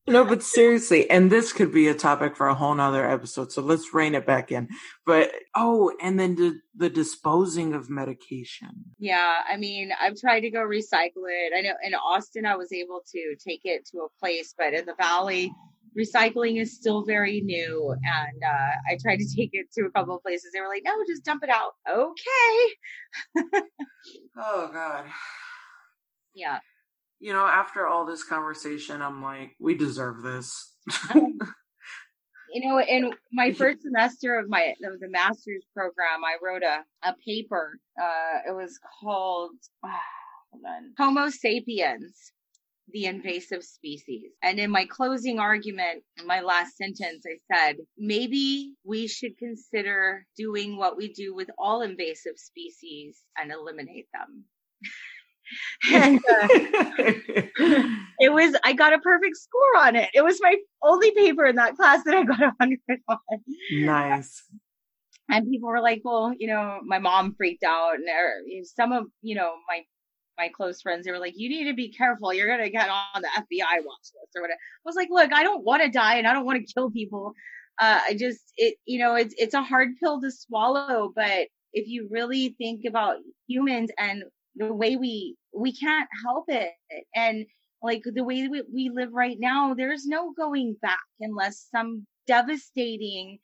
No, 0.08 0.24
but 0.24 0.42
seriously, 0.42 1.08
and 1.10 1.30
this 1.30 1.52
could 1.52 1.70
be 1.70 1.86
a 1.86 1.94
topic 1.94 2.34
for 2.34 2.48
a 2.48 2.54
whole 2.54 2.74
nother 2.74 3.08
episode. 3.08 3.52
So 3.52 3.60
let's 3.60 3.92
rein 3.92 4.14
it 4.14 4.26
back 4.26 4.50
in. 4.50 4.68
But 5.04 5.32
oh, 5.54 5.92
and 6.00 6.18
then 6.18 6.34
the 6.34 6.58
the 6.74 6.88
disposing 6.88 7.74
of 7.74 7.90
medication. 7.90 8.70
Yeah, 8.98 9.34
I 9.50 9.58
mean, 9.58 9.90
I've 10.00 10.16
tried 10.16 10.40
to 10.40 10.50
go 10.50 10.60
recycle 10.60 11.26
it. 11.28 11.52
I 11.56 11.60
know 11.60 11.74
in 11.84 11.94
Austin 11.94 12.46
I 12.46 12.56
was 12.56 12.72
able 12.72 13.02
to 13.12 13.36
take 13.46 13.60
it 13.64 13.86
to 13.92 13.98
a 13.98 14.18
place, 14.18 14.54
but 14.56 14.72
in 14.72 14.86
the 14.86 14.94
valley, 14.94 15.52
recycling 15.98 16.60
is 16.60 16.76
still 16.76 17.04
very 17.04 17.40
new. 17.40 17.90
And 17.92 18.42
uh, 18.44 18.92
I 18.92 18.98
tried 19.02 19.18
to 19.18 19.36
take 19.36 19.50
it 19.52 19.66
to 19.72 19.86
a 19.86 19.90
couple 19.90 20.16
of 20.16 20.22
places. 20.22 20.50
They 20.52 20.60
were 20.60 20.68
like, 20.68 20.82
"No, 20.84 20.92
just 21.08 21.24
dump 21.24 21.42
it 21.42 21.50
out." 21.50 21.72
Okay. 21.88 23.62
oh 24.36 24.70
God. 24.72 25.06
Yeah 26.34 26.58
you 27.20 27.32
know, 27.32 27.46
after 27.46 27.86
all 27.86 28.06
this 28.06 28.22
conversation, 28.22 29.02
I'm 29.02 29.22
like, 29.22 29.56
we 29.58 29.76
deserve 29.76 30.22
this. 30.22 30.74
you 31.14 31.38
know, 32.54 32.80
in 32.80 33.12
my 33.32 33.52
first 33.58 33.82
semester 33.82 34.38
of 34.38 34.48
my 34.48 34.74
of 34.84 35.00
the 35.00 35.08
master's 35.08 35.64
program, 35.74 36.24
I 36.24 36.36
wrote 36.42 36.62
a 36.62 36.84
a 37.08 37.14
paper. 37.26 37.78
Uh, 38.00 38.50
it 38.50 38.54
was 38.54 38.78
called 39.00 39.56
uh, 39.82 39.88
Homo 40.96 41.28
sapiens. 41.30 42.32
The 42.92 43.04
invasive 43.04 43.62
species. 43.62 44.30
And 44.42 44.58
in 44.58 44.70
my 44.70 44.86
closing 44.86 45.38
argument, 45.38 46.02
in 46.18 46.26
my 46.26 46.40
last 46.40 46.76
sentence, 46.76 47.24
I 47.26 47.54
said, 47.54 47.76
maybe 47.98 48.74
we 48.84 49.06
should 49.08 49.36
consider 49.38 50.24
doing 50.36 50.76
what 50.76 50.96
we 50.96 51.12
do 51.12 51.34
with 51.34 51.48
all 51.58 51.82
invasive 51.82 52.36
species 52.36 53.18
and 53.36 53.52
eliminate 53.52 54.06
them. 54.14 54.44
and 55.92 56.18
uh, 56.18 56.48
it 58.20 58.32
was 58.32 58.54
I 58.64 58.72
got 58.72 58.92
a 58.92 58.98
perfect 58.98 59.36
score 59.36 59.78
on 59.78 59.96
it. 59.96 60.10
It 60.14 60.22
was 60.22 60.38
my 60.40 60.56
only 60.82 61.10
paper 61.12 61.46
in 61.46 61.56
that 61.56 61.76
class 61.76 62.04
that 62.04 62.14
I 62.14 62.24
got 62.24 62.42
a 62.42 62.52
hundred 62.60 62.80
on. 63.08 63.18
Nice. 63.72 64.42
And 65.30 65.50
people 65.50 65.68
were 65.68 65.80
like, 65.80 66.00
"Well, 66.04 66.32
you 66.38 66.48
know, 66.48 66.80
my 66.84 66.98
mom 66.98 67.34
freaked 67.36 67.64
out, 67.64 67.94
and 67.94 68.66
some 68.66 68.92
of 68.92 69.06
you 69.20 69.34
know 69.34 69.52
my 69.68 69.82
my 70.38 70.48
close 70.48 70.80
friends 70.80 71.04
they 71.04 71.10
were 71.10 71.18
like, 71.18 71.34
"You 71.36 71.48
need 71.48 71.64
to 71.64 71.74
be 71.74 71.92
careful. 71.92 72.32
You're 72.32 72.48
gonna 72.48 72.70
get 72.70 72.88
on 72.88 73.22
the 73.22 73.28
FBI 73.28 73.84
watch 73.84 74.08
list 74.14 74.36
or 74.36 74.42
whatever." 74.42 74.58
I 74.58 74.86
was 74.86 74.96
like, 74.96 75.10
"Look, 75.10 75.32
I 75.32 75.42
don't 75.42 75.64
want 75.64 75.82
to 75.82 75.90
die, 75.90 76.16
and 76.16 76.26
I 76.26 76.32
don't 76.32 76.46
want 76.46 76.66
to 76.66 76.72
kill 76.74 76.90
people. 76.90 77.34
Uh, 77.78 78.00
I 78.08 78.14
just 78.14 78.52
it 78.56 78.76
you 78.86 78.98
know 78.98 79.14
it's 79.14 79.34
it's 79.38 79.54
a 79.54 79.62
hard 79.62 79.90
pill 80.00 80.20
to 80.20 80.30
swallow, 80.30 81.12
but 81.14 81.48
if 81.72 81.86
you 81.88 82.08
really 82.10 82.54
think 82.58 82.84
about 82.86 83.16
humans 83.46 83.90
and 83.98 84.24
the 84.56 84.72
way 84.72 84.96
we 84.96 85.36
we 85.54 85.72
can't 85.72 86.08
help 86.24 86.46
it 86.48 86.70
and 87.14 87.46
like 87.82 88.02
the 88.04 88.24
way 88.24 88.48
we, 88.48 88.62
we 88.72 88.90
live 88.92 89.10
right 89.12 89.36
now 89.38 89.74
there's 89.74 90.06
no 90.06 90.32
going 90.32 90.76
back 90.82 90.98
unless 91.20 91.66
some 91.70 92.06
devastating 92.26 93.38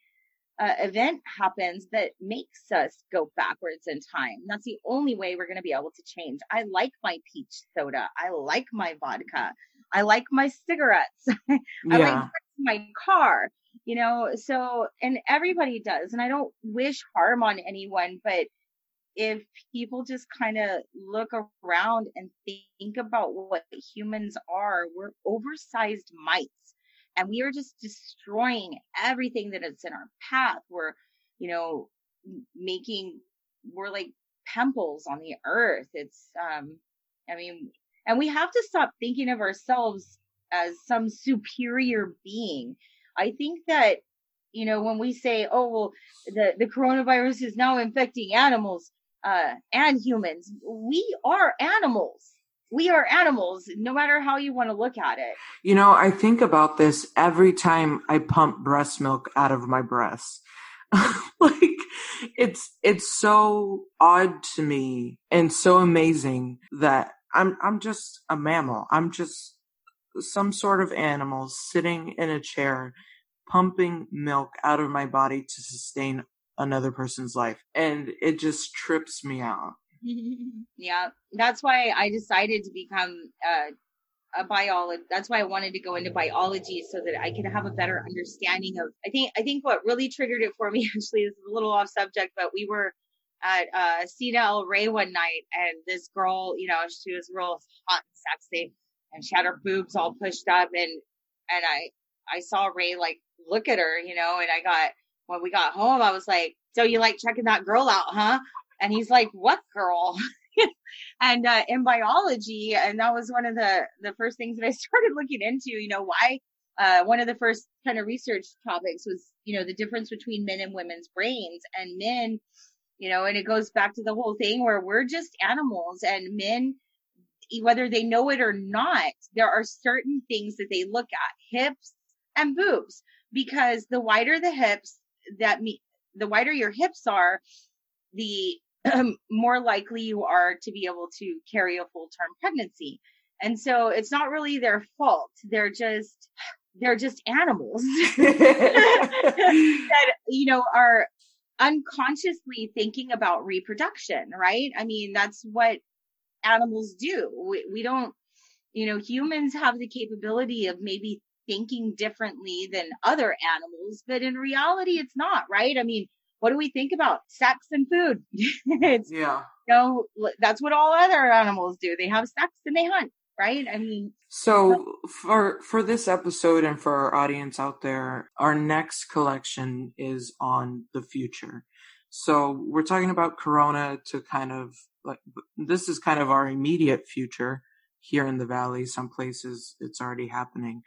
uh, 0.59 0.73
event 0.79 1.21
happens 1.39 1.87
that 1.91 2.11
makes 2.21 2.71
us 2.73 3.03
go 3.11 3.31
backwards 3.35 3.87
in 3.87 3.99
time. 3.99 4.37
That's 4.47 4.63
the 4.63 4.77
only 4.85 5.15
way 5.15 5.35
we're 5.35 5.47
going 5.47 5.57
to 5.57 5.63
be 5.63 5.73
able 5.73 5.91
to 5.95 6.03
change. 6.05 6.39
I 6.51 6.63
like 6.71 6.91
my 7.03 7.17
peach 7.31 7.61
soda. 7.77 8.09
I 8.17 8.29
like 8.31 8.67
my 8.71 8.95
vodka. 8.99 9.53
I 9.93 10.01
like 10.01 10.25
my 10.31 10.49
cigarettes. 10.67 11.27
I 11.49 11.59
yeah. 11.85 11.97
like 11.97 12.23
my 12.57 12.87
car 13.05 13.49
you 13.83 13.93
know? 13.93 14.29
So 14.35 14.87
and 15.01 15.19
everybody 15.27 15.81
does 15.81 16.13
and 16.13 16.21
i 16.21 16.29
don't 16.29 16.51
wish 16.63 17.03
harm 17.13 17.43
on 17.43 17.59
anyone 17.59 18.21
but 18.23 18.47
if 19.15 19.41
people 19.71 20.03
just 20.03 20.27
kind 20.37 20.57
of 20.57 20.81
look 20.93 21.29
around 21.63 22.07
and 22.15 22.29
think 22.45 22.97
about 22.97 23.33
what 23.33 23.63
humans 23.95 24.35
are, 24.49 24.85
we're 24.95 25.11
oversized 25.25 26.11
mites 26.13 26.64
and 27.17 27.29
we 27.29 27.41
are 27.41 27.51
just 27.51 27.75
destroying 27.81 28.79
everything 29.03 29.51
that 29.51 29.63
is 29.63 29.83
in 29.83 29.93
our 29.93 30.09
path. 30.29 30.61
We're, 30.69 30.93
you 31.39 31.49
know, 31.49 31.89
making, 32.55 33.19
we're 33.73 33.89
like 33.89 34.11
pimples 34.53 35.05
on 35.09 35.19
the 35.19 35.35
earth. 35.45 35.87
It's, 35.93 36.29
um, 36.39 36.77
I 37.29 37.35
mean, 37.35 37.71
and 38.07 38.19
we 38.19 38.27
have 38.27 38.51
to 38.51 38.63
stop 38.67 38.91
thinking 38.99 39.29
of 39.29 39.39
ourselves 39.39 40.19
as 40.51 40.75
some 40.85 41.09
superior 41.09 42.13
being. 42.23 42.75
I 43.17 43.31
think 43.31 43.61
that, 43.67 43.97
you 44.51 44.65
know, 44.65 44.83
when 44.83 44.99
we 44.99 45.13
say, 45.13 45.47
oh, 45.51 45.69
well, 45.69 45.91
the, 46.27 46.53
the 46.57 46.67
coronavirus 46.67 47.41
is 47.43 47.55
now 47.55 47.77
infecting 47.79 48.33
animals, 48.35 48.91
uh, 49.23 49.55
and 49.73 49.99
humans, 49.99 50.51
we 50.63 51.03
are 51.25 51.55
animals. 51.59 52.34
We 52.71 52.89
are 52.89 53.05
animals, 53.05 53.69
no 53.77 53.93
matter 53.93 54.21
how 54.21 54.37
you 54.37 54.53
want 54.53 54.69
to 54.69 54.75
look 54.75 54.97
at 54.97 55.19
it. 55.19 55.35
You 55.63 55.75
know, 55.75 55.93
I 55.93 56.11
think 56.11 56.41
about 56.41 56.77
this 56.77 57.07
every 57.15 57.53
time 57.53 58.01
I 58.09 58.19
pump 58.19 58.63
breast 58.63 58.99
milk 58.99 59.29
out 59.35 59.51
of 59.51 59.67
my 59.67 59.81
breasts. 59.81 60.41
like 61.39 61.53
it's 62.37 62.71
it's 62.83 63.11
so 63.19 63.85
odd 63.99 64.43
to 64.55 64.61
me 64.61 65.19
and 65.31 65.51
so 65.51 65.77
amazing 65.77 66.59
that 66.79 67.11
I'm 67.33 67.57
I'm 67.61 67.79
just 67.79 68.21
a 68.29 68.35
mammal. 68.35 68.85
I'm 68.91 69.11
just 69.11 69.55
some 70.19 70.51
sort 70.51 70.81
of 70.81 70.93
animal 70.93 71.49
sitting 71.49 72.15
in 72.17 72.29
a 72.29 72.39
chair 72.39 72.93
pumping 73.49 74.07
milk 74.11 74.49
out 74.63 74.79
of 74.79 74.89
my 74.89 75.05
body 75.05 75.41
to 75.41 75.61
sustain 75.61 76.23
another 76.57 76.91
person's 76.91 77.35
life 77.35 77.61
and 77.75 78.11
it 78.21 78.39
just 78.39 78.73
trips 78.73 79.25
me 79.25 79.41
out 79.41 79.73
yeah 80.77 81.09
that's 81.33 81.63
why 81.63 81.91
i 81.95 82.09
decided 82.09 82.63
to 82.63 82.71
become 82.73 83.15
uh, 83.45 83.71
a 84.39 84.43
biologist 84.43 85.05
that's 85.09 85.29
why 85.29 85.39
i 85.39 85.43
wanted 85.43 85.73
to 85.73 85.79
go 85.79 85.95
into 85.95 86.11
biology 86.11 86.83
so 86.89 86.99
that 87.05 87.19
i 87.21 87.31
could 87.31 87.45
have 87.45 87.65
a 87.65 87.71
better 87.71 88.03
understanding 88.09 88.77
of 88.79 88.87
i 89.05 89.09
think 89.09 89.31
i 89.37 89.41
think 89.41 89.65
what 89.65 89.85
really 89.85 90.09
triggered 90.09 90.41
it 90.41 90.51
for 90.57 90.69
me 90.71 90.89
actually 90.95 91.21
is 91.21 91.33
a 91.49 91.53
little 91.53 91.71
off 91.71 91.89
subject 91.89 92.31
but 92.35 92.51
we 92.53 92.67
were 92.69 92.93
at 93.43 93.67
uh 93.73 94.05
Cine 94.05 94.35
El 94.35 94.65
Rey 94.65 94.87
one 94.87 95.11
night 95.11 95.43
and 95.53 95.77
this 95.87 96.09
girl 96.15 96.55
you 96.57 96.67
know 96.67 96.79
she 96.87 97.13
was 97.13 97.29
real 97.33 97.59
hot 97.87 98.01
and 98.03 98.49
sexy 98.51 98.73
and 99.13 99.23
she 99.23 99.35
had 99.35 99.45
her 99.45 99.59
boobs 99.63 99.95
all 99.95 100.15
pushed 100.21 100.47
up 100.47 100.69
and 100.73 101.01
and 101.49 101.63
i 101.65 101.89
i 102.35 102.39
saw 102.39 102.69
ray 102.73 102.95
like 102.95 103.19
look 103.49 103.67
at 103.67 103.79
her 103.79 103.99
you 103.99 104.15
know 104.15 104.39
and 104.39 104.49
i 104.49 104.61
got 104.63 104.91
when 105.27 105.41
we 105.41 105.51
got 105.51 105.73
home, 105.73 106.01
I 106.01 106.11
was 106.11 106.27
like, 106.27 106.55
so 106.75 106.83
you 106.83 106.99
like 106.99 107.17
checking 107.17 107.45
that 107.45 107.65
girl 107.65 107.89
out, 107.89 108.05
huh? 108.07 108.39
And 108.81 108.91
he's 108.91 109.09
like, 109.09 109.29
what 109.33 109.59
girl? 109.73 110.17
and 111.21 111.45
uh, 111.45 111.63
in 111.67 111.83
biology, 111.83 112.75
and 112.75 112.99
that 112.99 113.13
was 113.13 113.31
one 113.31 113.45
of 113.45 113.55
the 113.55 113.81
the 114.01 114.13
first 114.17 114.37
things 114.37 114.57
that 114.57 114.65
I 114.65 114.71
started 114.71 115.11
looking 115.15 115.41
into. 115.41 115.71
You 115.71 115.87
know, 115.89 116.03
why? 116.03 116.39
Uh, 116.77 117.05
one 117.05 117.21
of 117.21 117.27
the 117.27 117.35
first 117.35 117.67
kind 117.87 117.97
of 117.97 118.05
research 118.05 118.45
topics 118.67 119.05
was, 119.05 119.27
you 119.45 119.57
know, 119.57 119.65
the 119.65 119.73
difference 119.73 120.09
between 120.09 120.43
men 120.43 120.59
and 120.59 120.73
women's 120.73 121.07
brains, 121.07 121.61
and 121.79 121.97
men, 121.97 122.39
you 122.97 123.09
know, 123.09 123.23
and 123.23 123.37
it 123.37 123.45
goes 123.45 123.71
back 123.71 123.93
to 123.95 124.03
the 124.03 124.13
whole 124.13 124.35
thing 124.41 124.63
where 124.63 124.81
we're 124.81 125.05
just 125.05 125.31
animals, 125.41 126.03
and 126.03 126.35
men, 126.35 126.75
whether 127.61 127.89
they 127.89 128.03
know 128.03 128.29
it 128.29 128.41
or 128.41 128.53
not, 128.53 129.13
there 129.35 129.49
are 129.49 129.63
certain 129.63 130.21
things 130.27 130.57
that 130.57 130.67
they 130.69 130.83
look 130.83 131.07
at, 131.13 131.59
hips 131.59 131.93
and 132.35 132.57
boobs, 132.57 133.03
because 133.31 133.87
the 133.89 134.01
wider 134.01 134.37
the 134.39 134.51
hips, 134.51 134.99
that 135.39 135.61
me 135.61 135.81
the 136.13 136.27
wider 136.27 136.51
your 136.51 136.71
hips 136.71 137.07
are, 137.07 137.39
the 138.13 138.57
um, 138.93 139.17
more 139.29 139.59
likely 139.59 140.03
you 140.03 140.23
are 140.23 140.55
to 140.61 140.71
be 140.71 140.85
able 140.85 141.09
to 141.19 141.39
carry 141.51 141.77
a 141.77 141.85
full 141.93 142.07
term 142.07 142.29
pregnancy. 142.41 142.99
And 143.41 143.59
so 143.59 143.89
it's 143.89 144.11
not 144.11 144.29
really 144.29 144.59
their 144.59 144.85
fault. 144.97 145.31
They're 145.43 145.71
just 145.71 146.29
they're 146.79 146.95
just 146.95 147.21
animals 147.25 147.81
that 148.17 150.11
you 150.27 150.45
know 150.45 150.63
are 150.73 151.07
unconsciously 151.59 152.71
thinking 152.75 153.11
about 153.11 153.45
reproduction, 153.45 154.29
right? 154.37 154.71
I 154.77 154.83
mean, 154.85 155.13
that's 155.13 155.43
what 155.51 155.79
animals 156.43 156.93
do. 156.93 157.31
We, 157.49 157.65
we 157.71 157.83
don't, 157.83 158.13
you 158.73 158.85
know, 158.87 158.97
humans 158.97 159.53
have 159.53 159.79
the 159.79 159.87
capability 159.87 160.67
of 160.67 160.81
maybe 160.81 161.21
thinking 161.47 161.93
differently 161.95 162.69
than 162.71 162.89
other 163.03 163.35
animals, 163.55 164.03
but 164.07 164.21
in 164.21 164.35
reality, 164.35 164.93
it's 164.93 165.15
not, 165.15 165.43
right? 165.49 165.77
I 165.77 165.83
mean, 165.83 166.07
what 166.45 166.51
do 166.51 166.57
we 166.57 166.69
think 166.69 166.91
about 166.93 167.21
sex 167.27 167.57
and 167.71 167.87
food? 167.91 168.21
it's, 168.31 169.11
yeah. 169.11 169.41
You 169.67 169.73
know, 169.73 170.03
that's 170.37 170.61
what 170.61 170.73
all 170.73 170.93
other 170.93 171.31
animals 171.31 171.75
do. 171.81 171.95
They 171.97 172.07
have 172.07 172.27
sex 172.27 172.51
and 172.67 172.75
they 172.75 172.85
hunt, 172.85 173.11
right? 173.39 173.65
I 173.67 173.79
mean, 173.79 174.13
so 174.29 174.85
for 175.23 175.59
for 175.63 175.81
this 175.81 176.07
episode 176.07 176.63
and 176.63 176.79
for 176.79 176.93
our 176.93 177.15
audience 177.15 177.59
out 177.59 177.81
there, 177.81 178.29
our 178.37 178.53
next 178.53 179.05
collection 179.05 179.95
is 179.97 180.35
on 180.39 180.83
the 180.93 181.01
future. 181.01 181.65
So 182.11 182.63
we're 182.67 182.83
talking 182.83 183.09
about 183.09 183.39
Corona 183.39 183.97
to 184.11 184.21
kind 184.21 184.51
of 184.51 184.75
like 185.03 185.17
this 185.57 185.89
is 185.89 185.97
kind 185.97 186.19
of 186.19 186.29
our 186.29 186.47
immediate 186.47 187.07
future 187.07 187.63
here 188.01 188.27
in 188.27 188.37
the 188.37 188.45
valley. 188.45 188.85
Some 188.85 189.09
places 189.09 189.77
it's 189.79 189.99
already 189.99 190.27
happening. 190.27 190.83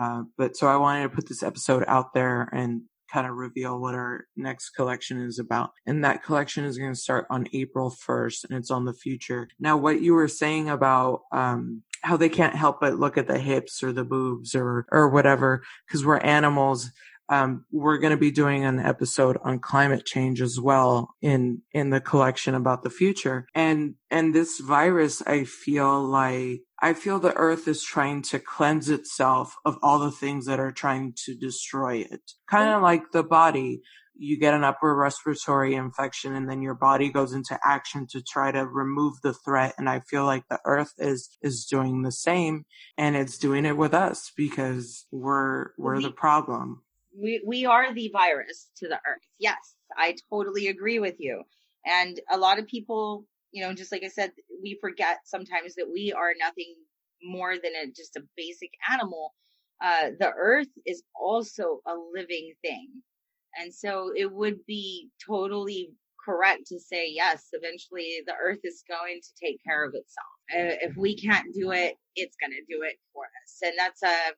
Uh, 0.00 0.22
but 0.38 0.56
so 0.56 0.66
I 0.66 0.78
wanted 0.78 1.02
to 1.02 1.08
put 1.10 1.28
this 1.28 1.42
episode 1.42 1.84
out 1.86 2.14
there 2.14 2.48
and 2.54 2.84
kind 3.14 3.28
of 3.28 3.36
reveal 3.36 3.78
what 3.78 3.94
our 3.94 4.26
next 4.36 4.70
collection 4.70 5.22
is 5.22 5.38
about. 5.38 5.70
And 5.86 6.04
that 6.04 6.24
collection 6.24 6.64
is 6.64 6.76
going 6.76 6.92
to 6.92 6.98
start 6.98 7.28
on 7.30 7.46
April 7.52 7.88
1st 7.88 8.46
and 8.50 8.58
it's 8.58 8.72
on 8.72 8.86
the 8.86 8.92
future. 8.92 9.48
Now, 9.60 9.76
what 9.76 10.00
you 10.00 10.14
were 10.14 10.26
saying 10.26 10.68
about, 10.68 11.22
um, 11.30 11.82
how 12.02 12.16
they 12.16 12.28
can't 12.28 12.56
help 12.56 12.80
but 12.80 12.98
look 12.98 13.16
at 13.16 13.28
the 13.28 13.38
hips 13.38 13.84
or 13.84 13.92
the 13.92 14.04
boobs 14.04 14.56
or, 14.56 14.84
or 14.90 15.08
whatever, 15.08 15.62
because 15.86 16.04
we're 16.04 16.18
animals 16.18 16.90
um, 17.28 17.64
we're 17.72 17.98
going 17.98 18.12
to 18.12 18.18
be 18.18 18.30
doing 18.30 18.64
an 18.64 18.78
episode 18.78 19.38
on 19.42 19.58
climate 19.58 20.04
change 20.04 20.42
as 20.42 20.60
well 20.60 21.14
in 21.22 21.62
in 21.72 21.90
the 21.90 22.00
collection 22.00 22.54
about 22.54 22.82
the 22.82 22.90
future. 22.90 23.46
And 23.54 23.94
and 24.10 24.34
this 24.34 24.60
virus 24.60 25.22
i 25.26 25.44
feel 25.44 26.02
like 26.02 26.60
i 26.80 26.92
feel 26.92 27.18
the 27.18 27.34
earth 27.34 27.66
is 27.66 27.82
trying 27.82 28.22
to 28.22 28.38
cleanse 28.38 28.88
itself 28.88 29.56
of 29.64 29.76
all 29.82 29.98
the 29.98 30.10
things 30.10 30.46
that 30.46 30.60
are 30.60 30.72
trying 30.72 31.14
to 31.24 31.34
destroy 31.34 31.98
it. 31.98 32.32
Kind 32.48 32.70
of 32.70 32.82
like 32.82 33.12
the 33.12 33.22
body. 33.24 33.82
You 34.16 34.38
get 34.38 34.54
an 34.54 34.62
upper 34.62 34.94
respiratory 34.94 35.74
infection 35.74 36.36
and 36.36 36.48
then 36.48 36.62
your 36.62 36.76
body 36.76 37.10
goes 37.10 37.32
into 37.32 37.58
action 37.64 38.06
to 38.10 38.22
try 38.22 38.52
to 38.52 38.64
remove 38.64 39.14
the 39.22 39.32
threat. 39.32 39.74
And 39.78 39.88
i 39.88 40.00
feel 40.00 40.24
like 40.24 40.46
the 40.48 40.60
earth 40.66 40.92
is 40.98 41.30
is 41.42 41.64
doing 41.64 42.02
the 42.02 42.12
same 42.12 42.66
and 42.98 43.16
it's 43.16 43.38
doing 43.38 43.64
it 43.64 43.76
with 43.76 43.94
us 43.94 44.30
because 44.36 45.06
we're 45.10 45.70
we're 45.78 46.02
the 46.02 46.12
problem 46.12 46.82
we 47.16 47.42
we 47.46 47.66
are 47.66 47.92
the 47.94 48.10
virus 48.12 48.70
to 48.78 48.88
the 48.88 48.96
earth. 49.06 49.22
Yes, 49.38 49.76
I 49.96 50.16
totally 50.30 50.68
agree 50.68 50.98
with 50.98 51.16
you. 51.18 51.42
And 51.86 52.20
a 52.30 52.38
lot 52.38 52.58
of 52.58 52.66
people, 52.66 53.26
you 53.52 53.62
know, 53.62 53.74
just 53.74 53.92
like 53.92 54.02
I 54.04 54.08
said, 54.08 54.32
we 54.62 54.78
forget 54.80 55.18
sometimes 55.24 55.74
that 55.76 55.90
we 55.92 56.12
are 56.12 56.32
nothing 56.38 56.74
more 57.22 57.54
than 57.54 57.72
a 57.82 57.86
just 57.86 58.16
a 58.16 58.22
basic 58.36 58.70
animal. 58.90 59.34
Uh, 59.82 60.10
the 60.18 60.32
earth 60.36 60.68
is 60.86 61.02
also 61.20 61.80
a 61.86 61.94
living 62.14 62.52
thing. 62.62 62.90
And 63.58 63.72
so 63.72 64.12
it 64.16 64.32
would 64.32 64.64
be 64.66 65.10
totally 65.26 65.90
correct 66.24 66.66
to 66.68 66.78
say, 66.80 67.10
yes, 67.12 67.48
eventually 67.52 68.22
the 68.26 68.34
earth 68.42 68.60
is 68.64 68.82
going 68.88 69.20
to 69.22 69.28
take 69.44 69.58
care 69.64 69.84
of 69.84 69.94
itself. 69.94 70.26
If 70.48 70.96
we 70.96 71.16
can't 71.16 71.52
do 71.54 71.72
it, 71.72 71.96
it's 72.16 72.36
going 72.40 72.52
to 72.52 72.64
do 72.68 72.82
it 72.82 72.96
for 73.12 73.24
us. 73.24 73.58
And 73.62 73.74
that's 73.78 74.02
a, 74.02 74.32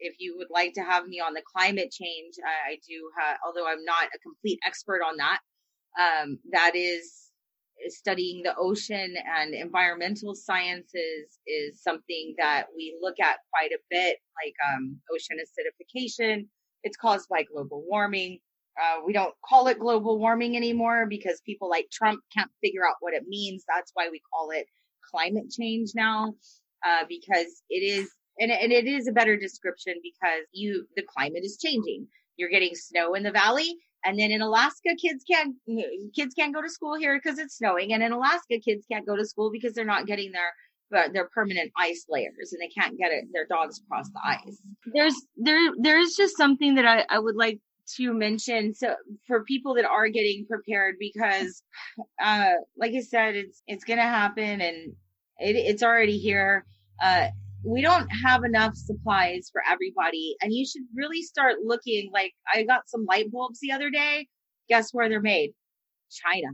if 0.00 0.16
you 0.18 0.36
would 0.38 0.48
like 0.50 0.72
to 0.74 0.82
have 0.82 1.06
me 1.06 1.20
on 1.20 1.34
the 1.34 1.42
climate 1.54 1.90
change, 1.92 2.34
I, 2.44 2.72
I 2.72 2.78
do, 2.88 3.10
have, 3.18 3.38
although 3.44 3.66
I'm 3.66 3.84
not 3.84 4.06
a 4.14 4.18
complete 4.18 4.58
expert 4.66 5.00
on 5.02 5.16
that, 5.18 5.40
um, 5.98 6.38
that 6.52 6.72
is 6.74 7.30
studying 7.88 8.42
the 8.42 8.54
ocean 8.56 9.14
and 9.38 9.54
environmental 9.54 10.34
sciences 10.34 11.38
is 11.46 11.82
something 11.82 12.34
that 12.38 12.66
we 12.76 12.96
look 13.00 13.18
at 13.20 13.38
quite 13.52 13.72
a 13.72 13.80
bit, 13.90 14.18
like 14.44 14.54
um, 14.72 14.98
ocean 15.12 15.38
acidification. 15.38 16.46
It's 16.84 16.96
caused 16.96 17.28
by 17.28 17.42
global 17.42 17.84
warming. 17.86 18.38
Uh, 18.80 19.00
we 19.06 19.12
don't 19.12 19.34
call 19.46 19.68
it 19.68 19.78
global 19.78 20.18
warming 20.18 20.56
anymore 20.56 21.06
because 21.08 21.42
people 21.44 21.68
like 21.68 21.88
Trump 21.92 22.20
can't 22.36 22.50
figure 22.62 22.86
out 22.86 22.96
what 23.00 23.14
it 23.14 23.24
means. 23.28 23.64
That's 23.68 23.90
why 23.94 24.08
we 24.10 24.20
call 24.32 24.50
it 24.50 24.66
climate 25.10 25.50
change 25.50 25.90
now, 25.94 26.34
uh, 26.86 27.04
because 27.08 27.62
it 27.68 27.82
is 27.82 28.10
and, 28.38 28.50
and 28.50 28.72
it 28.72 28.86
is 28.86 29.08
a 29.08 29.12
better 29.12 29.36
description 29.36 29.94
because 30.02 30.46
you 30.52 30.86
the 30.96 31.02
climate 31.02 31.42
is 31.44 31.58
changing. 31.62 32.06
You're 32.36 32.50
getting 32.50 32.74
snow 32.74 33.14
in 33.14 33.22
the 33.24 33.30
valley, 33.30 33.76
and 34.04 34.18
then 34.18 34.30
in 34.30 34.40
Alaska, 34.40 34.96
kids 35.00 35.22
can't 35.30 35.54
kids 36.14 36.34
can't 36.34 36.54
go 36.54 36.62
to 36.62 36.70
school 36.70 36.96
here 36.96 37.20
because 37.22 37.38
it's 37.38 37.58
snowing, 37.58 37.92
and 37.92 38.02
in 38.02 38.12
Alaska, 38.12 38.58
kids 38.64 38.86
can't 38.90 39.06
go 39.06 39.16
to 39.16 39.26
school 39.26 39.50
because 39.50 39.74
they're 39.74 39.84
not 39.84 40.06
getting 40.06 40.32
their 40.32 40.52
their 41.12 41.28
permanent 41.34 41.72
ice 41.78 42.04
layers 42.08 42.52
and 42.52 42.60
they 42.60 42.68
can't 42.68 42.98
get 42.98 43.10
it 43.10 43.24
their 43.32 43.46
dogs 43.46 43.80
across 43.80 44.10
the 44.10 44.20
ice 44.22 44.60
there's 44.92 45.14
there 45.36 45.70
there's 45.80 46.14
just 46.14 46.36
something 46.36 46.74
that 46.74 46.84
I, 46.84 47.06
I 47.08 47.18
would 47.18 47.34
like 47.34 47.58
to 47.96 48.12
mention 48.12 48.74
so 48.74 48.94
for 49.26 49.44
people 49.44 49.74
that 49.74 49.84
are 49.84 50.08
getting 50.08 50.46
prepared 50.46 50.96
because 50.98 51.62
uh 52.22 52.52
like 52.76 52.92
I 52.94 53.00
said 53.00 53.36
it's 53.36 53.62
it's 53.66 53.84
gonna 53.84 54.02
happen 54.02 54.60
and 54.60 54.92
it, 55.38 55.56
it's 55.56 55.82
already 55.82 56.18
here. 56.18 56.64
Uh 57.02 57.28
we 57.64 57.80
don't 57.80 58.08
have 58.24 58.44
enough 58.44 58.74
supplies 58.74 59.48
for 59.52 59.62
everybody 59.70 60.36
and 60.40 60.52
you 60.52 60.66
should 60.66 60.82
really 60.94 61.22
start 61.22 61.56
looking 61.64 62.10
like 62.12 62.32
I 62.52 62.64
got 62.64 62.88
some 62.88 63.04
light 63.04 63.30
bulbs 63.30 63.60
the 63.60 63.72
other 63.72 63.90
day. 63.90 64.28
Guess 64.68 64.92
where 64.92 65.08
they're 65.08 65.20
made? 65.20 65.52
China. 66.10 66.48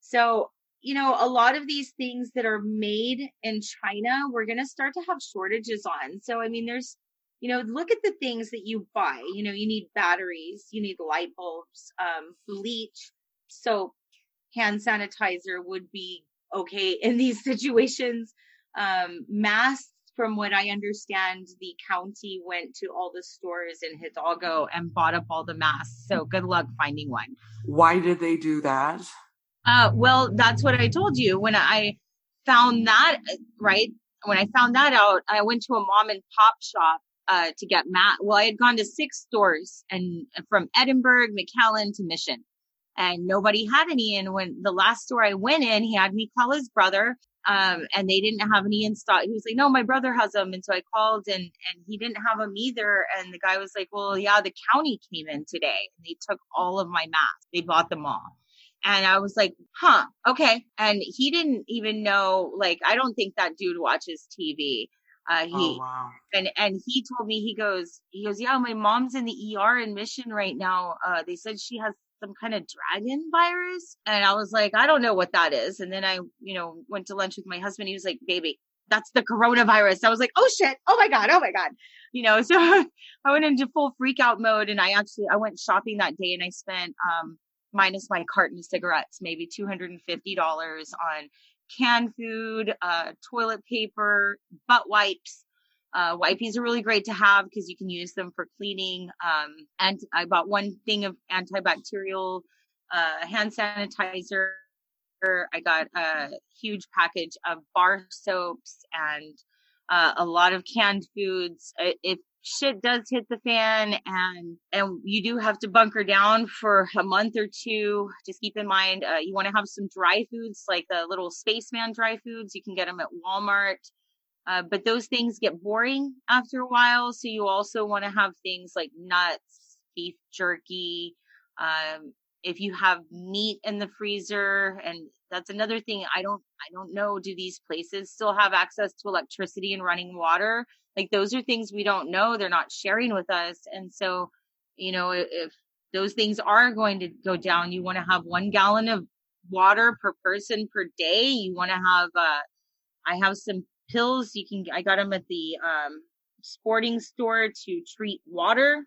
So 0.00 0.50
you 0.84 0.92
know, 0.92 1.16
a 1.18 1.26
lot 1.26 1.56
of 1.56 1.66
these 1.66 1.92
things 1.96 2.30
that 2.34 2.44
are 2.44 2.60
made 2.60 3.30
in 3.42 3.60
China, 3.62 4.10
we're 4.30 4.44
to 4.44 4.66
start 4.66 4.92
to 4.92 5.00
have 5.08 5.16
shortages 5.18 5.86
on. 5.86 6.20
So, 6.20 6.42
I 6.42 6.50
mean, 6.50 6.66
there's, 6.66 6.98
you 7.44 7.50
know, 7.50 7.60
look 7.60 7.90
at 7.90 7.98
the 8.02 8.14
things 8.22 8.52
that 8.52 8.62
you 8.64 8.86
buy. 8.94 9.22
You 9.34 9.44
know, 9.44 9.52
you 9.52 9.68
need 9.68 9.90
batteries, 9.94 10.66
you 10.70 10.80
need 10.80 10.96
light 10.98 11.28
bulbs, 11.36 11.92
um, 12.00 12.34
bleach, 12.48 13.12
soap, 13.48 13.92
hand 14.54 14.80
sanitizer 14.80 15.62
would 15.62 15.92
be 15.92 16.24
okay 16.54 16.92
in 17.02 17.18
these 17.18 17.44
situations. 17.44 18.32
Um, 18.78 19.26
masks, 19.28 19.90
from 20.16 20.36
what 20.36 20.54
I 20.54 20.70
understand, 20.70 21.48
the 21.60 21.74
county 21.86 22.40
went 22.42 22.76
to 22.76 22.86
all 22.86 23.12
the 23.14 23.22
stores 23.22 23.80
in 23.82 23.98
Hidalgo 23.98 24.66
and 24.74 24.94
bought 24.94 25.12
up 25.12 25.26
all 25.28 25.44
the 25.44 25.52
masks. 25.52 26.06
So 26.08 26.24
good 26.24 26.44
luck 26.44 26.64
finding 26.78 27.10
one. 27.10 27.36
Why 27.66 27.98
did 27.98 28.20
they 28.20 28.38
do 28.38 28.62
that? 28.62 29.02
Uh, 29.66 29.90
well, 29.92 30.30
that's 30.34 30.64
what 30.64 30.80
I 30.80 30.88
told 30.88 31.18
you 31.18 31.38
when 31.38 31.56
I 31.56 31.98
found 32.46 32.86
that, 32.86 33.18
right? 33.60 33.90
When 34.24 34.38
I 34.38 34.46
found 34.56 34.76
that 34.76 34.94
out, 34.94 35.20
I 35.28 35.42
went 35.42 35.60
to 35.64 35.74
a 35.74 35.80
mom 35.84 36.08
and 36.08 36.22
pop 36.38 36.54
shop, 36.62 37.02
uh, 37.28 37.50
to 37.58 37.66
get 37.66 37.84
mat. 37.88 38.18
Well, 38.20 38.38
I 38.38 38.44
had 38.44 38.58
gone 38.58 38.76
to 38.76 38.84
six 38.84 39.20
stores 39.20 39.84
and 39.90 40.26
from 40.48 40.68
Edinburg, 40.76 41.30
McAllen 41.30 41.94
to 41.96 42.04
Mission 42.04 42.44
and 42.96 43.26
nobody 43.26 43.66
had 43.66 43.90
any. 43.90 44.16
And 44.16 44.32
when 44.32 44.60
the 44.62 44.72
last 44.72 45.04
store 45.04 45.24
I 45.24 45.34
went 45.34 45.64
in, 45.64 45.82
he 45.82 45.94
had 45.94 46.14
me 46.14 46.30
call 46.38 46.52
his 46.52 46.68
brother. 46.68 47.16
Um, 47.46 47.82
and 47.94 48.08
they 48.08 48.20
didn't 48.20 48.50
have 48.54 48.64
any 48.64 48.84
in 48.84 48.96
stock. 48.96 49.22
He 49.22 49.32
was 49.32 49.44
like, 49.46 49.56
no, 49.56 49.68
my 49.68 49.82
brother 49.82 50.14
has 50.14 50.32
them. 50.32 50.54
And 50.54 50.64
so 50.64 50.72
I 50.72 50.82
called 50.94 51.24
and, 51.26 51.42
and 51.42 51.84
he 51.86 51.98
didn't 51.98 52.16
have 52.26 52.38
them 52.38 52.54
either. 52.56 53.04
And 53.18 53.34
the 53.34 53.38
guy 53.38 53.58
was 53.58 53.72
like, 53.76 53.88
well, 53.92 54.16
yeah, 54.16 54.40
the 54.40 54.54
county 54.72 54.98
came 55.12 55.28
in 55.28 55.44
today 55.46 55.90
and 55.96 56.06
they 56.06 56.16
took 56.26 56.40
all 56.56 56.80
of 56.80 56.88
my 56.88 57.04
masks. 57.06 57.46
They 57.52 57.60
bought 57.60 57.90
them 57.90 58.06
all. 58.06 58.22
And 58.82 59.04
I 59.04 59.18
was 59.18 59.34
like, 59.36 59.54
huh, 59.78 60.06
okay. 60.26 60.64
And 60.78 61.02
he 61.02 61.30
didn't 61.30 61.64
even 61.68 62.02
know, 62.02 62.52
like, 62.56 62.78
I 62.84 62.96
don't 62.96 63.14
think 63.14 63.34
that 63.36 63.56
dude 63.58 63.78
watches 63.78 64.26
TV. 64.38 64.88
Uh, 65.28 65.46
he, 65.46 65.52
oh, 65.54 65.78
wow. 65.78 66.10
and, 66.32 66.50
and 66.56 66.80
he 66.86 67.04
told 67.16 67.26
me, 67.26 67.40
he 67.40 67.54
goes, 67.54 68.00
he 68.10 68.24
goes, 68.24 68.40
yeah, 68.40 68.58
my 68.58 68.74
mom's 68.74 69.14
in 69.14 69.24
the 69.24 69.56
ER 69.56 69.78
in 69.78 69.94
mission 69.94 70.30
right 70.30 70.56
now. 70.56 70.96
Uh, 71.06 71.22
they 71.26 71.36
said 71.36 71.58
she 71.58 71.78
has 71.78 71.94
some 72.20 72.34
kind 72.40 72.54
of 72.54 72.64
dragon 72.66 73.30
virus. 73.30 73.96
And 74.06 74.24
I 74.24 74.34
was 74.34 74.52
like, 74.52 74.72
I 74.74 74.86
don't 74.86 75.02
know 75.02 75.14
what 75.14 75.32
that 75.32 75.52
is. 75.52 75.80
And 75.80 75.92
then 75.92 76.04
I, 76.04 76.18
you 76.40 76.54
know, 76.54 76.82
went 76.88 77.06
to 77.06 77.14
lunch 77.14 77.36
with 77.36 77.46
my 77.46 77.58
husband. 77.58 77.88
He 77.88 77.94
was 77.94 78.04
like, 78.04 78.18
baby, 78.26 78.58
that's 78.88 79.10
the 79.14 79.22
coronavirus. 79.22 80.04
I 80.04 80.10
was 80.10 80.20
like, 80.20 80.32
oh 80.36 80.48
shit. 80.56 80.76
Oh 80.86 80.96
my 80.96 81.08
God. 81.08 81.30
Oh 81.30 81.40
my 81.40 81.52
God. 81.52 81.70
You 82.12 82.22
know, 82.22 82.42
so 82.42 82.56
I 83.24 83.30
went 83.30 83.44
into 83.44 83.68
full 83.72 83.94
freak 83.98 84.20
out 84.20 84.40
mode 84.40 84.68
and 84.68 84.80
I 84.80 84.90
actually, 84.90 85.26
I 85.30 85.36
went 85.36 85.58
shopping 85.58 85.98
that 85.98 86.16
day 86.16 86.34
and 86.34 86.42
I 86.42 86.50
spent, 86.50 86.94
um, 87.10 87.38
minus 87.72 88.08
my 88.08 88.24
carton 88.32 88.58
of 88.58 88.64
cigarettes, 88.64 89.18
maybe 89.20 89.48
$250 89.48 89.98
on 90.38 91.28
canned 91.78 92.14
food, 92.16 92.74
uh, 92.82 93.12
toilet 93.30 93.64
paper, 93.70 94.38
butt 94.68 94.88
wipes. 94.88 95.44
Uh, 95.94 96.16
wipes 96.18 96.56
are 96.56 96.62
really 96.62 96.82
great 96.82 97.04
to 97.04 97.12
have 97.12 97.44
because 97.44 97.68
you 97.68 97.76
can 97.76 97.88
use 97.88 98.14
them 98.14 98.32
for 98.34 98.48
cleaning. 98.56 99.08
Um, 99.24 99.54
and 99.78 100.00
I 100.12 100.24
bought 100.24 100.48
one 100.48 100.76
thing 100.84 101.04
of 101.04 101.16
antibacterial, 101.30 102.40
uh, 102.92 103.26
hand 103.26 103.52
sanitizer. 103.56 104.48
I 105.54 105.60
got 105.60 105.86
a 105.96 106.28
huge 106.60 106.82
package 106.94 107.32
of 107.48 107.58
bar 107.74 108.04
soaps 108.10 108.84
and, 108.92 109.34
uh, 109.88 110.12
a 110.18 110.26
lot 110.26 110.52
of 110.52 110.64
canned 110.64 111.06
foods. 111.16 111.72
If 111.78 112.18
shit 112.44 112.82
does 112.82 113.02
hit 113.10 113.26
the 113.30 113.38
fan 113.38 113.94
and 114.04 114.58
and 114.70 115.00
you 115.02 115.22
do 115.22 115.38
have 115.38 115.58
to 115.58 115.68
bunker 115.68 116.04
down 116.04 116.46
for 116.46 116.86
a 116.96 117.02
month 117.02 117.34
or 117.36 117.46
two 117.46 118.10
just 118.26 118.40
keep 118.40 118.54
in 118.56 118.66
mind 118.66 119.02
uh, 119.02 119.16
you 119.16 119.32
want 119.32 119.48
to 119.48 119.54
have 119.54 119.66
some 119.66 119.88
dry 119.94 120.26
foods 120.30 120.64
like 120.68 120.84
the 120.90 121.06
little 121.08 121.30
spaceman 121.30 121.92
dry 121.92 122.18
foods. 122.18 122.54
You 122.54 122.62
can 122.62 122.74
get 122.74 122.86
them 122.86 123.00
at 123.00 123.08
walmart. 123.26 123.76
Uh, 124.46 124.62
but 124.70 124.84
those 124.84 125.06
things 125.06 125.38
get 125.38 125.62
boring 125.62 126.14
after 126.28 126.60
a 126.60 126.66
while. 126.66 127.14
So 127.14 127.28
you 127.28 127.46
also 127.46 127.86
want 127.86 128.04
to 128.04 128.10
have 128.10 128.32
things 128.42 128.72
like 128.76 128.90
nuts 128.94 129.78
beef 129.96 130.16
jerky 130.30 131.14
um, 131.58 132.12
if 132.42 132.60
you 132.60 132.74
have 132.74 133.00
meat 133.10 133.60
in 133.64 133.78
the 133.78 133.88
freezer. 133.96 134.78
And 134.84 135.08
that's 135.30 135.50
another 135.50 135.80
thing 135.80 136.04
i 136.14 136.22
don't 136.22 136.42
i 136.60 136.70
don't 136.72 136.94
know 136.94 137.18
do 137.18 137.34
these 137.34 137.60
places 137.66 138.12
still 138.12 138.32
have 138.32 138.52
access 138.52 138.92
to 138.92 139.08
electricity 139.08 139.72
and 139.72 139.82
running 139.82 140.16
water 140.16 140.64
like 140.96 141.10
those 141.10 141.34
are 141.34 141.42
things 141.42 141.72
we 141.72 141.84
don't 141.84 142.10
know. 142.10 142.36
They're 142.36 142.48
not 142.48 142.70
sharing 142.70 143.14
with 143.14 143.30
us. 143.30 143.58
And 143.72 143.92
so, 143.92 144.30
you 144.76 144.92
know, 144.92 145.10
if 145.10 145.52
those 145.92 146.12
things 146.12 146.40
are 146.40 146.72
going 146.72 147.00
to 147.00 147.08
go 147.24 147.36
down, 147.36 147.72
you 147.72 147.82
want 147.82 147.98
to 147.98 148.04
have 148.08 148.24
one 148.24 148.50
gallon 148.50 148.88
of 148.88 149.06
water 149.50 149.96
per 150.00 150.12
person 150.22 150.68
per 150.72 150.86
day. 150.98 151.28
You 151.28 151.54
want 151.54 151.70
to 151.70 151.76
have, 151.76 152.10
uh, 152.16 152.40
I 153.06 153.16
have 153.22 153.36
some 153.36 153.64
pills 153.90 154.32
you 154.34 154.46
can, 154.46 154.64
I 154.72 154.82
got 154.82 154.96
them 154.96 155.12
at 155.12 155.26
the, 155.28 155.56
um, 155.64 156.02
sporting 156.42 157.00
store 157.00 157.48
to 157.64 157.82
treat 157.96 158.20
water. 158.26 158.84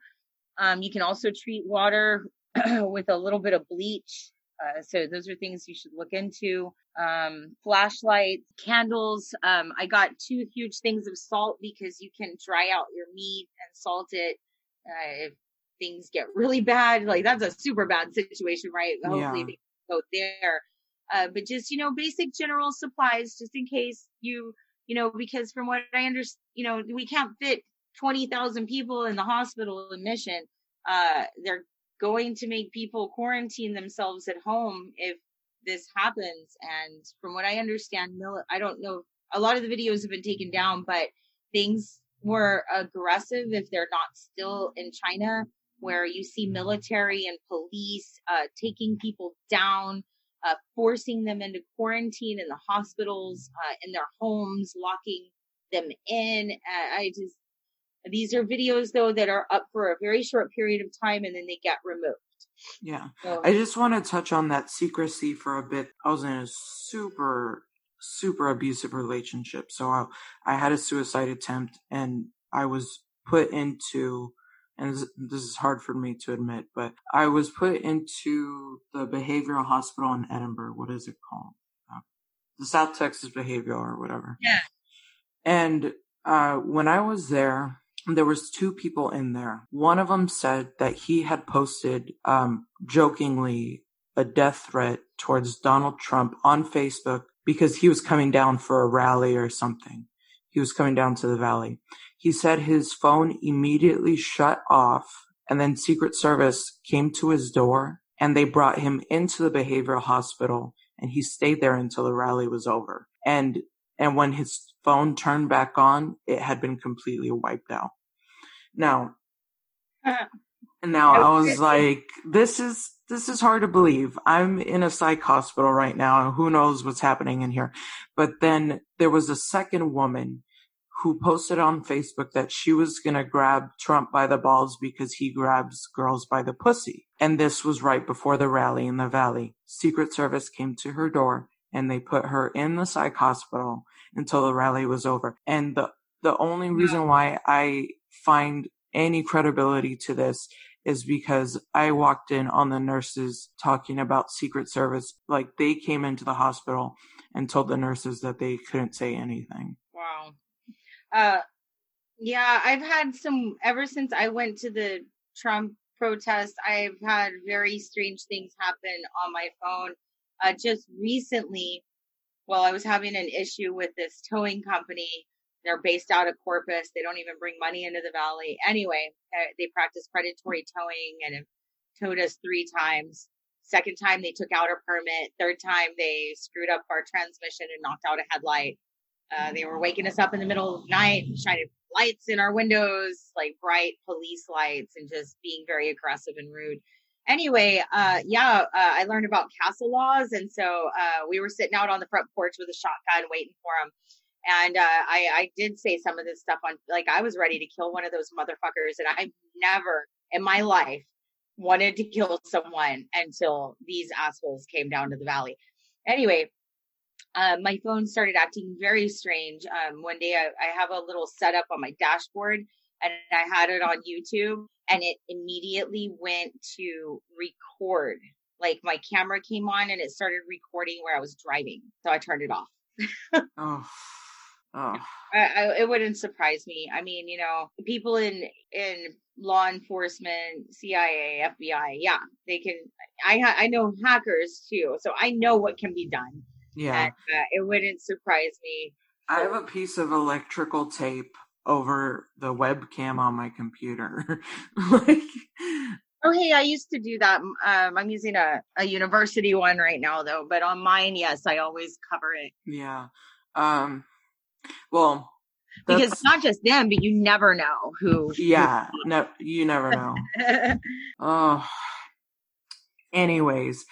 Um, 0.58 0.82
you 0.82 0.92
can 0.92 1.02
also 1.02 1.30
treat 1.32 1.64
water 1.66 2.28
with 2.66 3.10
a 3.10 3.18
little 3.18 3.40
bit 3.40 3.54
of 3.54 3.68
bleach. 3.70 4.32
Uh, 4.64 4.82
so 4.82 5.06
those 5.08 5.28
are 5.30 5.36
things 5.36 5.68
you 5.68 5.76
should 5.76 5.92
look 5.96 6.14
into 6.14 6.74
um, 7.00 7.56
flashlights, 7.64 8.44
candles. 8.64 9.34
Um, 9.44 9.72
I 9.78 9.86
got 9.86 10.18
two 10.18 10.48
huge 10.54 10.80
things 10.80 11.08
of 11.08 11.18
salt 11.18 11.58
because 11.62 12.02
you 12.02 12.10
can 12.20 12.36
dry 12.44 12.70
out 12.74 12.86
your 12.96 13.06
meat 13.14 13.48
and 13.60 13.70
salt 13.74 14.08
it. 14.12 14.38
Uh, 14.86 15.26
if 15.28 15.34
things 15.80 16.10
get 16.12 16.26
really 16.34 16.62
bad, 16.62 17.04
like 17.06 17.24
that's 17.24 17.44
a 17.44 17.52
super 17.52 17.86
bad 17.86 18.14
situation, 18.14 18.72
right? 18.74 18.96
Hopefully 19.06 19.40
Yeah. 19.42 19.46
they 19.46 19.60
go 19.90 20.02
there. 20.12 20.62
Uh, 21.14 21.28
but 21.34 21.46
just, 21.46 21.72
you 21.72 21.78
know, 21.78 21.94
basic 21.94 22.34
general 22.34 22.72
supplies 22.72 23.38
just 23.38 23.52
in 23.56 23.66
case 23.66 24.08
you, 24.22 24.54
you 24.88 24.96
know, 24.96 25.12
because 25.16 25.52
from 25.52 25.68
what 25.68 25.82
I 25.94 26.06
understand, 26.06 26.40
you 26.56 26.64
know, 26.64 26.82
we 26.94 27.06
can't 27.06 27.32
fit 27.42 27.62
20,000 28.00 28.66
people 28.68 29.06
in 29.06 29.16
the 29.16 29.24
hospital 29.24 29.90
in 29.92 30.04
Mission. 30.04 30.42
Uh, 30.90 31.26
they're 31.44 31.64
going 32.00 32.36
to 32.36 32.48
make 32.48 32.72
people 32.72 33.10
quarantine 33.10 33.74
themselves 33.74 34.28
at 34.28 34.36
home 34.46 34.92
if 34.98 35.18
this 35.66 35.88
happens. 35.96 36.56
And 36.62 37.04
from 37.22 37.34
what 37.34 37.46
I 37.46 37.58
understand, 37.60 38.22
I 38.50 38.60
don't 38.60 38.82
know, 38.82 39.04
a 39.34 39.40
lot 39.40 39.58
of 39.58 39.64
the 39.64 39.70
videos 39.70 40.02
have 40.02 40.12
been 40.12 40.22
taken 40.22 40.52
down, 40.52 40.84
but 40.86 41.08
things 41.54 42.00
were 42.22 42.64
aggressive 42.74 43.48
if 43.52 43.70
they're 43.70 43.88
not 43.92 44.08
still 44.14 44.72
in 44.76 44.92
China, 44.92 45.44
where 45.80 46.06
you 46.06 46.24
see 46.24 46.48
military 46.48 47.26
and 47.26 47.38
police 47.48 48.20
uh, 48.28 48.48
taking 48.60 48.98
people 48.98 49.34
down, 49.50 50.04
uh, 50.46 50.56
forcing 50.76 51.24
them 51.24 51.42
into 51.42 51.60
quarantine 51.76 52.40
in 52.40 52.48
the 52.48 52.58
hospitals, 52.68 53.50
uh, 53.66 53.76
in 53.84 53.92
their 53.92 54.08
homes, 54.20 54.74
locking 54.76 55.28
them 55.72 55.90
in. 56.08 56.52
I 56.96 57.10
just, 57.10 57.36
these 58.12 58.34
are 58.34 58.44
videos 58.44 58.92
though 58.94 59.12
that 59.14 59.30
are 59.30 59.48
up 59.52 59.68
for 59.72 59.92
a 59.92 59.96
very 60.02 60.24
short 60.24 60.52
period 60.52 60.82
of 60.82 60.92
time 61.04 61.24
and 61.24 61.36
then 61.36 61.46
they 61.48 61.60
get 61.64 61.78
removed. 61.86 62.18
Yeah. 62.82 63.10
So, 63.24 63.42
I 63.44 63.54
just 63.54 63.78
want 63.78 63.94
to 63.94 64.10
touch 64.10 64.32
on 64.32 64.48
that 64.50 64.70
secrecy 64.70 65.34
for 65.34 65.58
a 65.58 65.64
bit. 65.64 65.90
I 66.04 66.12
was 66.12 66.24
in 66.24 66.32
a 66.32 66.48
super, 66.48 67.64
super 68.00 68.50
abusive 68.50 68.94
relationship. 68.94 69.72
So 69.72 69.90
I, 69.90 70.06
I 70.46 70.56
had 70.58 70.72
a 70.72 70.78
suicide 70.78 71.30
attempt 71.30 71.78
and 71.92 72.28
I 72.52 72.66
was 72.66 73.04
put 73.28 73.52
into, 73.52 74.34
and 74.78 74.94
this, 74.94 75.06
this 75.18 75.42
is 75.42 75.58
hard 75.58 75.82
for 75.82 75.94
me 75.94 76.16
to 76.22 76.34
admit, 76.34 76.66
but 76.74 76.94
I 77.14 77.28
was 77.28 77.50
put 77.50 77.82
into 77.82 78.82
the 78.94 79.06
behavioral 79.06 79.66
hospital 79.66 80.14
in 80.14 80.26
Edinburg. 80.32 80.76
What 80.76 80.90
is 80.90 81.08
it 81.08 81.16
called? 81.30 81.54
Uh, 81.92 82.00
the 82.58 82.66
South 82.66 82.98
Texas 82.98 83.30
Behavioral 83.30 83.82
or 83.82 84.00
whatever. 84.00 84.38
Yeah. 84.42 84.60
And, 85.46 85.94
uh, 86.26 86.56
when 86.56 86.88
I 86.88 87.02
was 87.02 87.30
there, 87.30 87.82
there 88.16 88.26
was 88.26 88.50
two 88.50 88.74
people 88.74 89.10
in 89.10 89.34
there. 89.34 89.68
One 89.70 90.00
of 90.00 90.08
them 90.08 90.28
said 90.28 90.70
that 90.80 90.94
he 90.94 91.24
had 91.24 91.48
posted, 91.48 92.14
um, 92.26 92.68
jokingly 92.86 93.84
a 94.16 94.26
death 94.26 94.68
threat 94.72 95.00
towards 95.18 95.60
Donald 95.60 96.00
Trump 96.00 96.36
on 96.44 96.70
Facebook 96.70 97.24
because 97.46 97.78
he 97.78 97.88
was 97.88 98.02
coming 98.02 98.32
down 98.32 98.58
for 98.58 98.82
a 98.82 98.88
rally 98.88 99.38
or 99.38 99.50
something. 99.50 100.08
He 100.50 100.60
was 100.60 100.74
coming 100.74 100.96
down 100.96 101.16
to 101.16 101.28
the 101.28 101.38
valley. 101.38 101.80
He 102.18 102.32
said 102.32 102.60
his 102.60 102.94
phone 102.94 103.38
immediately 103.44 104.16
shut 104.16 104.62
off 104.70 105.28
and 105.50 105.62
then 105.62 105.78
Secret 105.78 106.16
Service 106.16 106.80
came 106.84 107.12
to 107.14 107.30
his 107.30 107.52
door 107.52 108.02
and 108.20 108.36
they 108.36 108.44
brought 108.44 108.80
him 108.80 109.04
into 109.10 109.44
the 109.44 109.52
behavioral 109.52 110.02
hospital 110.02 110.74
and 110.98 111.12
he 111.12 111.22
stayed 111.22 111.62
there 111.62 111.76
until 111.76 112.04
the 112.04 112.14
rally 112.14 112.48
was 112.48 112.66
over. 112.66 113.08
And, 113.26 113.60
and 114.00 114.16
when 114.16 114.34
his 114.34 114.74
phone 114.84 115.16
turned 115.16 115.48
back 115.48 115.78
on, 115.78 116.16
it 116.26 116.40
had 116.40 116.60
been 116.60 116.78
completely 116.78 117.30
wiped 117.30 117.72
out. 117.72 117.92
Now, 118.78 119.16
now 120.86 121.16
I 121.16 121.40
was 121.40 121.60
like, 121.60 122.04
this 122.26 122.60
is 122.60 122.92
this 123.10 123.30
is 123.30 123.40
hard 123.40 123.62
to 123.62 123.68
believe. 123.68 124.20
I'm 124.26 124.60
in 124.60 124.84
a 124.84 124.90
psych 124.90 125.22
hospital 125.22 125.72
right 125.72 125.96
now. 125.96 126.26
And 126.26 126.36
who 126.36 126.50
knows 126.50 126.84
what's 126.84 127.00
happening 127.00 127.42
in 127.42 127.52
here? 127.52 127.74
But 128.16 128.42
then 128.42 128.82
there 129.00 129.10
was 129.10 129.30
a 129.30 129.36
second 129.36 129.94
woman 129.94 130.44
who 131.04 131.20
posted 131.20 131.60
on 131.60 131.84
Facebook 131.84 132.32
that 132.32 132.52
she 132.52 132.74
was 132.74 133.00
going 133.00 133.14
to 133.14 133.24
grab 133.24 133.70
Trump 133.80 134.12
by 134.12 134.28
the 134.28 134.38
balls 134.38 134.78
because 134.82 135.14
he 135.14 135.32
grabs 135.32 135.88
girls 135.88 136.26
by 136.26 136.42
the 136.42 136.54
pussy. 136.54 137.08
And 137.20 137.40
this 137.40 137.64
was 137.64 137.84
right 137.84 138.06
before 138.06 138.36
the 138.36 138.50
rally 138.50 138.88
in 138.88 138.98
the 138.98 139.08
valley. 139.08 139.56
Secret 139.66 140.14
Service 140.14 140.50
came 140.50 140.76
to 140.78 140.94
her 140.94 141.10
door 141.10 141.50
and 141.72 141.90
they 141.90 142.00
put 142.00 142.26
her 142.26 142.50
in 142.50 142.76
the 142.76 142.86
psych 142.86 143.16
hospital 143.16 143.84
until 144.16 144.46
the 144.46 144.54
rally 144.54 144.86
was 144.86 145.06
over. 145.06 145.38
And 145.46 145.76
the, 145.76 145.92
the 146.24 146.36
only 146.38 146.72
reason 146.72 147.08
why 147.08 147.40
I 147.46 147.90
find 148.10 148.68
any 148.94 149.24
credibility 149.24 149.96
to 149.96 150.14
this 150.14 150.48
is 150.86 151.04
because 151.04 151.62
I 151.74 151.92
walked 151.92 152.32
in 152.32 152.48
on 152.48 152.70
the 152.70 152.80
nurses 152.80 153.50
talking 153.62 154.00
about 154.00 154.32
Secret 154.32 154.70
Service. 154.70 155.16
Like 155.28 155.50
they 155.58 155.76
came 155.76 156.06
into 156.06 156.24
the 156.24 156.34
hospital 156.34 156.96
and 157.36 157.50
told 157.50 157.68
the 157.68 157.78
nurses 157.78 158.22
that 158.22 158.40
they 158.40 158.58
couldn't 158.58 158.96
say 158.96 159.14
anything. 159.14 159.76
Wow. 159.94 160.32
Uh, 161.14 161.42
yeah, 162.20 162.62
I've 162.64 162.82
had 162.82 163.16
some 163.16 163.58
ever 163.64 163.86
since 163.86 164.14
I 164.14 164.30
went 164.30 164.60
to 164.60 164.72
the 164.72 165.02
Trump 165.36 165.74
protest. 165.98 166.56
I've 166.66 166.96
had 167.04 167.34
very 167.46 167.80
strange 167.80 168.24
things 168.24 168.54
happen 168.58 169.02
on 169.26 169.34
my 169.34 169.50
phone. 169.62 169.92
Uh, 170.44 170.54
just 170.54 170.88
recently, 171.00 171.84
well, 172.48 172.64
I 172.64 172.72
was 172.72 172.84
having 172.84 173.16
an 173.16 173.28
issue 173.28 173.74
with 173.74 173.92
this 173.98 174.22
towing 174.30 174.64
company 174.64 175.10
they're 175.68 175.82
based 175.82 176.12
out 176.12 176.30
of 176.30 176.36
Corpus. 176.44 176.90
They 176.96 177.02
don't 177.02 177.18
even 177.18 177.36
bring 177.40 177.56
money 177.60 177.84
into 177.84 178.00
the 178.02 178.12
valley. 178.12 178.58
Anyway, 178.66 179.12
uh, 179.36 179.52
they 179.60 179.68
practice 179.74 180.08
predatory 180.12 180.66
towing 180.76 181.18
and 181.26 181.36
have 181.36 181.46
towed 182.02 182.20
us 182.20 182.38
three 182.44 182.66
times. 182.80 183.28
Second 183.64 183.98
time 183.98 184.22
they 184.22 184.32
took 184.32 184.48
out 184.56 184.70
our 184.70 184.82
permit. 184.88 185.34
Third 185.38 185.58
time 185.64 185.90
they 185.98 186.34
screwed 186.38 186.70
up 186.70 186.84
our 186.90 187.04
transmission 187.04 187.68
and 187.74 187.82
knocked 187.84 188.06
out 188.08 188.20
a 188.20 188.24
headlight. 188.30 188.80
Uh, 189.38 189.52
they 189.52 189.66
were 189.66 189.78
waking 189.78 190.08
us 190.08 190.18
up 190.18 190.34
in 190.34 190.40
the 190.40 190.46
middle 190.46 190.74
of 190.74 190.84
the 190.84 190.90
night, 190.90 191.26
shining 191.36 191.66
lights 191.94 192.30
in 192.30 192.40
our 192.40 192.54
windows, 192.54 193.32
like 193.36 193.58
bright 193.62 193.96
police 194.06 194.46
lights, 194.48 194.94
and 194.96 195.10
just 195.14 195.36
being 195.44 195.66
very 195.68 195.90
aggressive 195.90 196.36
and 196.38 196.54
rude. 196.54 196.80
Anyway, 197.28 197.84
uh, 197.92 198.22
yeah, 198.26 198.62
uh, 198.62 198.68
I 198.74 199.04
learned 199.04 199.26
about 199.26 199.50
castle 199.62 199.92
laws, 199.92 200.32
and 200.32 200.50
so 200.50 200.64
uh, 200.98 201.28
we 201.30 201.42
were 201.42 201.50
sitting 201.50 201.74
out 201.74 201.90
on 201.90 202.00
the 202.00 202.08
front 202.08 202.28
porch 202.34 202.56
with 202.58 202.70
a 202.70 202.74
shotgun 202.74 203.30
waiting 203.30 203.52
for 203.62 203.72
them 203.84 203.92
and 204.48 204.78
uh, 204.78 204.82
I, 204.82 205.28
I 205.34 205.52
did 205.58 205.80
say 205.80 205.98
some 205.98 206.18
of 206.18 206.26
this 206.26 206.40
stuff 206.40 206.60
on, 206.66 206.76
like, 206.90 207.08
I 207.10 207.22
was 207.22 207.38
ready 207.38 207.60
to 207.60 207.68
kill 207.68 207.92
one 207.92 208.06
of 208.06 208.12
those 208.12 208.30
motherfuckers. 208.38 209.00
And 209.00 209.08
I've 209.18 209.32
never 209.62 210.08
in 210.32 210.42
my 210.42 210.62
life 210.62 211.04
wanted 211.58 211.96
to 211.98 212.04
kill 212.04 212.40
someone 212.46 213.06
until 213.14 213.76
these 213.86 214.10
assholes 214.18 214.66
came 214.74 214.90
down 214.90 215.10
to 215.10 215.18
the 215.18 215.26
valley. 215.26 215.58
Anyway, 216.08 216.50
uh, 217.36 217.58
my 217.62 217.80
phone 217.84 218.08
started 218.08 218.36
acting 218.36 218.76
very 218.80 219.10
strange. 219.10 219.64
Um, 219.66 220.02
one 220.02 220.20
day 220.20 220.36
I, 220.36 220.48
I 220.64 220.80
have 220.80 220.92
a 220.92 221.06
little 221.06 221.28
setup 221.28 221.66
on 221.72 221.82
my 221.82 221.94
dashboard 222.00 222.62
and 223.04 223.14
I 223.32 223.44
had 223.54 223.70
it 223.70 223.82
on 223.82 223.98
YouTube 223.98 224.66
and 224.90 225.04
it 225.04 225.18
immediately 225.28 226.12
went 226.20 226.54
to 226.78 227.22
record. 227.38 228.18
Like 228.60 228.80
my 228.84 229.00
camera 229.12 229.42
came 229.42 229.68
on 229.68 229.90
and 229.90 230.02
it 230.02 230.12
started 230.12 230.40
recording 230.48 231.00
where 231.04 231.16
I 231.16 231.20
was 231.20 231.36
driving. 231.36 231.82
So 232.02 232.12
I 232.12 232.18
turned 232.18 232.42
it 232.42 232.52
off. 232.52 232.68
oh. 233.58 233.86
Oh. 234.74 234.96
I, 235.34 235.40
I, 235.40 235.78
it 235.80 235.90
wouldn't 235.90 236.18
surprise 236.18 236.66
me. 236.68 236.90
I 236.94 237.02
mean, 237.02 237.28
you 237.28 237.38
know, 237.38 237.72
people 237.86 238.18
in 238.18 238.44
in 238.72 239.08
law 239.40 239.68
enforcement, 239.68 240.72
CIA, 240.72 241.46
FBI, 241.46 241.98
yeah, 242.00 242.18
they 242.48 242.60
can. 242.60 242.76
I 243.26 243.42
I 243.58 243.68
know 243.68 243.94
hackers 244.04 244.66
too, 244.70 244.98
so 245.00 245.12
I 245.18 245.32
know 245.32 245.56
what 245.58 245.78
can 245.78 245.94
be 245.94 246.08
done. 246.08 246.44
Yeah, 246.76 247.06
and, 247.06 247.12
uh, 247.12 247.44
it 247.52 247.68
wouldn't 247.68 248.02
surprise 248.02 248.60
me. 248.64 248.94
I 249.30 249.40
have 249.42 249.54
a 249.54 249.62
piece 249.62 249.98
of 249.98 250.12
electrical 250.12 250.86
tape 250.86 251.36
over 251.66 252.30
the 252.38 252.54
webcam 252.54 253.20
on 253.20 253.34
my 253.34 253.50
computer. 253.50 254.40
like, 254.92 255.20
oh 256.24 256.32
hey, 256.32 256.52
I 256.54 256.62
used 256.62 256.90
to 256.92 257.00
do 257.00 257.18
that. 257.20 257.42
Um, 257.42 257.98
I'm 257.98 258.10
using 258.10 258.36
a 258.36 258.62
a 258.78 258.86
university 258.86 259.54
one 259.54 259.78
right 259.78 260.00
now 260.00 260.24
though, 260.24 260.46
but 260.50 260.64
on 260.64 260.80
mine, 260.80 261.16
yes, 261.16 261.46
I 261.46 261.58
always 261.58 261.98
cover 262.12 262.34
it. 262.34 262.54
Yeah. 262.66 263.08
Um 263.56 264.04
well, 264.92 265.30
because 265.86 266.12
it's 266.12 266.24
not 266.24 266.42
just 266.42 266.60
them, 266.64 266.90
but 266.90 267.04
you 267.04 267.14
never 267.14 267.56
know 267.56 267.92
who. 268.00 268.34
Yeah, 268.38 268.88
no, 269.06 269.28
you 269.40 269.66
never 269.66 269.92
know. 269.92 270.16
oh, 271.20 271.68
anyways, 273.14 273.86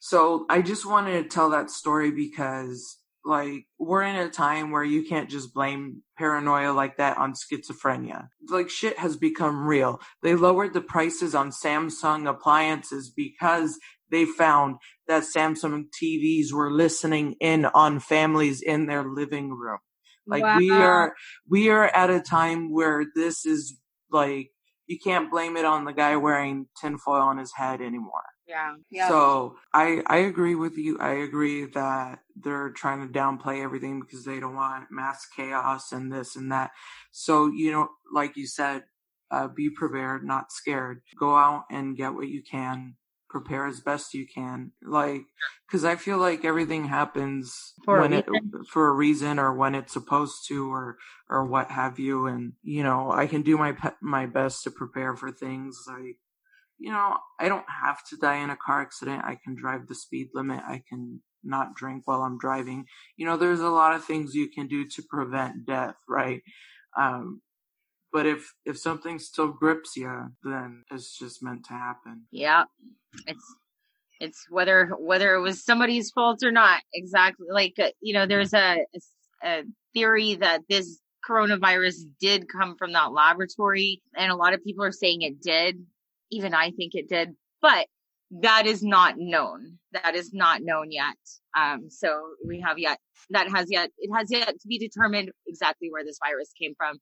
so 0.00 0.46
I 0.48 0.62
just 0.62 0.86
wanted 0.86 1.22
to 1.22 1.28
tell 1.28 1.50
that 1.50 1.70
story 1.70 2.10
because, 2.10 2.98
like, 3.24 3.66
we're 3.78 4.02
in 4.02 4.16
a 4.16 4.30
time 4.30 4.70
where 4.70 4.84
you 4.84 5.04
can't 5.04 5.30
just 5.30 5.54
blame 5.54 6.02
paranoia 6.18 6.72
like 6.72 6.96
that 6.96 7.18
on 7.18 7.34
schizophrenia. 7.34 8.28
Like, 8.48 8.70
shit 8.70 8.98
has 8.98 9.16
become 9.16 9.66
real. 9.66 10.00
They 10.22 10.34
lowered 10.34 10.74
the 10.74 10.80
prices 10.80 11.34
on 11.34 11.50
Samsung 11.50 12.28
appliances 12.28 13.12
because 13.14 13.78
they 14.10 14.24
found 14.24 14.76
that 15.06 15.24
Samsung 15.24 15.84
TVs 16.02 16.52
were 16.52 16.70
listening 16.70 17.36
in 17.40 17.64
on 17.66 18.00
families 18.00 18.60
in 18.60 18.86
their 18.86 19.04
living 19.04 19.50
room. 19.50 19.78
Like 20.26 20.42
wow. 20.42 20.58
we 20.58 20.70
are, 20.70 21.14
we 21.48 21.68
are 21.68 21.86
at 21.88 22.10
a 22.10 22.20
time 22.20 22.72
where 22.72 23.04
this 23.14 23.44
is 23.44 23.76
like, 24.10 24.50
you 24.86 24.98
can't 24.98 25.30
blame 25.30 25.56
it 25.56 25.64
on 25.64 25.84
the 25.84 25.92
guy 25.92 26.16
wearing 26.16 26.66
tinfoil 26.80 27.22
on 27.22 27.38
his 27.38 27.52
head 27.54 27.80
anymore. 27.80 28.24
Yeah. 28.46 28.74
yeah. 28.90 29.08
So 29.08 29.56
I, 29.72 30.02
I 30.06 30.18
agree 30.18 30.54
with 30.54 30.76
you. 30.76 30.98
I 30.98 31.12
agree 31.14 31.64
that 31.66 32.18
they're 32.36 32.70
trying 32.70 33.06
to 33.06 33.12
downplay 33.12 33.62
everything 33.62 34.00
because 34.00 34.24
they 34.24 34.40
don't 34.40 34.56
want 34.56 34.90
mass 34.90 35.26
chaos 35.34 35.92
and 35.92 36.12
this 36.12 36.36
and 36.36 36.52
that. 36.52 36.72
So, 37.12 37.46
you 37.46 37.72
know, 37.72 37.88
like 38.12 38.36
you 38.36 38.46
said, 38.46 38.82
uh, 39.30 39.48
be 39.48 39.70
prepared, 39.70 40.24
not 40.24 40.52
scared. 40.52 41.00
Go 41.18 41.34
out 41.34 41.64
and 41.70 41.96
get 41.96 42.12
what 42.14 42.28
you 42.28 42.42
can 42.42 42.96
prepare 43.32 43.66
as 43.66 43.80
best 43.80 44.14
you 44.14 44.26
can. 44.26 44.72
Like 44.84 45.22
because 45.66 45.84
i 45.84 45.96
feel 45.96 46.18
like 46.18 46.44
everything 46.44 46.84
happens 46.84 47.72
for 47.84 47.98
when 47.98 48.12
it 48.12 48.26
for 48.68 48.88
a 48.88 48.92
reason 48.92 49.38
or 49.38 49.54
when 49.54 49.74
it's 49.74 49.94
supposed 49.94 50.46
to 50.46 50.70
or 50.70 50.98
or 51.28 51.46
what 51.46 51.70
have 51.70 51.98
you. 51.98 52.26
And 52.26 52.52
you 52.62 52.82
know 52.84 53.10
i 53.10 53.26
can 53.26 53.42
do 53.42 53.56
my 53.56 53.74
my 54.00 54.26
best 54.26 54.62
to 54.64 54.70
prepare 54.70 55.16
for 55.16 55.32
things. 55.32 55.84
Like 55.88 56.18
you 56.78 56.92
know 56.92 57.16
i 57.40 57.48
don't 57.48 57.66
have 57.82 58.04
to 58.10 58.16
die 58.16 58.36
in 58.36 58.50
a 58.50 58.56
car 58.56 58.82
accident. 58.82 59.24
I 59.24 59.38
can 59.42 59.56
drive 59.56 59.88
the 59.88 59.94
speed 59.94 60.28
limit. 60.34 60.60
I 60.64 60.82
can 60.88 61.22
not 61.42 61.74
drink 61.74 62.02
while 62.04 62.22
i'm 62.22 62.38
driving. 62.38 62.84
You 63.16 63.26
know 63.26 63.36
there's 63.36 63.60
a 63.60 63.70
lot 63.70 63.96
of 63.96 64.04
things 64.04 64.34
you 64.34 64.48
can 64.48 64.68
do 64.68 64.86
to 64.86 65.02
prevent 65.10 65.66
death 65.66 65.96
right? 66.08 66.42
Um 67.00 67.40
but 68.12 68.26
if 68.26 68.52
if 68.64 68.78
something 68.78 69.18
still 69.18 69.48
grips 69.48 69.96
you 69.96 70.32
then 70.44 70.84
it's 70.90 71.18
just 71.18 71.42
meant 71.42 71.64
to 71.64 71.72
happen. 71.72 72.24
Yeah 72.30 72.64
it's 73.26 73.56
it's 74.20 74.46
whether 74.50 74.90
whether 74.98 75.34
it 75.34 75.40
was 75.40 75.64
somebody's 75.64 76.10
fault 76.10 76.42
or 76.44 76.52
not 76.52 76.80
exactly. 76.94 77.46
Like 77.50 77.74
uh, 77.78 77.90
you 78.00 78.14
know 78.14 78.26
there's 78.26 78.54
a, 78.54 78.78
a 79.42 79.62
theory 79.94 80.36
that 80.36 80.62
this 80.68 81.00
coronavirus 81.28 81.96
did 82.20 82.46
come 82.48 82.76
from 82.76 82.92
that 82.92 83.12
laboratory 83.12 84.02
and 84.16 84.32
a 84.32 84.36
lot 84.36 84.54
of 84.54 84.64
people 84.64 84.84
are 84.84 84.92
saying 84.92 85.22
it 85.22 85.40
did. 85.40 85.84
Even 86.30 86.54
i 86.54 86.70
think 86.70 86.94
it 86.94 87.08
did. 87.08 87.30
But 87.60 87.86
that 88.40 88.66
is 88.66 88.82
not 88.82 89.16
known. 89.18 89.78
That 89.92 90.14
is 90.14 90.32
not 90.32 90.62
known 90.62 90.90
yet. 90.90 91.16
Um 91.56 91.90
so 91.90 92.22
we 92.46 92.60
have 92.60 92.78
yet 92.78 92.98
that 93.30 93.48
has 93.50 93.66
yet 93.70 93.90
it 93.98 94.10
has 94.14 94.30
yet 94.30 94.48
to 94.48 94.68
be 94.68 94.78
determined 94.78 95.30
exactly 95.46 95.88
where 95.90 96.04
this 96.04 96.18
virus 96.24 96.50
came 96.60 96.74
from 96.76 96.98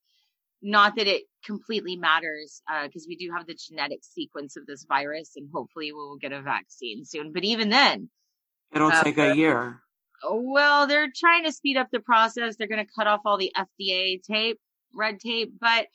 not 0.62 0.96
that 0.96 1.06
it 1.06 1.22
completely 1.44 1.96
matters 1.96 2.62
because 2.84 3.04
uh, 3.04 3.08
we 3.08 3.16
do 3.16 3.32
have 3.34 3.46
the 3.46 3.54
genetic 3.54 4.00
sequence 4.02 4.56
of 4.56 4.66
this 4.66 4.84
virus 4.88 5.32
and 5.36 5.48
hopefully 5.52 5.92
we'll 5.92 6.16
get 6.16 6.32
a 6.32 6.42
vaccine 6.42 7.04
soon 7.04 7.32
but 7.32 7.44
even 7.44 7.70
then 7.70 8.08
it'll 8.74 8.90
uh, 8.90 9.02
take 9.02 9.18
a 9.18 9.34
year. 9.34 9.80
Well 10.28 10.86
they're 10.86 11.08
trying 11.14 11.44
to 11.44 11.52
speed 11.52 11.76
up 11.76 11.88
the 11.90 12.00
process. 12.00 12.56
They're 12.56 12.68
going 12.68 12.84
to 12.84 12.92
cut 12.96 13.06
off 13.06 13.20
all 13.24 13.38
the 13.38 13.52
fda 13.56 14.22
tape 14.22 14.58
red 14.94 15.20
tape 15.20 15.52
but 15.60 15.86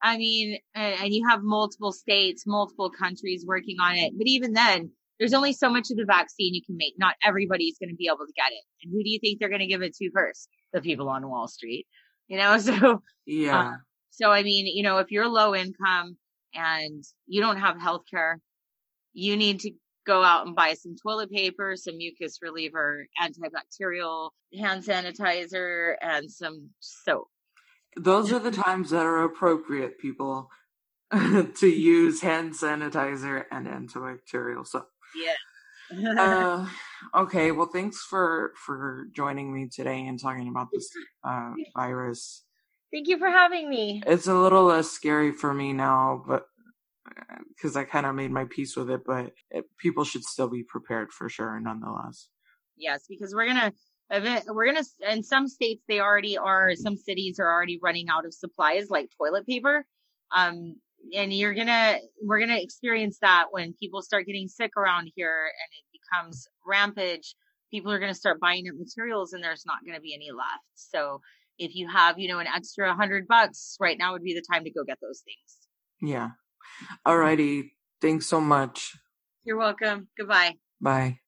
i 0.00 0.16
mean 0.16 0.58
and 0.74 1.12
you 1.12 1.28
have 1.28 1.42
multiple 1.42 1.92
states 1.92 2.46
multiple 2.46 2.88
countries 2.88 3.44
working 3.44 3.78
on 3.80 3.96
it 3.96 4.12
but 4.16 4.26
even 4.26 4.52
then 4.52 4.90
there's 5.18 5.34
only 5.34 5.52
so 5.52 5.68
much 5.68 5.90
of 5.90 5.96
the 5.96 6.04
vaccine 6.04 6.54
you 6.54 6.62
can 6.64 6.76
make. 6.76 6.94
Not 6.96 7.16
everybody's 7.24 7.76
going 7.76 7.88
to 7.88 7.96
be 7.96 8.06
able 8.06 8.24
to 8.24 8.32
get 8.36 8.52
it. 8.52 8.62
And 8.84 8.92
who 8.92 9.02
do 9.02 9.10
you 9.10 9.18
think 9.18 9.40
they're 9.40 9.48
going 9.48 9.62
to 9.62 9.66
give 9.66 9.82
it 9.82 9.96
to 9.96 10.10
first? 10.12 10.48
The 10.72 10.80
people 10.80 11.08
on 11.08 11.28
wall 11.28 11.48
street 11.48 11.88
you 12.28 12.36
know 12.36 12.58
so 12.58 13.02
yeah. 13.26 13.58
uh, 13.58 13.72
so, 14.10 14.30
I 14.30 14.42
mean, 14.42 14.66
you 14.66 14.82
know, 14.82 14.98
if 14.98 15.10
you're 15.10 15.28
low 15.28 15.54
income 15.54 16.16
and 16.54 17.04
you 17.26 17.40
don't 17.40 17.58
have 17.58 17.80
health 17.80 18.02
care, 18.10 18.40
you 19.12 19.36
need 19.36 19.60
to 19.60 19.72
go 20.06 20.22
out 20.22 20.46
and 20.46 20.56
buy 20.56 20.74
some 20.74 20.96
toilet 21.00 21.30
paper, 21.30 21.74
some 21.76 21.98
mucus 21.98 22.38
reliever, 22.42 23.06
antibacterial 23.22 24.30
hand 24.58 24.82
sanitizer, 24.82 25.94
and 26.00 26.30
some 26.30 26.70
soap. 26.80 27.28
Those 27.96 28.32
are 28.32 28.38
the 28.38 28.50
times 28.50 28.90
that 28.90 29.04
are 29.04 29.24
appropriate, 29.24 29.98
people. 29.98 30.48
to 31.54 31.66
use 31.66 32.20
hand 32.20 32.52
sanitizer 32.52 33.44
and 33.50 33.66
antibacterial 33.66 34.66
soap. 34.66 34.88
Yeah. 35.16 36.12
uh, 36.18 36.68
okay, 37.22 37.50
well, 37.50 37.70
thanks 37.72 38.02
for 38.02 38.52
for 38.66 39.06
joining 39.14 39.54
me 39.54 39.68
today 39.74 40.06
and 40.06 40.20
talking 40.20 40.48
about 40.48 40.68
this 40.70 40.90
uh, 41.24 41.52
virus. 41.74 42.44
Thank 42.92 43.08
you 43.08 43.18
for 43.18 43.28
having 43.28 43.68
me. 43.68 44.02
It's 44.06 44.26
a 44.26 44.34
little 44.34 44.64
less 44.64 44.90
scary 44.90 45.32
for 45.32 45.52
me 45.52 45.72
now, 45.72 46.22
but 46.26 46.46
because 47.48 47.76
I 47.76 47.84
kind 47.84 48.06
of 48.06 48.14
made 48.14 48.30
my 48.30 48.46
peace 48.48 48.76
with 48.76 48.90
it, 48.90 49.02
but 49.04 49.32
it, 49.50 49.64
people 49.78 50.04
should 50.04 50.24
still 50.24 50.48
be 50.48 50.62
prepared 50.62 51.12
for 51.12 51.28
sure, 51.28 51.58
nonetheless. 51.60 52.28
Yes, 52.76 53.04
because 53.08 53.34
we're 53.34 53.46
gonna 53.46 53.72
we're 54.48 54.66
gonna 54.66 54.84
in 55.10 55.22
some 55.22 55.48
states 55.48 55.82
they 55.88 56.00
already 56.00 56.38
are. 56.38 56.74
Some 56.76 56.96
cities 56.96 57.38
are 57.38 57.52
already 57.52 57.78
running 57.82 58.08
out 58.08 58.24
of 58.24 58.32
supplies 58.32 58.88
like 58.88 59.10
toilet 59.18 59.46
paper. 59.46 59.84
Um, 60.34 60.76
and 61.14 61.32
you're 61.32 61.54
gonna 61.54 61.98
we're 62.22 62.40
gonna 62.40 62.58
experience 62.58 63.18
that 63.20 63.46
when 63.50 63.74
people 63.74 64.02
start 64.02 64.26
getting 64.26 64.48
sick 64.48 64.72
around 64.76 65.10
here 65.14 65.46
and 65.46 65.72
it 65.72 66.00
becomes 66.00 66.46
rampage. 66.66 67.34
People 67.70 67.92
are 67.92 67.98
gonna 67.98 68.14
start 68.14 68.40
buying 68.40 68.68
up 68.68 68.76
materials 68.78 69.32
and 69.32 69.42
there's 69.42 69.66
not 69.66 69.78
gonna 69.86 70.00
be 70.00 70.14
any 70.14 70.30
left. 70.30 70.64
So 70.74 71.20
if 71.58 71.74
you 71.74 71.88
have, 71.88 72.18
you 72.18 72.28
know, 72.28 72.38
an 72.38 72.46
extra 72.46 72.94
hundred 72.94 73.26
bucks, 73.26 73.76
right 73.80 73.98
now 73.98 74.12
would 74.12 74.22
be 74.22 74.34
the 74.34 74.42
time 74.52 74.64
to 74.64 74.70
go 74.70 74.84
get 74.84 74.98
those 75.02 75.22
things. 75.24 75.68
Yeah. 76.00 76.30
Alrighty. 77.06 77.70
Thanks 78.00 78.26
so 78.26 78.40
much. 78.40 78.96
You're 79.44 79.56
welcome. 79.56 80.08
Goodbye. 80.16 80.54
Bye. 80.80 81.18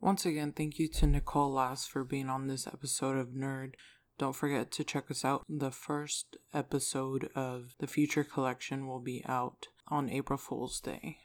Once 0.00 0.26
again, 0.26 0.52
thank 0.52 0.78
you 0.78 0.86
to 0.86 1.06
Nicole 1.06 1.50
Lass 1.50 1.86
for 1.86 2.04
being 2.04 2.28
on 2.28 2.46
this 2.46 2.66
episode 2.66 3.16
of 3.16 3.28
Nurd. 3.28 3.72
Don't 4.18 4.36
forget 4.36 4.70
to 4.72 4.84
check 4.84 5.10
us 5.10 5.24
out. 5.24 5.44
The 5.48 5.70
first 5.70 6.36
episode 6.52 7.30
of 7.34 7.74
the 7.78 7.86
Future 7.86 8.24
Collection 8.24 8.86
will 8.86 9.00
be 9.00 9.24
out 9.26 9.68
on 9.88 10.08
April 10.08 10.38
Fool's 10.38 10.80
Day. 10.80 11.18